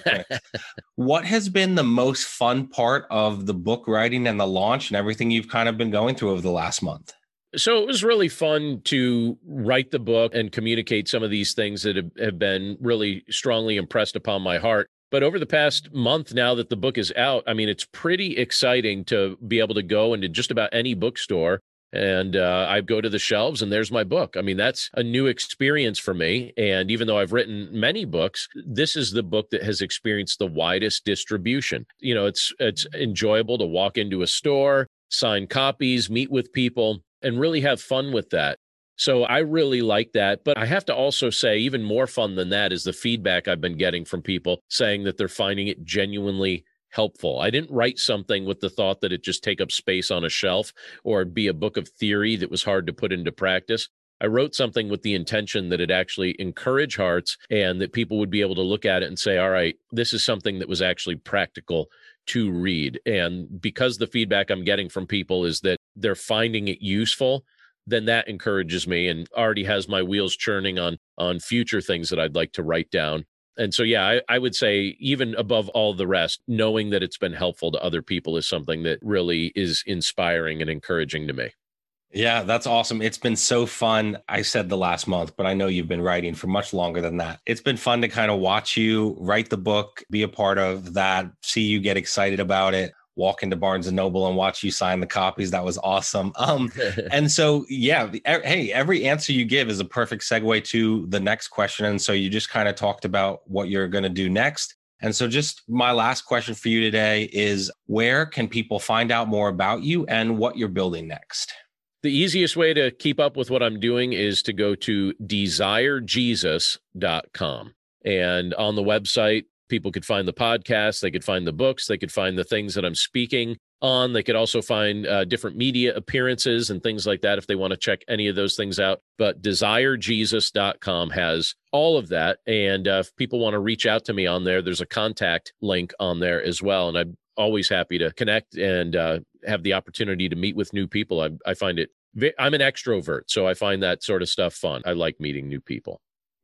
what 0.96 1.24
has 1.24 1.48
been 1.48 1.74
the 1.74 1.84
most 1.84 2.26
fun 2.26 2.68
part 2.68 3.06
of 3.10 3.46
the 3.46 3.54
book 3.54 3.88
writing 3.88 4.26
and 4.26 4.38
the 4.38 4.46
launch 4.46 4.90
and 4.90 4.96
everything 4.96 5.30
you've 5.30 5.48
kind 5.48 5.68
of 5.68 5.78
been 5.78 5.90
going 5.90 6.14
through 6.14 6.30
over 6.30 6.42
the 6.42 6.50
last 6.50 6.82
month? 6.82 7.12
So 7.56 7.78
it 7.78 7.86
was 7.86 8.02
really 8.02 8.28
fun 8.28 8.80
to 8.86 9.38
write 9.46 9.92
the 9.92 10.00
book 10.00 10.34
and 10.34 10.50
communicate 10.50 11.08
some 11.08 11.22
of 11.22 11.30
these 11.30 11.54
things 11.54 11.82
that 11.84 11.96
have, 12.18 12.38
been 12.38 12.76
really 12.80 13.24
strongly 13.30 13.76
impressed 13.76 14.16
upon 14.16 14.42
my 14.42 14.58
heart. 14.58 14.88
But 15.10 15.22
over 15.22 15.38
the 15.38 15.46
past 15.46 15.92
month, 15.92 16.34
now 16.34 16.56
that 16.56 16.68
the 16.68 16.76
book 16.76 16.98
is 16.98 17.12
out, 17.16 17.44
I 17.46 17.54
mean, 17.54 17.68
it's 17.68 17.84
pretty 17.84 18.36
exciting 18.36 19.04
to 19.04 19.38
be 19.46 19.60
able 19.60 19.76
to 19.76 19.82
go 19.82 20.14
into 20.14 20.28
just 20.28 20.50
about 20.50 20.70
any 20.72 20.94
bookstore 20.94 21.60
and 21.94 22.34
uh, 22.34 22.66
I 22.68 22.80
go 22.80 23.00
to 23.00 23.08
the 23.08 23.20
shelves 23.20 23.62
and 23.62 23.70
there's 23.70 23.92
my 23.92 24.02
book. 24.02 24.36
I 24.36 24.42
mean, 24.42 24.56
that's 24.56 24.90
a 24.94 25.02
new 25.02 25.26
experience 25.26 25.98
for 25.98 26.12
me. 26.12 26.52
And 26.56 26.90
even 26.90 27.06
though 27.06 27.18
I've 27.18 27.32
written 27.32 27.68
many 27.72 28.04
books, 28.04 28.48
this 28.66 28.96
is 28.96 29.12
the 29.12 29.22
book 29.22 29.50
that 29.50 29.62
has 29.62 29.80
experienced 29.80 30.40
the 30.40 30.48
widest 30.48 31.04
distribution. 31.04 31.86
You 32.00 32.16
know, 32.16 32.26
it's 32.26 32.52
it's 32.58 32.84
enjoyable 32.94 33.58
to 33.58 33.64
walk 33.64 33.96
into 33.96 34.22
a 34.22 34.26
store, 34.26 34.88
sign 35.08 35.46
copies, 35.46 36.10
meet 36.10 36.32
with 36.32 36.52
people, 36.52 36.98
and 37.22 37.38
really 37.38 37.60
have 37.60 37.80
fun 37.80 38.12
with 38.12 38.30
that. 38.30 38.58
So 38.96 39.24
I 39.24 39.38
really 39.38 39.80
like 39.80 40.12
that. 40.12 40.44
But 40.44 40.58
I 40.58 40.66
have 40.66 40.84
to 40.86 40.94
also 40.94 41.30
say, 41.30 41.58
even 41.58 41.82
more 41.82 42.06
fun 42.06 42.34
than 42.34 42.50
that 42.50 42.72
is 42.72 42.84
the 42.84 42.92
feedback 42.92 43.46
I've 43.46 43.60
been 43.60 43.76
getting 43.76 44.04
from 44.04 44.20
people 44.22 44.60
saying 44.68 45.04
that 45.04 45.16
they're 45.16 45.28
finding 45.28 45.68
it 45.68 45.84
genuinely 45.84 46.64
helpful. 46.94 47.40
I 47.40 47.50
didn't 47.50 47.72
write 47.72 47.98
something 47.98 48.44
with 48.44 48.60
the 48.60 48.70
thought 48.70 49.00
that 49.00 49.12
it 49.12 49.24
just 49.24 49.42
take 49.42 49.60
up 49.60 49.72
space 49.72 50.10
on 50.10 50.24
a 50.24 50.28
shelf 50.28 50.72
or 51.02 51.24
be 51.24 51.48
a 51.48 51.54
book 51.54 51.76
of 51.76 51.88
theory 51.88 52.36
that 52.36 52.50
was 52.50 52.62
hard 52.62 52.86
to 52.86 52.92
put 52.92 53.12
into 53.12 53.32
practice. 53.32 53.88
I 54.20 54.26
wrote 54.26 54.54
something 54.54 54.88
with 54.88 55.02
the 55.02 55.14
intention 55.14 55.68
that 55.70 55.80
it 55.80 55.90
actually 55.90 56.36
encourage 56.38 56.96
hearts 56.96 57.36
and 57.50 57.80
that 57.80 57.92
people 57.92 58.18
would 58.18 58.30
be 58.30 58.40
able 58.42 58.54
to 58.54 58.62
look 58.62 58.84
at 58.84 59.02
it 59.02 59.08
and 59.08 59.18
say, 59.18 59.38
all 59.38 59.50
right, 59.50 59.76
this 59.90 60.12
is 60.12 60.24
something 60.24 60.60
that 60.60 60.68
was 60.68 60.80
actually 60.80 61.16
practical 61.16 61.88
to 62.26 62.50
read. 62.50 63.00
And 63.04 63.60
because 63.60 63.98
the 63.98 64.06
feedback 64.06 64.50
I'm 64.50 64.64
getting 64.64 64.88
from 64.88 65.06
people 65.06 65.44
is 65.44 65.60
that 65.60 65.78
they're 65.96 66.14
finding 66.14 66.68
it 66.68 66.80
useful, 66.80 67.44
then 67.86 68.04
that 68.06 68.28
encourages 68.28 68.86
me 68.86 69.08
and 69.08 69.28
already 69.36 69.64
has 69.64 69.88
my 69.88 70.02
wheels 70.02 70.36
churning 70.36 70.78
on 70.78 70.96
on 71.18 71.38
future 71.38 71.80
things 71.80 72.08
that 72.10 72.20
I'd 72.20 72.34
like 72.34 72.52
to 72.52 72.62
write 72.62 72.90
down 72.90 73.26
and 73.56 73.72
so 73.74 73.82
yeah 73.82 74.06
I, 74.06 74.20
I, 74.28 74.38
would 74.38 74.54
say 74.54 74.96
even 74.98 75.34
above 75.36 75.68
all 75.70 75.94
the 75.94 76.06
rest 76.06 76.40
knowing 76.48 76.90
that 76.90 77.02
it's 77.02 77.18
been 77.18 77.32
helpful 77.32 77.70
to 77.72 77.82
other 77.82 78.02
people 78.02 78.36
is 78.36 78.48
something 78.48 78.82
that 78.84 78.98
really 79.02 79.52
is 79.54 79.82
inspiring 79.86 80.60
and 80.60 80.70
encouraging 80.70 81.26
to 81.28 81.32
me. 81.32 81.50
Yeah 82.12 82.44
that's 82.44 82.66
awesome. 82.66 83.02
It's 83.02 83.18
been 83.18 83.36
so 83.36 83.66
fun. 83.66 84.18
I 84.28 84.42
said 84.42 84.68
the 84.68 84.76
last 84.76 85.06
month 85.08 85.36
but 85.36 85.46
i 85.46 85.54
know 85.54 85.66
you've 85.66 85.88
been 85.88 86.02
writing 86.02 86.34
for 86.34 86.46
much 86.46 86.72
longer 86.72 87.00
than 87.00 87.16
that. 87.18 87.40
It's 87.46 87.60
been 87.60 87.76
fun 87.76 88.00
to 88.02 88.08
kind 88.08 88.30
of 88.30 88.40
watch 88.40 88.76
you 88.76 89.16
write 89.18 89.50
the 89.50 89.58
book 89.58 90.02
be 90.10 90.22
a 90.22 90.28
part 90.28 90.58
of 90.58 90.94
that 90.94 91.30
see 91.42 91.62
you 91.62 91.80
get 91.80 91.96
excited 91.96 92.40
about 92.40 92.74
it 92.74 92.92
walk 93.16 93.42
into 93.42 93.56
Barnes 93.56 93.86
and 93.86 93.96
Noble 93.96 94.26
and 94.26 94.36
watch 94.36 94.62
you 94.62 94.70
sign 94.70 95.00
the 95.00 95.06
copies. 95.06 95.50
That 95.50 95.64
was 95.64 95.78
awesome. 95.78 96.32
Um, 96.36 96.72
and 97.10 97.30
so, 97.30 97.64
yeah, 97.68 98.10
hey, 98.24 98.72
every 98.72 99.06
answer 99.06 99.32
you 99.32 99.44
give 99.44 99.68
is 99.68 99.80
a 99.80 99.84
perfect 99.84 100.22
segue 100.22 100.64
to 100.64 101.06
the 101.08 101.20
next 101.20 101.48
question. 101.48 101.86
And 101.86 102.00
so 102.00 102.12
you 102.12 102.30
just 102.30 102.50
kind 102.50 102.68
of 102.68 102.74
talked 102.74 103.04
about 103.04 103.40
what 103.46 103.68
you're 103.68 103.88
going 103.88 104.04
to 104.04 104.10
do 104.10 104.28
next. 104.28 104.76
And 105.00 105.14
so, 105.14 105.28
just 105.28 105.62
my 105.68 105.92
last 105.92 106.22
question 106.22 106.54
for 106.54 106.68
you 106.68 106.80
today 106.80 107.28
is 107.32 107.70
where 107.86 108.24
can 108.24 108.48
people 108.48 108.78
find 108.78 109.12
out 109.12 109.28
more 109.28 109.48
about 109.48 109.82
you 109.82 110.06
and 110.06 110.38
what 110.38 110.56
you're 110.56 110.68
building 110.68 111.08
next? 111.08 111.52
The 112.02 112.12
easiest 112.12 112.56
way 112.56 112.72
to 112.74 112.90
keep 112.90 113.20
up 113.20 113.36
with 113.36 113.50
what 113.50 113.62
I'm 113.62 113.80
doing 113.80 114.12
is 114.12 114.42
to 114.42 114.52
go 114.52 114.74
to 114.76 115.12
desirejesus.com. 115.22 117.74
And 118.04 118.54
on 118.54 118.76
the 118.76 118.82
website, 118.82 119.44
people 119.68 119.92
could 119.92 120.04
find 120.04 120.26
the 120.26 120.32
podcast, 120.32 121.00
they 121.00 121.10
could 121.10 121.24
find 121.24 121.46
the 121.46 121.52
books, 121.52 121.86
they 121.86 121.98
could 121.98 122.12
find 122.12 122.38
the 122.38 122.44
things 122.44 122.74
that 122.74 122.84
I'm 122.84 122.94
speaking 122.94 123.56
on. 123.84 124.12
They 124.12 124.22
could 124.22 124.34
also 124.34 124.62
find 124.62 125.06
uh, 125.06 125.24
different 125.24 125.56
media 125.56 125.94
appearances 125.94 126.70
and 126.70 126.82
things 126.82 127.06
like 127.06 127.20
that 127.20 127.38
if 127.38 127.46
they 127.46 127.54
want 127.54 127.72
to 127.72 127.76
check 127.76 128.00
any 128.08 128.28
of 128.28 128.34
those 128.34 128.56
things 128.56 128.80
out. 128.80 129.00
But 129.18 129.42
desirejesus.com 129.42 131.10
has 131.10 131.54
all 131.70 131.98
of 131.98 132.08
that. 132.08 132.38
And 132.46 132.88
uh, 132.88 133.02
if 133.04 133.14
people 133.16 133.40
want 133.40 133.52
to 133.54 133.58
reach 133.58 133.86
out 133.86 134.04
to 134.06 134.14
me 134.14 134.26
on 134.26 134.44
there, 134.44 134.62
there's 134.62 134.80
a 134.80 134.86
contact 134.86 135.52
link 135.60 135.92
on 136.00 136.18
there 136.18 136.42
as 136.42 136.62
well. 136.62 136.88
And 136.88 136.96
I'm 136.96 137.16
always 137.36 137.68
happy 137.68 137.98
to 137.98 138.12
connect 138.12 138.56
and 138.56 138.96
uh, 138.96 139.20
have 139.46 139.62
the 139.62 139.74
opportunity 139.74 140.28
to 140.28 140.36
meet 140.36 140.56
with 140.56 140.72
new 140.72 140.86
people. 140.86 141.20
I, 141.20 141.30
I 141.46 141.54
find 141.54 141.78
it, 141.78 141.90
I'm 142.38 142.54
an 142.54 142.60
extrovert, 142.60 143.22
so 143.26 143.46
I 143.46 143.54
find 143.54 143.82
that 143.82 144.02
sort 144.02 144.22
of 144.22 144.28
stuff 144.28 144.54
fun. 144.54 144.82
I 144.86 144.92
like 144.92 145.20
meeting 145.20 145.48
new 145.48 145.60
people. 145.60 146.00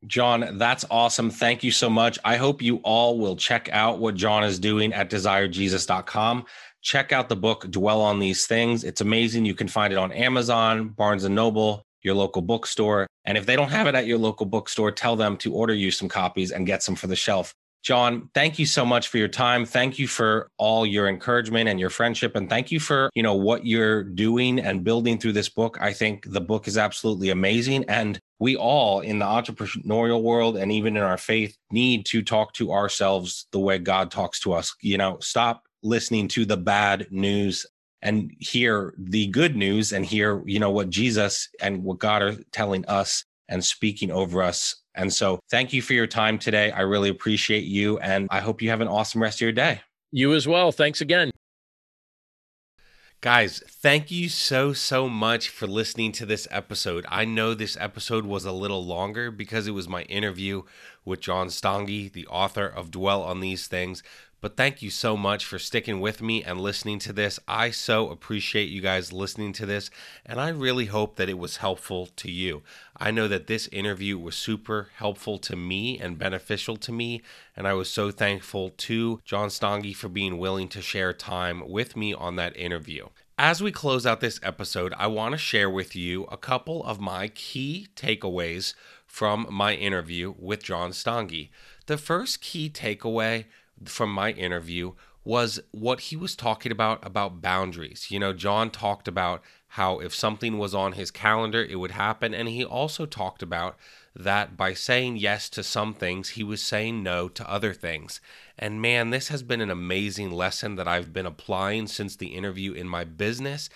John, 0.07 0.57
that's 0.57 0.83
awesome. 0.89 1.29
Thank 1.29 1.63
you 1.63 1.71
so 1.71 1.89
much. 1.89 2.17
I 2.25 2.37
hope 2.37 2.61
you 2.61 2.77
all 2.77 3.19
will 3.19 3.35
check 3.35 3.69
out 3.71 3.99
what 3.99 4.15
John 4.15 4.43
is 4.43 4.57
doing 4.57 4.93
at 4.93 5.09
desirejesus.com. 5.09 6.45
Check 6.81 7.11
out 7.11 7.29
the 7.29 7.35
book 7.35 7.69
Dwell 7.69 8.01
on 8.01 8.19
These 8.19 8.47
Things. 8.47 8.83
It's 8.83 9.01
amazing. 9.01 9.45
You 9.45 9.53
can 9.53 9.67
find 9.67 9.93
it 9.93 9.97
on 9.97 10.11
Amazon, 10.11 10.89
Barnes 10.89 11.23
and 11.23 11.35
Noble, 11.35 11.83
your 12.01 12.15
local 12.15 12.41
bookstore. 12.41 13.05
And 13.25 13.37
if 13.37 13.45
they 13.45 13.55
don't 13.55 13.69
have 13.69 13.85
it 13.85 13.93
at 13.93 14.07
your 14.07 14.17
local 14.17 14.47
bookstore, 14.47 14.91
tell 14.91 15.15
them 15.15 15.37
to 15.37 15.53
order 15.53 15.75
you 15.75 15.91
some 15.91 16.09
copies 16.09 16.51
and 16.51 16.65
get 16.65 16.81
some 16.81 16.95
for 16.95 17.05
the 17.05 17.15
shelf. 17.15 17.53
John, 17.83 18.29
thank 18.35 18.59
you 18.59 18.67
so 18.67 18.85
much 18.85 19.07
for 19.07 19.17
your 19.17 19.27
time. 19.27 19.65
Thank 19.65 19.97
you 19.97 20.07
for 20.07 20.47
all 20.57 20.85
your 20.85 21.07
encouragement 21.07 21.67
and 21.67 21.79
your 21.79 21.89
friendship 21.89 22.35
and 22.35 22.47
thank 22.47 22.71
you 22.71 22.79
for, 22.79 23.09
you 23.15 23.23
know, 23.23 23.33
what 23.33 23.65
you're 23.65 24.03
doing 24.03 24.59
and 24.59 24.83
building 24.83 25.17
through 25.17 25.33
this 25.33 25.49
book. 25.49 25.79
I 25.81 25.91
think 25.91 26.31
the 26.31 26.41
book 26.41 26.67
is 26.67 26.77
absolutely 26.77 27.29
amazing 27.29 27.85
and 27.85 28.19
we 28.41 28.57
all 28.57 28.99
in 28.99 29.19
the 29.19 29.25
entrepreneurial 29.25 30.21
world 30.21 30.57
and 30.57 30.71
even 30.71 30.97
in 30.97 31.03
our 31.03 31.17
faith 31.17 31.57
need 31.71 32.05
to 32.07 32.21
talk 32.21 32.53
to 32.55 32.73
ourselves 32.73 33.47
the 33.51 33.59
way 33.59 33.77
God 33.77 34.11
talks 34.11 34.39
to 34.41 34.51
us. 34.51 34.75
You 34.81 34.97
know, 34.97 35.17
stop 35.21 35.63
listening 35.83 36.27
to 36.29 36.43
the 36.43 36.57
bad 36.57 37.07
news 37.09 37.65
and 38.01 38.31
hear 38.39 38.93
the 38.97 39.27
good 39.27 39.55
news 39.55 39.93
and 39.93 40.05
hear, 40.05 40.41
you 40.45 40.59
know, 40.59 40.71
what 40.71 40.89
Jesus 40.89 41.47
and 41.61 41.83
what 41.83 41.99
God 41.99 42.21
are 42.21 42.35
telling 42.51 42.85
us 42.87 43.23
and 43.47 43.63
speaking 43.63 44.11
over 44.11 44.43
us 44.43 44.81
and 44.95 45.11
so 45.11 45.39
thank 45.49 45.73
you 45.73 45.81
for 45.81 45.93
your 45.93 46.07
time 46.07 46.37
today. 46.37 46.71
I 46.71 46.81
really 46.81 47.09
appreciate 47.09 47.63
you. 47.63 47.97
And 47.99 48.27
I 48.29 48.39
hope 48.39 48.61
you 48.61 48.69
have 48.69 48.81
an 48.81 48.87
awesome 48.87 49.21
rest 49.21 49.37
of 49.37 49.41
your 49.41 49.51
day. 49.51 49.81
You 50.11 50.33
as 50.33 50.47
well. 50.47 50.71
Thanks 50.71 51.01
again. 51.01 51.31
Guys, 53.21 53.61
thank 53.67 54.09
you 54.09 54.29
so, 54.29 54.73
so 54.73 55.07
much 55.07 55.47
for 55.47 55.67
listening 55.67 56.11
to 56.11 56.25
this 56.25 56.47
episode. 56.49 57.05
I 57.07 57.23
know 57.23 57.53
this 57.53 57.77
episode 57.79 58.25
was 58.25 58.45
a 58.45 58.51
little 58.51 58.83
longer 58.83 59.29
because 59.29 59.67
it 59.67 59.75
was 59.75 59.87
my 59.87 60.01
interview 60.03 60.63
with 61.05 61.21
John 61.21 61.49
Stange, 61.49 62.11
the 62.11 62.25
author 62.25 62.65
of 62.65 62.89
Dwell 62.89 63.21
on 63.21 63.39
These 63.39 63.67
Things. 63.67 64.01
But 64.41 64.57
thank 64.57 64.81
you 64.81 64.89
so 64.89 65.15
much 65.15 65.45
for 65.45 65.59
sticking 65.59 66.01
with 66.01 66.19
me 66.19 66.43
and 66.43 66.59
listening 66.59 66.97
to 66.99 67.13
this. 67.13 67.39
I 67.47 67.69
so 67.69 68.09
appreciate 68.09 68.69
you 68.69 68.81
guys 68.81 69.13
listening 69.13 69.53
to 69.53 69.67
this, 69.67 69.91
and 70.25 70.41
I 70.41 70.49
really 70.49 70.87
hope 70.87 71.15
that 71.17 71.29
it 71.29 71.37
was 71.37 71.57
helpful 71.57 72.07
to 72.07 72.31
you. 72.31 72.63
I 72.97 73.11
know 73.11 73.27
that 73.27 73.45
this 73.45 73.67
interview 73.67 74.17
was 74.17 74.35
super 74.35 74.89
helpful 74.95 75.37
to 75.37 75.55
me 75.55 75.99
and 75.99 76.17
beneficial 76.17 76.75
to 76.77 76.91
me, 76.91 77.21
and 77.55 77.67
I 77.67 77.73
was 77.73 77.91
so 77.91 78.09
thankful 78.09 78.71
to 78.77 79.21
John 79.23 79.49
Stange 79.49 79.95
for 79.95 80.09
being 80.09 80.39
willing 80.39 80.69
to 80.69 80.81
share 80.81 81.13
time 81.13 81.69
with 81.69 81.95
me 81.95 82.11
on 82.11 82.35
that 82.37 82.57
interview. 82.57 83.09
As 83.37 83.61
we 83.61 83.71
close 83.71 84.07
out 84.07 84.21
this 84.21 84.39
episode, 84.41 84.91
I 84.97 85.05
want 85.05 85.33
to 85.33 85.37
share 85.37 85.69
with 85.69 85.95
you 85.95 86.23
a 86.25 86.37
couple 86.37 86.83
of 86.83 86.99
my 86.99 87.27
key 87.27 87.89
takeaways 87.95 88.73
from 89.05 89.45
my 89.51 89.75
interview 89.75 90.33
with 90.39 90.63
John 90.63 90.91
Stange. 90.91 91.49
The 91.85 91.97
first 91.97 92.41
key 92.41 92.69
takeaway 92.69 93.45
from 93.85 94.11
my 94.11 94.31
interview 94.31 94.93
was 95.23 95.59
what 95.71 95.99
he 95.99 96.15
was 96.15 96.35
talking 96.35 96.71
about 96.71 97.05
about 97.05 97.41
boundaries. 97.41 98.07
You 98.09 98.19
know, 98.19 98.33
John 98.33 98.71
talked 98.71 99.07
about 99.07 99.43
how 99.75 99.99
if 99.99 100.13
something 100.13 100.57
was 100.57 100.73
on 100.73 100.93
his 100.93 101.11
calendar, 101.11 101.63
it 101.63 101.75
would 101.75 101.91
happen. 101.91 102.33
And 102.33 102.49
he 102.49 102.65
also 102.65 103.05
talked 103.05 103.41
about 103.43 103.77
that 104.15 104.57
by 104.57 104.73
saying 104.73 105.17
yes 105.17 105.49
to 105.51 105.63
some 105.63 105.93
things, 105.93 106.29
he 106.29 106.43
was 106.43 106.61
saying 106.61 107.03
no 107.03 107.29
to 107.29 107.49
other 107.49 107.73
things. 107.73 108.19
And 108.57 108.81
man, 108.81 109.11
this 109.11 109.29
has 109.29 109.43
been 109.43 109.61
an 109.61 109.69
amazing 109.69 110.31
lesson 110.31 110.75
that 110.75 110.87
I've 110.87 111.13
been 111.13 111.25
applying 111.25 111.87
since 111.87 112.15
the 112.15 112.27
interview 112.27 112.73
in 112.73 112.89
my 112.89 113.03
business 113.03 113.69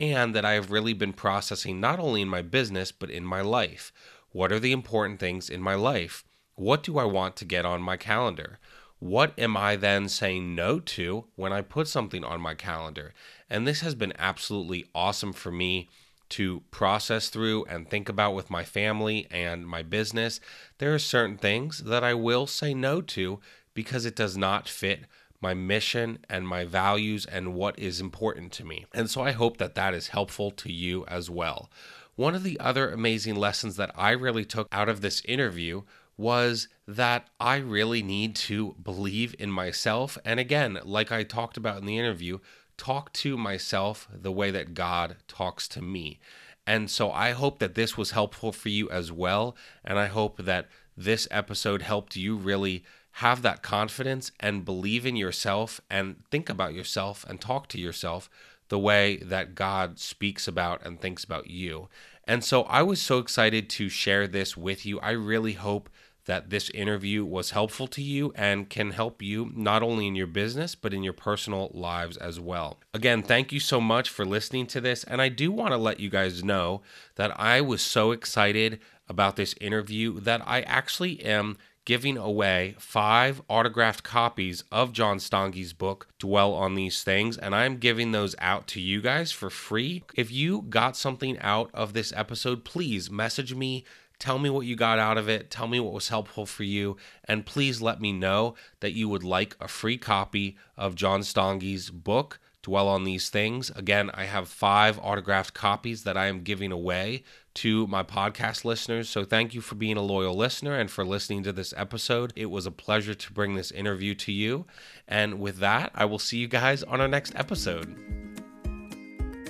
and 0.00 0.34
that 0.34 0.44
I 0.44 0.52
have 0.52 0.70
really 0.70 0.94
been 0.94 1.12
processing 1.12 1.80
not 1.80 1.98
only 1.98 2.22
in 2.22 2.28
my 2.28 2.42
business, 2.42 2.90
but 2.90 3.10
in 3.10 3.24
my 3.24 3.42
life. 3.42 3.92
What 4.30 4.52
are 4.52 4.58
the 4.58 4.72
important 4.72 5.20
things 5.20 5.50
in 5.50 5.60
my 5.60 5.74
life? 5.74 6.24
What 6.54 6.82
do 6.82 6.96
I 6.96 7.04
want 7.04 7.36
to 7.36 7.44
get 7.44 7.66
on 7.66 7.82
my 7.82 7.96
calendar? 7.96 8.58
What 9.02 9.36
am 9.36 9.56
I 9.56 9.74
then 9.74 10.08
saying 10.08 10.54
no 10.54 10.78
to 10.78 11.24
when 11.34 11.52
I 11.52 11.60
put 11.60 11.88
something 11.88 12.22
on 12.22 12.40
my 12.40 12.54
calendar? 12.54 13.12
And 13.50 13.66
this 13.66 13.80
has 13.80 13.96
been 13.96 14.12
absolutely 14.16 14.86
awesome 14.94 15.32
for 15.32 15.50
me 15.50 15.88
to 16.28 16.62
process 16.70 17.28
through 17.28 17.64
and 17.64 17.90
think 17.90 18.08
about 18.08 18.32
with 18.32 18.48
my 18.48 18.62
family 18.62 19.26
and 19.28 19.66
my 19.66 19.82
business. 19.82 20.38
There 20.78 20.94
are 20.94 21.00
certain 21.00 21.36
things 21.36 21.78
that 21.78 22.04
I 22.04 22.14
will 22.14 22.46
say 22.46 22.74
no 22.74 23.00
to 23.00 23.40
because 23.74 24.06
it 24.06 24.14
does 24.14 24.36
not 24.36 24.68
fit 24.68 25.00
my 25.40 25.52
mission 25.52 26.20
and 26.30 26.46
my 26.46 26.64
values 26.64 27.26
and 27.26 27.54
what 27.54 27.76
is 27.80 28.00
important 28.00 28.52
to 28.52 28.64
me. 28.64 28.86
And 28.94 29.10
so 29.10 29.20
I 29.20 29.32
hope 29.32 29.56
that 29.56 29.74
that 29.74 29.94
is 29.94 30.08
helpful 30.08 30.52
to 30.52 30.72
you 30.72 31.04
as 31.06 31.28
well. 31.28 31.72
One 32.14 32.36
of 32.36 32.44
the 32.44 32.60
other 32.60 32.88
amazing 32.88 33.34
lessons 33.34 33.74
that 33.78 33.90
I 33.96 34.12
really 34.12 34.44
took 34.44 34.68
out 34.70 34.88
of 34.88 35.00
this 35.00 35.22
interview 35.24 35.82
was 36.16 36.68
that 36.86 37.28
I 37.40 37.56
really 37.56 38.02
need 38.02 38.36
to 38.36 38.74
believe 38.82 39.34
in 39.38 39.50
myself. 39.50 40.18
And 40.24 40.38
again, 40.38 40.78
like 40.84 41.10
I 41.10 41.22
talked 41.22 41.56
about 41.56 41.78
in 41.78 41.86
the 41.86 41.98
interview, 41.98 42.38
talk 42.76 43.12
to 43.14 43.36
myself 43.36 44.08
the 44.12 44.32
way 44.32 44.50
that 44.50 44.74
God 44.74 45.16
talks 45.28 45.68
to 45.68 45.82
me. 45.82 46.18
And 46.66 46.90
so 46.90 47.10
I 47.10 47.32
hope 47.32 47.58
that 47.58 47.74
this 47.74 47.96
was 47.96 48.12
helpful 48.12 48.52
for 48.52 48.68
you 48.68 48.88
as 48.90 49.10
well. 49.10 49.56
And 49.84 49.98
I 49.98 50.06
hope 50.06 50.44
that 50.44 50.68
this 50.96 51.26
episode 51.30 51.82
helped 51.82 52.16
you 52.16 52.36
really 52.36 52.84
have 53.16 53.42
that 53.42 53.62
confidence 53.62 54.32
and 54.40 54.64
believe 54.64 55.04
in 55.04 55.16
yourself 55.16 55.80
and 55.90 56.22
think 56.30 56.48
about 56.48 56.74
yourself 56.74 57.24
and 57.28 57.40
talk 57.40 57.68
to 57.68 57.78
yourself 57.78 58.30
the 58.68 58.78
way 58.78 59.16
that 59.18 59.54
God 59.54 59.98
speaks 59.98 60.48
about 60.48 60.84
and 60.84 61.00
thinks 61.00 61.24
about 61.24 61.48
you. 61.48 61.88
And 62.24 62.44
so 62.44 62.62
I 62.62 62.82
was 62.82 63.02
so 63.02 63.18
excited 63.18 63.68
to 63.70 63.88
share 63.88 64.26
this 64.26 64.56
with 64.56 64.86
you. 64.86 64.98
I 65.00 65.10
really 65.10 65.54
hope 65.54 65.90
that 66.26 66.50
this 66.50 66.70
interview 66.70 67.24
was 67.24 67.50
helpful 67.50 67.86
to 67.88 68.02
you 68.02 68.32
and 68.36 68.70
can 68.70 68.92
help 68.92 69.22
you 69.22 69.50
not 69.54 69.82
only 69.82 70.06
in 70.06 70.14
your 70.14 70.26
business, 70.26 70.74
but 70.74 70.94
in 70.94 71.02
your 71.02 71.12
personal 71.12 71.70
lives 71.74 72.16
as 72.16 72.38
well. 72.38 72.78
Again, 72.94 73.22
thank 73.22 73.52
you 73.52 73.60
so 73.60 73.80
much 73.80 74.08
for 74.08 74.24
listening 74.24 74.66
to 74.68 74.80
this. 74.80 75.04
And 75.04 75.20
I 75.20 75.28
do 75.28 75.50
want 75.50 75.72
to 75.72 75.76
let 75.76 76.00
you 76.00 76.10
guys 76.10 76.44
know 76.44 76.82
that 77.16 77.38
I 77.38 77.60
was 77.60 77.82
so 77.82 78.12
excited 78.12 78.80
about 79.08 79.36
this 79.36 79.54
interview 79.60 80.20
that 80.20 80.42
I 80.46 80.62
actually 80.62 81.22
am 81.24 81.58
giving 81.84 82.16
away 82.16 82.76
five 82.78 83.42
autographed 83.48 84.04
copies 84.04 84.62
of 84.70 84.92
John 84.92 85.18
Stange's 85.18 85.72
book, 85.72 86.06
Dwell 86.18 86.54
on 86.54 86.76
These 86.76 87.02
Things, 87.02 87.36
and 87.36 87.54
I'm 87.54 87.78
giving 87.78 88.12
those 88.12 88.36
out 88.38 88.68
to 88.68 88.80
you 88.80 89.00
guys 89.00 89.32
for 89.32 89.50
free. 89.50 90.04
If 90.14 90.30
you 90.30 90.62
got 90.62 90.96
something 90.96 91.38
out 91.40 91.70
of 91.74 91.92
this 91.92 92.12
episode, 92.14 92.64
please 92.64 93.10
message 93.10 93.54
me 93.54 93.84
Tell 94.22 94.38
me 94.38 94.50
what 94.50 94.66
you 94.66 94.76
got 94.76 95.00
out 95.00 95.18
of 95.18 95.28
it. 95.28 95.50
Tell 95.50 95.66
me 95.66 95.80
what 95.80 95.92
was 95.92 96.08
helpful 96.08 96.46
for 96.46 96.62
you. 96.62 96.96
And 97.24 97.44
please 97.44 97.82
let 97.82 98.00
me 98.00 98.12
know 98.12 98.54
that 98.78 98.92
you 98.92 99.08
would 99.08 99.24
like 99.24 99.56
a 99.58 99.66
free 99.66 99.98
copy 99.98 100.56
of 100.76 100.94
John 100.94 101.24
Stange's 101.24 101.90
book, 101.90 102.38
Dwell 102.62 102.86
on 102.86 103.02
These 103.02 103.30
Things. 103.30 103.70
Again, 103.70 104.12
I 104.14 104.26
have 104.26 104.46
five 104.46 104.96
autographed 105.00 105.54
copies 105.54 106.04
that 106.04 106.16
I 106.16 106.26
am 106.26 106.42
giving 106.42 106.70
away 106.70 107.24
to 107.54 107.88
my 107.88 108.04
podcast 108.04 108.64
listeners. 108.64 109.08
So 109.08 109.24
thank 109.24 109.54
you 109.54 109.60
for 109.60 109.74
being 109.74 109.96
a 109.96 110.02
loyal 110.02 110.36
listener 110.36 110.78
and 110.78 110.88
for 110.88 111.04
listening 111.04 111.42
to 111.42 111.52
this 111.52 111.74
episode. 111.76 112.32
It 112.36 112.46
was 112.46 112.64
a 112.64 112.70
pleasure 112.70 113.14
to 113.14 113.32
bring 113.32 113.56
this 113.56 113.72
interview 113.72 114.14
to 114.14 114.30
you. 114.30 114.66
And 115.08 115.40
with 115.40 115.56
that, 115.56 115.90
I 115.96 116.04
will 116.04 116.20
see 116.20 116.38
you 116.38 116.46
guys 116.46 116.84
on 116.84 117.00
our 117.00 117.08
next 117.08 117.34
episode. 117.34 117.92